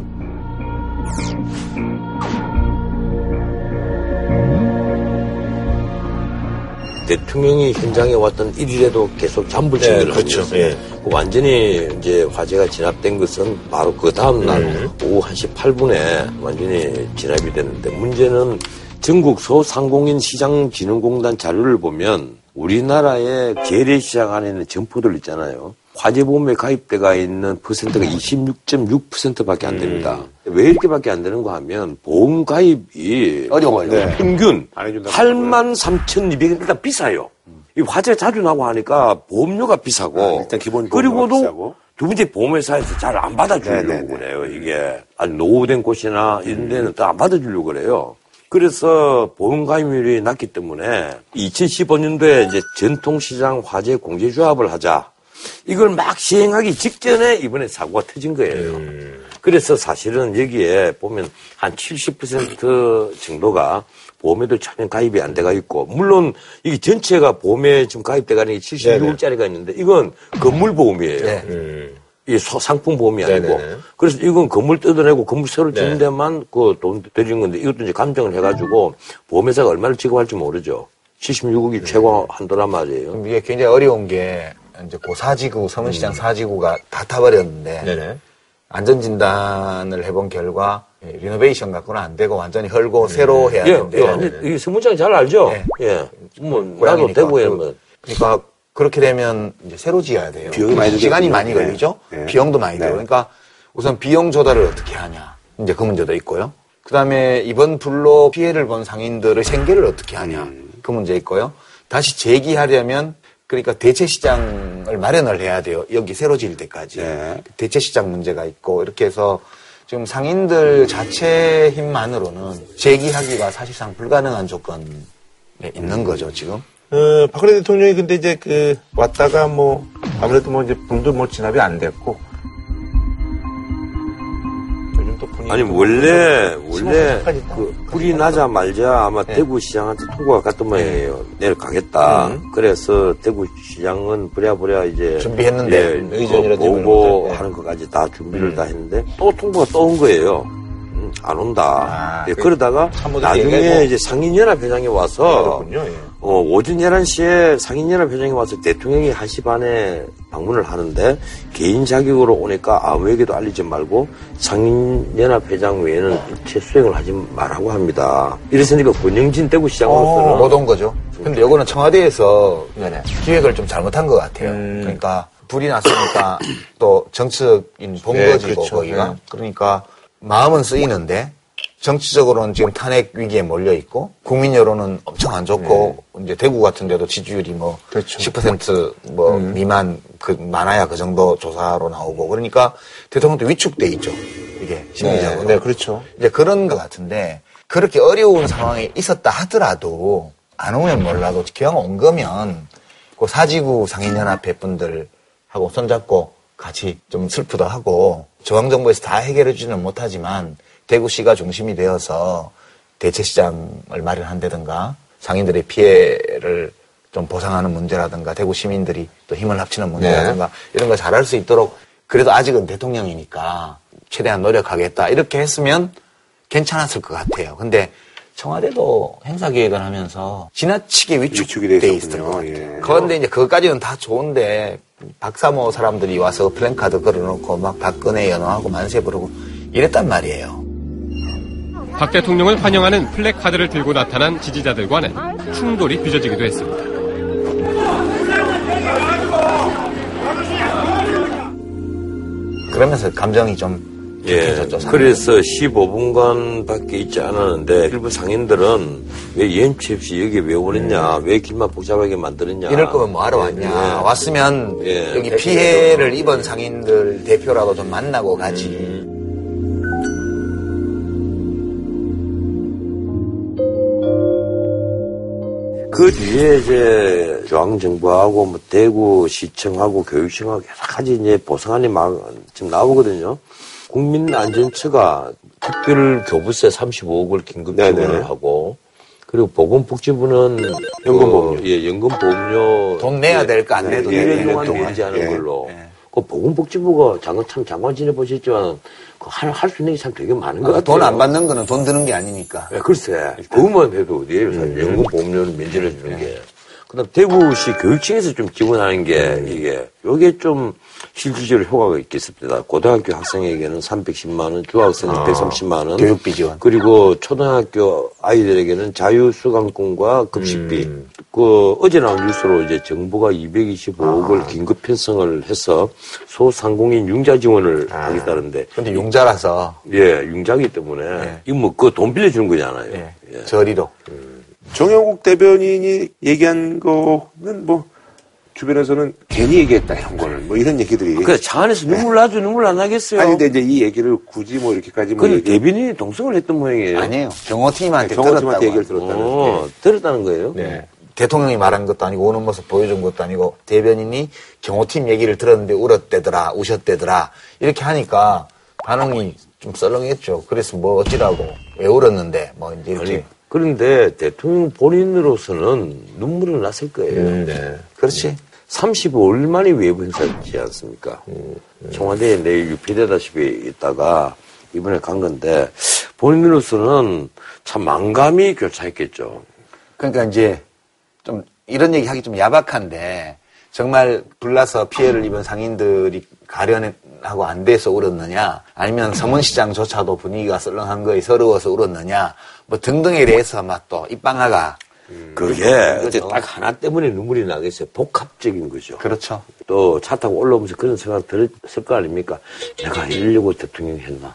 대통령이 7.08 7.74
현장에 7.74 8.14
왔던 8.14 8.54
1일에도 8.54 9.10
계속 9.18 9.50
잠불증을 9.50 9.98
네, 9.98 10.04
하고 10.04 10.14
그렇죠. 10.14 10.42
있어요. 10.42 10.62
예. 10.62 10.78
그 11.04 11.10
완전히 11.12 11.88
이제 11.98 12.24
화재가 12.24 12.68
진압된 12.68 13.18
것은 13.18 13.58
바로 13.72 13.94
그 13.96 14.12
다음 14.12 14.46
날 14.46 14.62
음. 14.62 14.90
오후 15.04 15.28
1시 15.28 15.54
8분에 15.54 16.42
완전히 16.42 17.08
진압이 17.16 17.54
됐는데 17.54 17.90
문제는 17.92 18.60
전국 19.02 19.40
소상공인 19.40 20.20
시장진흥공단 20.20 21.38
자료를 21.38 21.78
보면 21.78 22.38
우리나라의 22.54 23.56
재래시장 23.66 24.34
안에 24.34 24.50
있는 24.50 24.68
점포들 24.68 25.16
있잖아요. 25.18 25.76
화재보험에 25.96 26.54
가입돼가 26.56 27.16
있는 27.16 27.60
퍼센트가 27.62 28.06
26.6%밖에 28.06 29.66
안 29.68 29.80
됩니다. 29.80 30.24
왜 30.50 30.70
이렇게밖에 30.70 31.10
안 31.12 31.24
되는가 31.24 31.54
하면 31.56 31.98
보험 32.04 32.46
가입이 32.46 33.48
어려워요. 33.50 33.90
네. 33.90 34.16
평균 34.18 34.68
안 34.76 34.88
해준다고 34.88 35.16
8만 35.16 35.76
3,200원 35.76 36.62
일단 36.62 36.82
비싸요. 36.82 37.30
이 37.78 37.82
화재 37.82 38.16
자주 38.16 38.42
나고 38.42 38.66
하니까 38.66 39.16
보험료가 39.30 39.78
비싸고 39.78 40.40
일단 40.42 40.60
기본 40.60 40.90
그리고도 40.90 41.36
비싸고. 41.42 41.76
두 41.98 42.06
번째 42.06 42.32
보험회사에서 42.32 42.98
잘 43.00 43.18
안 43.18 43.36
받아주려고 43.36 44.08
그래요. 44.08 44.46
이게 44.46 45.00
아주 45.18 45.34
노후된 45.34 45.82
곳이나 45.84 46.42
이런 46.46 46.70
데는 46.70 46.94
또안 46.94 47.18
받아주려고 47.18 47.64
그래요. 47.66 48.16
그래서 48.50 49.32
보험 49.38 49.66
가입률이 49.66 50.22
낮기 50.22 50.48
때문에 50.48 51.10
2015년도에 51.36 52.48
이제 52.48 52.62
전통시장 52.78 53.62
화재 53.66 53.96
공제조합을 53.96 54.72
하자. 54.72 55.10
이걸 55.66 55.90
막 55.90 56.18
시행하기 56.18 56.74
직전에 56.76 57.36
이번에 57.38 57.68
사고가 57.68 58.04
터진 58.08 58.34
거예요. 58.34 58.80
그래서 59.48 59.78
사실은 59.78 60.38
여기에 60.38 60.92
보면 61.00 61.32
한 61.56 61.74
70% 61.74 63.18
정도가 63.22 63.86
보험에도 64.20 64.58
전혀 64.58 64.90
가입이 64.90 65.22
안 65.22 65.34
돼가 65.34 65.54
있고, 65.54 65.86
물론 65.86 66.34
이게 66.66 66.78
전체가 66.78 67.32
보험에 67.38 67.88
지금 67.88 68.04
가입돼가 68.04 68.42
있는 68.42 68.60
게 68.60 68.76
76억짜리가 69.16 69.46
있는데, 69.46 69.72
이건 69.78 70.12
건물 70.42 70.76
보험이에요. 70.76 71.20
이게 72.26 72.38
소- 72.40 72.60
상품 72.60 72.98
보험이 72.98 73.24
아니고. 73.24 73.48
네네네. 73.58 73.76
그래서 73.96 74.18
이건 74.22 74.50
건물 74.50 74.82
뜯어내고 74.82 75.24
건물 75.24 75.48
새로 75.48 75.72
짓는 75.72 75.98
데만 75.98 76.46
그돈 76.52 77.04
들이는 77.14 77.40
건데, 77.40 77.58
이것도 77.60 77.84
이제 77.86 77.94
감정을 77.94 78.34
해가지고 78.36 78.96
보험회사가 79.30 79.70
얼마를 79.70 79.96
지급할지 79.96 80.36
모르죠. 80.36 80.90
76억이 81.22 81.86
최고 81.86 82.26
한도란 82.30 82.70
말이에요. 82.70 83.24
이게 83.26 83.40
굉장히 83.40 83.72
어려운 83.74 84.10
게 84.10 84.54
이제 84.86 84.98
그 85.02 85.16
사지구 85.16 85.70
서문시장 85.70 86.12
사지구가 86.12 86.78
다 86.90 87.06
타버렸는데 87.06 87.84
안전진단을 88.70 90.04
해본 90.06 90.30
결과 90.30 90.86
예, 91.06 91.12
리노베이션 91.12 91.72
갖고는 91.72 92.02
안 92.02 92.16
되고 92.16 92.36
완전히 92.36 92.68
헐고 92.68 93.08
새로 93.08 93.52
해야 93.52 93.66
예, 93.68 93.74
된대요. 93.74 94.20
예, 94.22 94.32
이게 94.48 94.58
서문장이 94.58 94.98
잘 94.98 95.14
알죠? 95.14 95.52
예. 95.82 96.10
뭐, 96.42 96.62
나도 96.62 96.78
고향이니까. 96.80 97.22
대구에 97.22 97.48
그- 97.48 97.54
뭐. 97.54 97.76
그러니까 98.02 98.40
그렇게 98.74 99.02
되면 99.02 99.54
이제 99.66 99.78
새로 99.78 100.02
지어야 100.02 100.32
돼요. 100.32 100.52
비용이 100.52 100.76
많이. 100.76 100.98
시간이 100.98 101.30
많이 101.30 101.54
네. 101.54 101.56
걸리죠. 101.56 102.00
네. 102.10 102.26
비용도 102.26 102.60
많이 102.60 102.78
들고. 102.78 102.92
그러니까 102.94 103.28
우선 103.74 103.98
비용 104.00 104.32
조달을 104.32 104.66
어떻게 104.66 104.96
하냐. 104.96 105.36
이제 105.60 105.74
그 105.74 105.84
문제도 105.84 106.14
있고요. 106.16 106.52
그 106.84 106.92
다음에 106.94 107.42
이번 107.46 107.80
불로 107.80 108.32
피해를 108.32 108.66
본 108.68 108.84
상인들의 108.84 109.44
생계를 109.44 109.86
어떻게 109.86 110.16
하냐. 110.16 110.44
음. 110.44 110.70
그 110.82 110.92
문제 110.92 111.16
있고요. 111.16 111.52
다시 111.90 112.18
재기하려면 112.20 113.16
그러니까 113.48 113.74
대체 113.74 114.06
시장을 114.06 114.98
마련을 114.98 115.40
해야 115.40 115.62
돼요. 115.62 115.86
여기 115.94 116.14
새로 116.14 116.38
지을 116.38 116.58
때까지. 116.58 117.00
네. 117.00 117.42
대체 117.56 117.80
시장 117.80 118.12
문제가 118.12 118.44
있고 118.46 118.84
이렇게 118.84 119.06
해서 119.06 119.40
지금 119.88 120.06
상인들 120.06 120.88
자체 120.88 121.72
힘만으로는 121.74 122.76
재기하기가 122.76 123.52
사실상 123.52 123.96
불가능한 123.96 124.48
조건에 124.48 124.84
있는 125.74 126.04
거죠, 126.04 126.32
지금. 126.34 126.56
어, 126.90 127.28
박근혜 127.32 127.54
대통령이 127.54 127.96
근데 127.96 128.16
이제 128.16 128.36
그 128.36 128.76
왔다가 128.96 129.48
뭐 129.48 129.88
아무래도 130.22 130.52
뭐 130.52 130.64
이제 130.64 130.76
불도 130.90 131.14
뭐 131.14 131.28
진압이 131.28 131.60
안 131.60 131.80
됐고 131.80 132.20
또 135.20 135.28
분위기 135.28 135.52
아니 135.52 135.64
원래 135.64 136.56
원래 136.70 137.22
그 137.56 137.74
불이 137.88 138.14
나자 138.14 138.48
말자 138.48 139.06
아마 139.06 139.24
네. 139.24 139.36
대구시장한테 139.36 140.06
통보가 140.16 140.42
갔던 140.42 140.70
모양이에요. 140.70 141.26
내려가겠다. 141.40 142.28
음. 142.28 142.52
그래서 142.54 143.14
대구시장은 143.22 144.32
부랴부랴 144.32 144.86
이제 144.86 145.18
준비했는데, 145.20 145.78
예, 145.78 146.18
의전이라도 146.18 146.72
그 146.72 147.30
예. 147.30 147.34
하는 147.34 147.52
것까지 147.52 147.90
다 147.90 148.08
준비를 148.16 148.56
다 148.56 148.64
했는데 148.64 149.04
또 149.18 149.32
통보가 149.32 149.66
또온 149.72 149.98
거예요. 149.98 150.57
음, 151.08 151.14
안 151.24 151.38
온다. 151.38 152.26
예, 152.28 152.34
그 152.34 152.44
그러다가 152.44 152.90
나중에. 153.22 153.84
이제 153.86 153.98
상인연합회장이 153.98 154.88
와서 154.88 155.60
그렇군요. 155.66 155.80
예. 155.86 155.94
어, 156.20 156.42
오전 156.42 156.78
11시에 156.78 157.60
상인연합회장이 157.60 158.32
와서 158.32 158.60
대통령이 158.62 159.14
1시 159.14 159.44
반에 159.44 160.04
방문을 160.32 160.64
하는데 160.64 161.18
개인 161.54 161.86
자격으로 161.86 162.34
오니까 162.34 162.92
아무에게도 162.92 163.34
알리지 163.36 163.64
말고 163.64 164.08
상인연합회장 164.38 165.82
외에는 165.84 166.20
일체 166.30 166.60
수행을 166.60 166.96
하지 166.96 167.12
말라고 167.36 167.72
합니다. 167.72 168.38
이랬으니까 168.52 168.92
권영진 168.94 169.50
대구시장으로서는 169.50 170.34
어, 170.34 170.38
못온 170.38 170.66
거죠. 170.66 170.94
근데 171.24 171.42
요거는 171.42 171.66
청와대에서 171.66 172.66
기획을 173.24 173.56
좀 173.56 173.66
잘못한 173.68 174.08
것 174.08 174.16
같아요. 174.16 174.52
그러니까 174.82 175.28
불이 175.48 175.68
났으니까 175.68 176.40
또본 176.80 178.14
네, 178.14 178.32
거지고 178.32 178.56
그렇죠. 178.56 178.76
거기가. 178.78 179.10
네. 179.10 179.16
그러니까 179.30 179.84
마음은 180.20 180.64
쓰이는데 180.64 181.32
정치적으로는 181.80 182.54
지금 182.54 182.72
탄핵 182.74 183.12
위기에 183.14 183.44
몰려 183.44 183.72
있고 183.74 184.12
국민 184.24 184.54
여론은 184.54 185.02
엄청 185.06 185.34
안 185.36 185.46
좋고 185.46 186.04
이제 186.24 186.36
대구 186.36 186.60
같은 186.60 186.88
데도 186.88 187.08
지지율이 187.08 187.52
뭐 187.52 187.78
10%뭐 187.92 189.38
미만 189.38 190.02
그 190.20 190.32
많아야 190.32 190.88
그 190.88 190.98
정도 190.98 191.38
조사로 191.38 191.90
나오고 191.90 192.28
그러니까 192.28 192.74
대통령도 193.10 193.46
위축돼 193.46 193.88
있죠. 193.90 194.12
이게 194.62 194.86
심리적으로. 194.96 195.42
네, 195.44 195.54
네, 195.54 195.60
그렇죠. 195.60 196.04
이제 196.18 196.30
그런 196.30 196.68
것 196.68 196.76
같은데 196.78 197.42
그렇게 197.68 198.00
어려운 198.00 198.48
상황에 198.48 198.92
있었다 198.96 199.30
하더라도 199.30 200.32
안 200.58 200.74
오면 200.74 201.04
몰라도 201.04 201.44
기왕 201.44 201.78
온 201.78 201.98
거면 201.98 202.68
그 203.20 203.28
사지구 203.28 203.86
상인연합회 203.88 204.54
분들하고 204.54 205.70
손잡고 205.72 206.34
같이 206.56 207.00
좀 207.10 207.30
슬프도 207.30 207.66
하고 207.66 208.26
중앙정부에서 208.48 209.02
다 209.02 209.18
해결해 209.18 209.52
주지는 209.52 209.84
못하지만 209.84 210.56
대구시가 210.88 211.36
중심이 211.36 211.76
되어서 211.76 212.52
대체 212.98 213.22
시장을 213.22 214.02
마련한다든가 214.02 214.96
상인들의 215.20 215.64
피해를 215.64 216.72
좀 217.12 217.28
보상하는 217.28 217.72
문제라든가 217.72 218.34
대구 218.34 218.54
시민들이 218.54 219.10
또 219.28 219.36
힘을 219.36 219.60
합치는 219.60 219.92
문제라든가 219.92 220.50
이런 220.74 220.88
거 220.88 220.96
잘할 220.96 221.26
수 221.26 221.36
있도록 221.36 221.78
그래도 222.08 222.32
아직은 222.32 222.68
대통령이니까 222.68 223.80
최대한 224.10 224.42
노력하겠다 224.42 225.10
이렇게 225.10 225.40
했으면 225.40 225.92
괜찮았을 226.48 227.02
것 227.02 227.16
같아요. 227.16 227.58
근데 227.58 227.92
청와대도 228.36 229.20
행사 229.26 229.50
기획을 229.50 229.82
하면서 229.82 230.50
지나치게 230.54 231.22
위축돼 231.22 231.90
있었던 231.96 232.22
것 232.22 232.30
같아요. 232.38 232.80
그런데 232.82 233.18
이제 233.18 233.28
그것까지는 233.28 233.80
다 233.82 233.98
좋은데 233.98 234.80
박사모 235.20 235.70
사람들이 235.72 236.18
와서 236.18 236.50
플랜카드 236.50 237.00
걸어놓고 237.02 237.58
막 237.58 237.78
박근혜 237.78 238.32
연호하고 238.32 238.68
만세 238.70 239.00
부르고 239.00 239.30
이랬단 239.72 240.08
말이에요. 240.08 240.64
박 242.00 242.12
대통령을 242.12 242.64
환영하는 242.64 243.12
플래카드를 243.12 243.70
들고 243.70 243.94
나타난 243.94 244.42
지지자들과는 244.42 245.54
충돌이 245.54 246.02
빚어지기도 246.02 246.44
했습니다. 246.44 246.78
그러면서 252.74 253.12
감정이 253.12 253.56
좀 253.56 253.97
예. 254.28 254.68
그래서 254.90 255.34
15분간밖에 255.34 256.94
있지 256.94 257.20
않았는데 257.20 257.86
일부 257.88 258.10
상인들은 258.10 259.06
왜 259.36 259.52
예임치 259.52 259.94
없이 259.94 260.22
여기 260.22 260.40
왜 260.40 260.54
오느냐, 260.54 261.18
왜 261.24 261.40
길만 261.40 261.70
복잡하게 261.70 262.16
만들었냐. 262.16 262.70
이럴 262.70 262.90
거면 262.92 263.12
뭐 263.14 263.24
하러 263.24 263.38
왔냐. 263.38 263.62
예. 263.62 264.04
왔으면 264.04 264.80
예. 264.84 265.16
여기 265.16 265.36
피해를 265.36 266.14
입은 266.14 266.44
상인들 266.44 267.24
대표라도 267.24 267.76
좀 267.76 267.90
만나고 267.90 268.36
가지. 268.36 269.06
그 275.98 276.12
뒤에 276.12 276.58
이제 276.58 277.44
중앙정부하고 277.48 278.46
뭐 278.46 278.60
대구시청하고 278.70 280.04
교육청하고 280.04 280.62
여러 280.62 280.88
가지 280.88 281.16
이제 281.16 281.38
보상안이 281.44 281.88
막 281.88 282.24
지금 282.54 282.70
나오거든요. 282.70 283.36
국민안전처가 283.90 285.32
특별교부세 285.60 286.70
35억을 286.70 287.44
긴급 287.46 287.76
지원을 287.78 288.26
하고 288.26 288.78
그리고 289.26 289.48
보건복지부는 289.48 290.60
연금보험료, 291.06 291.66
예, 291.66 291.88
연금보험료 291.88 292.98
돈 293.00 293.20
내야 293.20 293.46
될 293.46 293.66
거 293.66 293.76
안 293.76 293.90
내도 293.90 294.12
예, 294.14 294.26
되는 294.26 294.38
1년 294.46 294.50
동안 294.52 294.66
동안. 294.66 294.88
내지 294.88 295.04
않은 295.04 295.20
예. 295.20 295.26
걸로. 295.26 295.70
그 296.12 296.22
보건복지부가 296.22 297.20
장관 297.22 297.46
참 297.48 297.66
장관 297.66 297.94
지내보셨지만 297.96 298.80
할수 299.20 299.82
있는 299.82 299.94
게 299.96 300.00
참 300.02 300.14
되게 300.14 300.34
많은 300.34 300.62
것 300.64 300.72
같아요. 300.72 300.84
돈 300.84 301.04
안 301.04 301.18
받는 301.18 301.46
거는 301.48 301.66
돈 301.66 301.84
드는 301.84 302.06
게 302.06 302.14
아니니까. 302.14 302.70
예, 302.74 302.80
글쎄. 302.80 303.36
그것만 303.50 303.94
해도 303.94 304.22
어디에요, 304.22 304.54
사실. 304.54 304.80
연금보험료를 304.82 305.54
면제를 305.54 305.92
해주는 305.92 306.18
게. 306.18 306.40
그 306.88 306.96
다음 306.96 307.08
대구시 307.12 307.74
교육청에서 307.74 308.34
좀 308.34 308.50
지원하는 308.50 309.04
게 309.04 309.44
이게, 309.46 309.90
요게 310.06 310.38
좀 310.38 310.74
실질적으로 311.18 311.68
효과가 311.68 311.98
있겠습니다. 312.00 312.62
고등학교 312.68 313.14
학생에게는 313.16 313.80
310만 313.80 314.40
원, 314.40 314.64
중학생은 314.70 315.16
아, 315.16 315.26
130만 315.26 315.90
원. 315.90 315.98
교육비 315.98 316.32
지원. 316.34 316.58
그리고 316.60 317.16
초등학교 317.20 318.12
아이들에게는 318.22 318.94
자유수강권과 318.94 320.26
급식비. 320.26 320.88
그, 321.32 321.72
어제 321.82 322.00
나온 322.00 322.24
뉴스로 322.26 322.62
이제 322.62 322.82
정부가 322.84 323.32
225억을 323.32 324.46
긴급 324.48 324.82
편성을 324.84 325.44
해서 325.50 325.90
소상공인 326.28 327.08
융자 327.08 327.38
지원을 327.40 327.88
하겠다는데. 327.92 328.68
근데 328.76 328.92
융자라서. 328.94 329.74
예, 329.94 330.20
융자기 330.24 330.68
때문에. 330.68 331.42
이거 331.46 331.58
뭐, 331.58 331.76
그 331.76 331.90
돈 331.90 332.14
빌려주는 332.14 332.48
거잖아요. 332.48 332.94
예. 332.94 333.44
저리로. 333.46 333.90
정영국 334.74 335.24
대변인이 335.24 336.10
얘기한 336.24 336.80
거는 336.80 337.66
뭐 337.66 337.86
주변에서는 338.58 339.14
괜히 339.30 339.58
얘기했다 339.60 339.94
이런 339.94 340.18
거를 340.18 340.38
뭐 340.40 340.58
이런 340.58 340.80
얘기들이. 340.80 341.16
그래 341.16 341.38
차 341.38 341.62
안에서 341.62 341.86
눈물 341.86 342.16
나죠 342.16 342.40
눈물 342.40 342.66
안 342.66 342.78
나겠어요. 342.78 343.22
아니 343.22 343.30
근데 343.38 343.46
이제 343.48 343.60
이 343.60 343.84
얘기를 343.84 344.18
굳이 344.26 344.58
뭐 344.58 344.74
이렇게까지 344.74 345.14
뭐 345.14 345.22
근데 345.22 345.38
얘기- 345.38 345.52
대변인이 345.52 345.94
동성을 345.96 346.34
했던 346.36 346.58
모양이에요. 346.58 347.00
아니에요. 347.00 347.30
경호팀한테 347.46 348.16
경호팀한테 348.16 348.60
들었다고. 348.60 348.66
얘기를 348.66 348.86
들었다는. 348.86 349.16
어, 349.24 349.66
예. 349.68 349.72
들었다는 349.82 350.24
거예요? 350.24 350.54
네. 350.56 350.88
대통령이 351.16 351.58
말한 351.58 351.86
것도 351.86 352.06
아니고 352.06 352.28
오는 352.28 352.44
모습 352.46 352.68
보여준 352.68 353.02
것도 353.02 353.24
아니고 353.24 353.56
대변인이 353.66 354.30
경호팀 354.62 355.08
얘기를 355.10 355.36
들었는데 355.38 355.74
울었대더라 355.74 356.54
우셨대더라 356.54 357.32
이렇게 357.60 357.84
하니까 357.84 358.48
반응이 358.84 359.36
좀 359.60 359.74
썰렁했죠. 359.76 360.46
그래서 360.48 360.78
뭐 360.78 360.96
어찌라고 361.02 361.48
왜 361.80 361.86
울었는데 361.88 362.52
뭐 362.56 362.74
이제 362.74 362.92
이렇게 362.92 363.14
아니, 363.16 363.24
그런데 363.50 364.16
대통령 364.16 364.70
본인으로서는 364.72 366.02
눈물은 366.20 366.62
났을 366.62 366.92
거예요. 366.92 367.22
음, 367.22 367.46
네. 367.48 367.76
그렇지. 367.96 368.36
35일 368.70 369.48
만에 369.48 369.72
외부 369.72 370.04
행사였지 370.04 370.60
않습니까? 370.60 371.22
음, 371.30 371.56
청와대에 371.94 372.38
내일 372.44 372.70
유폐되다시피 372.72 373.70
있다가 373.70 374.36
이번에 374.74 375.00
간 375.00 375.20
건데 375.20 375.72
본인으로서는 376.18 377.30
참 377.64 377.84
망감이 377.84 378.56
교차했겠죠. 378.56 379.44
그러니까 379.96 380.26
이제 380.26 380.62
좀 381.24 381.44
이런 381.66 381.94
얘기 381.94 382.08
하기 382.08 382.22
좀 382.22 382.38
야박한데 382.38 383.38
정말 383.72 384.24
불나서 384.40 384.86
피해를 384.90 385.24
입은 385.26 385.44
상인들이 385.44 386.26
가련하고 386.48 387.46
안 387.46 387.64
돼서 387.64 387.92
울었느냐 387.92 388.64
아니면 388.74 389.14
서문시장조차도 389.14 390.18
분위기가 390.18 390.58
썰렁한 390.58 391.04
거에 391.04 391.22
서러워서 391.22 391.72
울었느냐 391.72 392.34
뭐 392.66 392.80
등등에 392.80 393.26
대해서 393.26 393.62
막 393.64 393.88
또 393.88 394.06
입방아가 394.10 394.78
그게 395.36 395.66
어째 396.06 396.20
딱 396.20 396.58
하나 396.58 396.72
때문에 396.72 397.10
눈물이 397.10 397.46
나겠어요. 397.46 397.88
복합적인 397.94 398.70
거죠. 398.70 398.98
그렇죠. 398.98 399.42
또 399.66 400.00
차 400.02 400.16
타고 400.16 400.36
올라오면서 400.38 400.76
그런 400.76 400.98
생각 400.98 401.28
들었을 401.28 401.84
거 401.86 401.96
아닙니까? 401.96 402.40
내가 402.82 403.06
이러려고 403.06 403.54
대통령이 403.54 404.00
했나? 404.00 404.34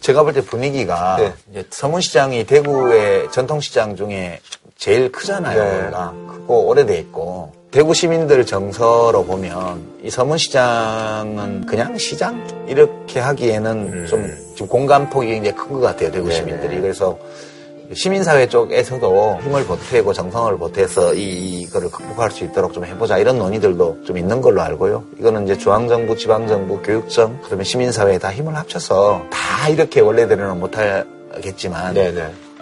제가 0.00 0.22
볼 0.22 0.32
때 0.32 0.40
분위기가 0.42 1.16
네. 1.18 1.34
이제 1.50 1.66
서문시장이 1.70 2.44
대구의 2.44 3.30
전통시장 3.32 3.96
중에 3.96 4.40
제일 4.76 5.10
크잖아요. 5.10 5.62
네. 5.62 5.80
거기가 5.80 6.14
크고 6.32 6.66
오래돼 6.68 6.98
있고 7.00 7.52
대구 7.70 7.92
시민들 7.94 8.46
정서로 8.46 9.24
보면 9.24 10.00
이 10.02 10.10
서문시장은 10.10 11.66
그냥 11.66 11.98
시장 11.98 12.66
이렇게 12.68 13.20
하기에는 13.20 14.06
좀 14.06 14.26
지금 14.54 14.68
공감폭이 14.68 15.26
굉장히 15.28 15.56
큰 15.56 15.68
것 15.74 15.80
같아요. 15.80 16.10
대구 16.10 16.30
시민들이 16.32 16.80
그래서 16.80 17.18
시민사회 17.92 18.48
쪽에서도 18.48 19.40
힘을 19.42 19.64
보태고 19.64 20.12
정성을 20.12 20.56
보태서 20.58 21.14
이, 21.14 21.62
이거를 21.62 21.90
극복할 21.90 22.30
수 22.30 22.44
있도록 22.44 22.72
좀 22.72 22.84
해보자 22.84 23.18
이런 23.18 23.38
논의들도 23.38 23.98
좀 24.04 24.18
있는 24.18 24.40
걸로 24.40 24.60
알고요. 24.62 25.04
이거는 25.18 25.44
이제 25.44 25.56
중앙정부, 25.56 26.16
지방정부, 26.16 26.82
교육청, 26.82 27.40
그다음에 27.42 27.64
시민사회에 27.64 28.18
다 28.18 28.32
힘을 28.32 28.56
합쳐서 28.56 29.26
다 29.30 29.68
이렇게 29.68 30.00
원래대로는 30.00 30.58
못하겠지만 30.60 31.94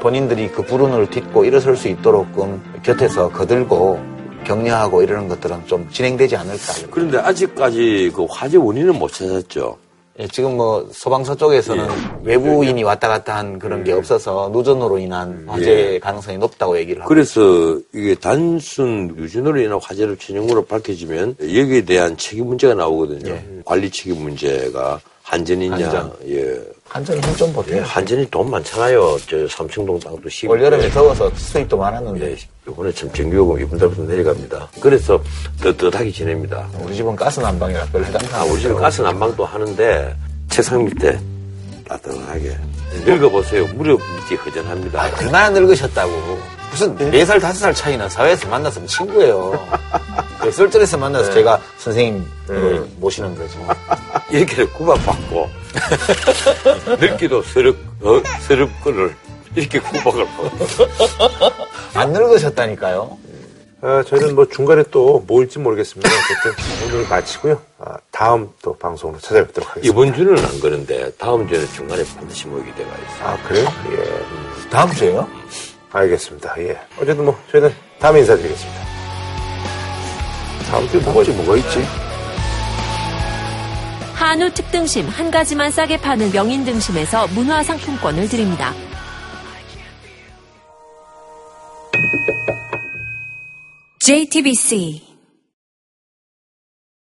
본인들이 0.00 0.50
그 0.50 0.62
불운을 0.62 1.10
딛고 1.10 1.44
일어설 1.44 1.76
수 1.76 1.88
있도록끔 1.88 2.62
곁에서 2.82 3.30
거들고 3.30 4.14
격려하고 4.44 5.02
이러는 5.02 5.28
것들은 5.28 5.66
좀 5.66 5.88
진행되지 5.90 6.36
않을까. 6.36 6.74
그런데 6.90 7.18
아직까지 7.18 8.12
그 8.14 8.26
화재 8.28 8.58
원인은 8.58 8.98
못 8.98 9.12
찾았죠. 9.12 9.78
예, 10.20 10.28
지금 10.28 10.56
뭐 10.56 10.88
소방서 10.92 11.36
쪽에서는 11.36 11.88
외부인이 12.22 12.82
왔다 12.84 13.08
갔다 13.08 13.36
한 13.36 13.58
그런 13.58 13.82
게 13.82 13.92
없어서 13.92 14.48
누전으로 14.52 14.98
인한 14.98 15.44
화재 15.48 15.94
예. 15.94 15.98
가능성이 15.98 16.38
높다고 16.38 16.78
얘기를 16.78 17.02
하고 17.02 17.08
그래서 17.08 17.76
이게 17.92 18.14
단순 18.14 19.12
유전으로 19.18 19.60
인한 19.60 19.80
화재로 19.82 20.16
전형으로 20.16 20.66
밝혀지면 20.66 21.36
여기에 21.40 21.84
대한 21.84 22.16
책임 22.16 22.46
문제가 22.46 22.74
나오거든요. 22.74 23.36
관리 23.64 23.90
책임 23.90 24.22
문제가 24.22 25.00
한전이냐, 25.24 25.74
한전. 25.74 26.12
예. 26.28 26.60
한전이 26.86 27.20
힘좀 27.22 27.48
예, 27.48 27.52
보태요. 27.54 27.82
한전이 27.82 28.30
돈 28.30 28.50
많잖아요. 28.50 29.16
저 29.28 29.48
삼청동 29.48 29.98
땅도 29.98 30.28
10. 30.28 30.50
올여름에 30.50 30.88
더워서 30.90 31.30
수입도 31.34 31.76
많았는데 31.78 32.32
예, 32.32 32.36
이번에 32.68 32.92
참 32.92 33.10
전기요금 33.12 33.60
이번 33.60 33.78
달부터 33.78 34.02
내려갑니다. 34.02 34.68
그래서 34.80 35.20
떳떳하게 35.62 36.10
지냅니다. 36.12 36.68
우리 36.80 36.94
집은 36.94 37.16
가스 37.16 37.40
난방이라 37.40 37.86
별 37.86 38.04
해당 38.04 38.20
아, 38.38 38.44
우리 38.44 38.60
집은 38.60 38.76
가스 38.76 39.00
난방도 39.00 39.44
하는데 39.46 40.14
책상 40.50 40.84
밑에 40.84 41.18
따뜻하게 41.88 42.56
늙어보세요. 43.04 43.66
무릎 43.74 44.00
밑이 44.28 44.38
허전합니다. 44.40 45.10
얼마나 45.20 45.50
늙으셨다고. 45.50 46.53
무슨 46.70 46.96
네 46.96 47.24
살 47.24 47.38
다섯 47.40 47.58
살 47.60 47.74
차이나 47.74 48.08
사회에서 48.08 48.48
만났으면 48.48 48.88
친구예요. 48.88 49.52
그 50.40 50.50
술자리에서 50.50 50.98
만나서 50.98 51.28
네. 51.28 51.34
제가 51.34 51.60
선생님으로 51.78 52.86
모시는 52.96 53.34
거죠. 53.36 53.58
이렇게 54.30 54.64
구박받고 54.66 55.48
늙기도 57.00 57.42
서럽, 57.42 57.76
어, 58.02 58.20
서럽거를 58.46 59.14
이렇게 59.54 59.78
구박을 59.78 60.24
받고 60.26 60.48
안 61.94 62.12
늙으셨다니까요. 62.12 63.18
아, 63.82 64.02
저희는 64.06 64.34
뭐 64.34 64.46
중간에 64.48 64.82
또 64.90 65.22
모일지 65.26 65.58
모르겠습니다. 65.58 66.08
어쨌든 66.10 66.64
오늘 66.96 67.06
마치고요. 67.08 67.60
아, 67.78 67.96
다음 68.10 68.48
또 68.62 68.74
방송으로 68.78 69.20
찾아뵙도록 69.20 69.70
하겠습니다. 69.70 69.92
이번 69.92 70.14
주는 70.14 70.42
안 70.42 70.60
그런데 70.60 71.12
다음 71.18 71.46
주에는 71.46 71.68
중간에 71.68 72.02
반드시 72.16 72.46
모이게 72.46 72.74
돼가 72.74 72.90
있어요. 72.90 73.28
아, 73.28 73.36
그래요? 73.46 73.68
예. 73.92 74.68
다음 74.70 74.90
주에요? 74.92 75.28
알겠습니다. 75.94 76.54
예. 76.58 76.78
어쨌든 77.00 77.24
뭐 77.24 77.38
저희는 77.50 77.72
다음에 77.98 78.20
인사드리겠습니다. 78.20 78.80
다음 80.68 80.88
주에 80.88 81.00
뭐가, 81.00 81.30
뭐가 81.32 81.56
있지? 81.56 81.84
한우 84.14 84.50
특등심 84.52 85.06
한 85.06 85.30
가지만 85.30 85.70
싸게 85.70 86.00
파는 86.00 86.32
명인 86.32 86.64
등심에서 86.64 87.28
문화 87.28 87.62
상품권을 87.62 88.28
드립니다. 88.28 88.72
JTBC 94.00 95.13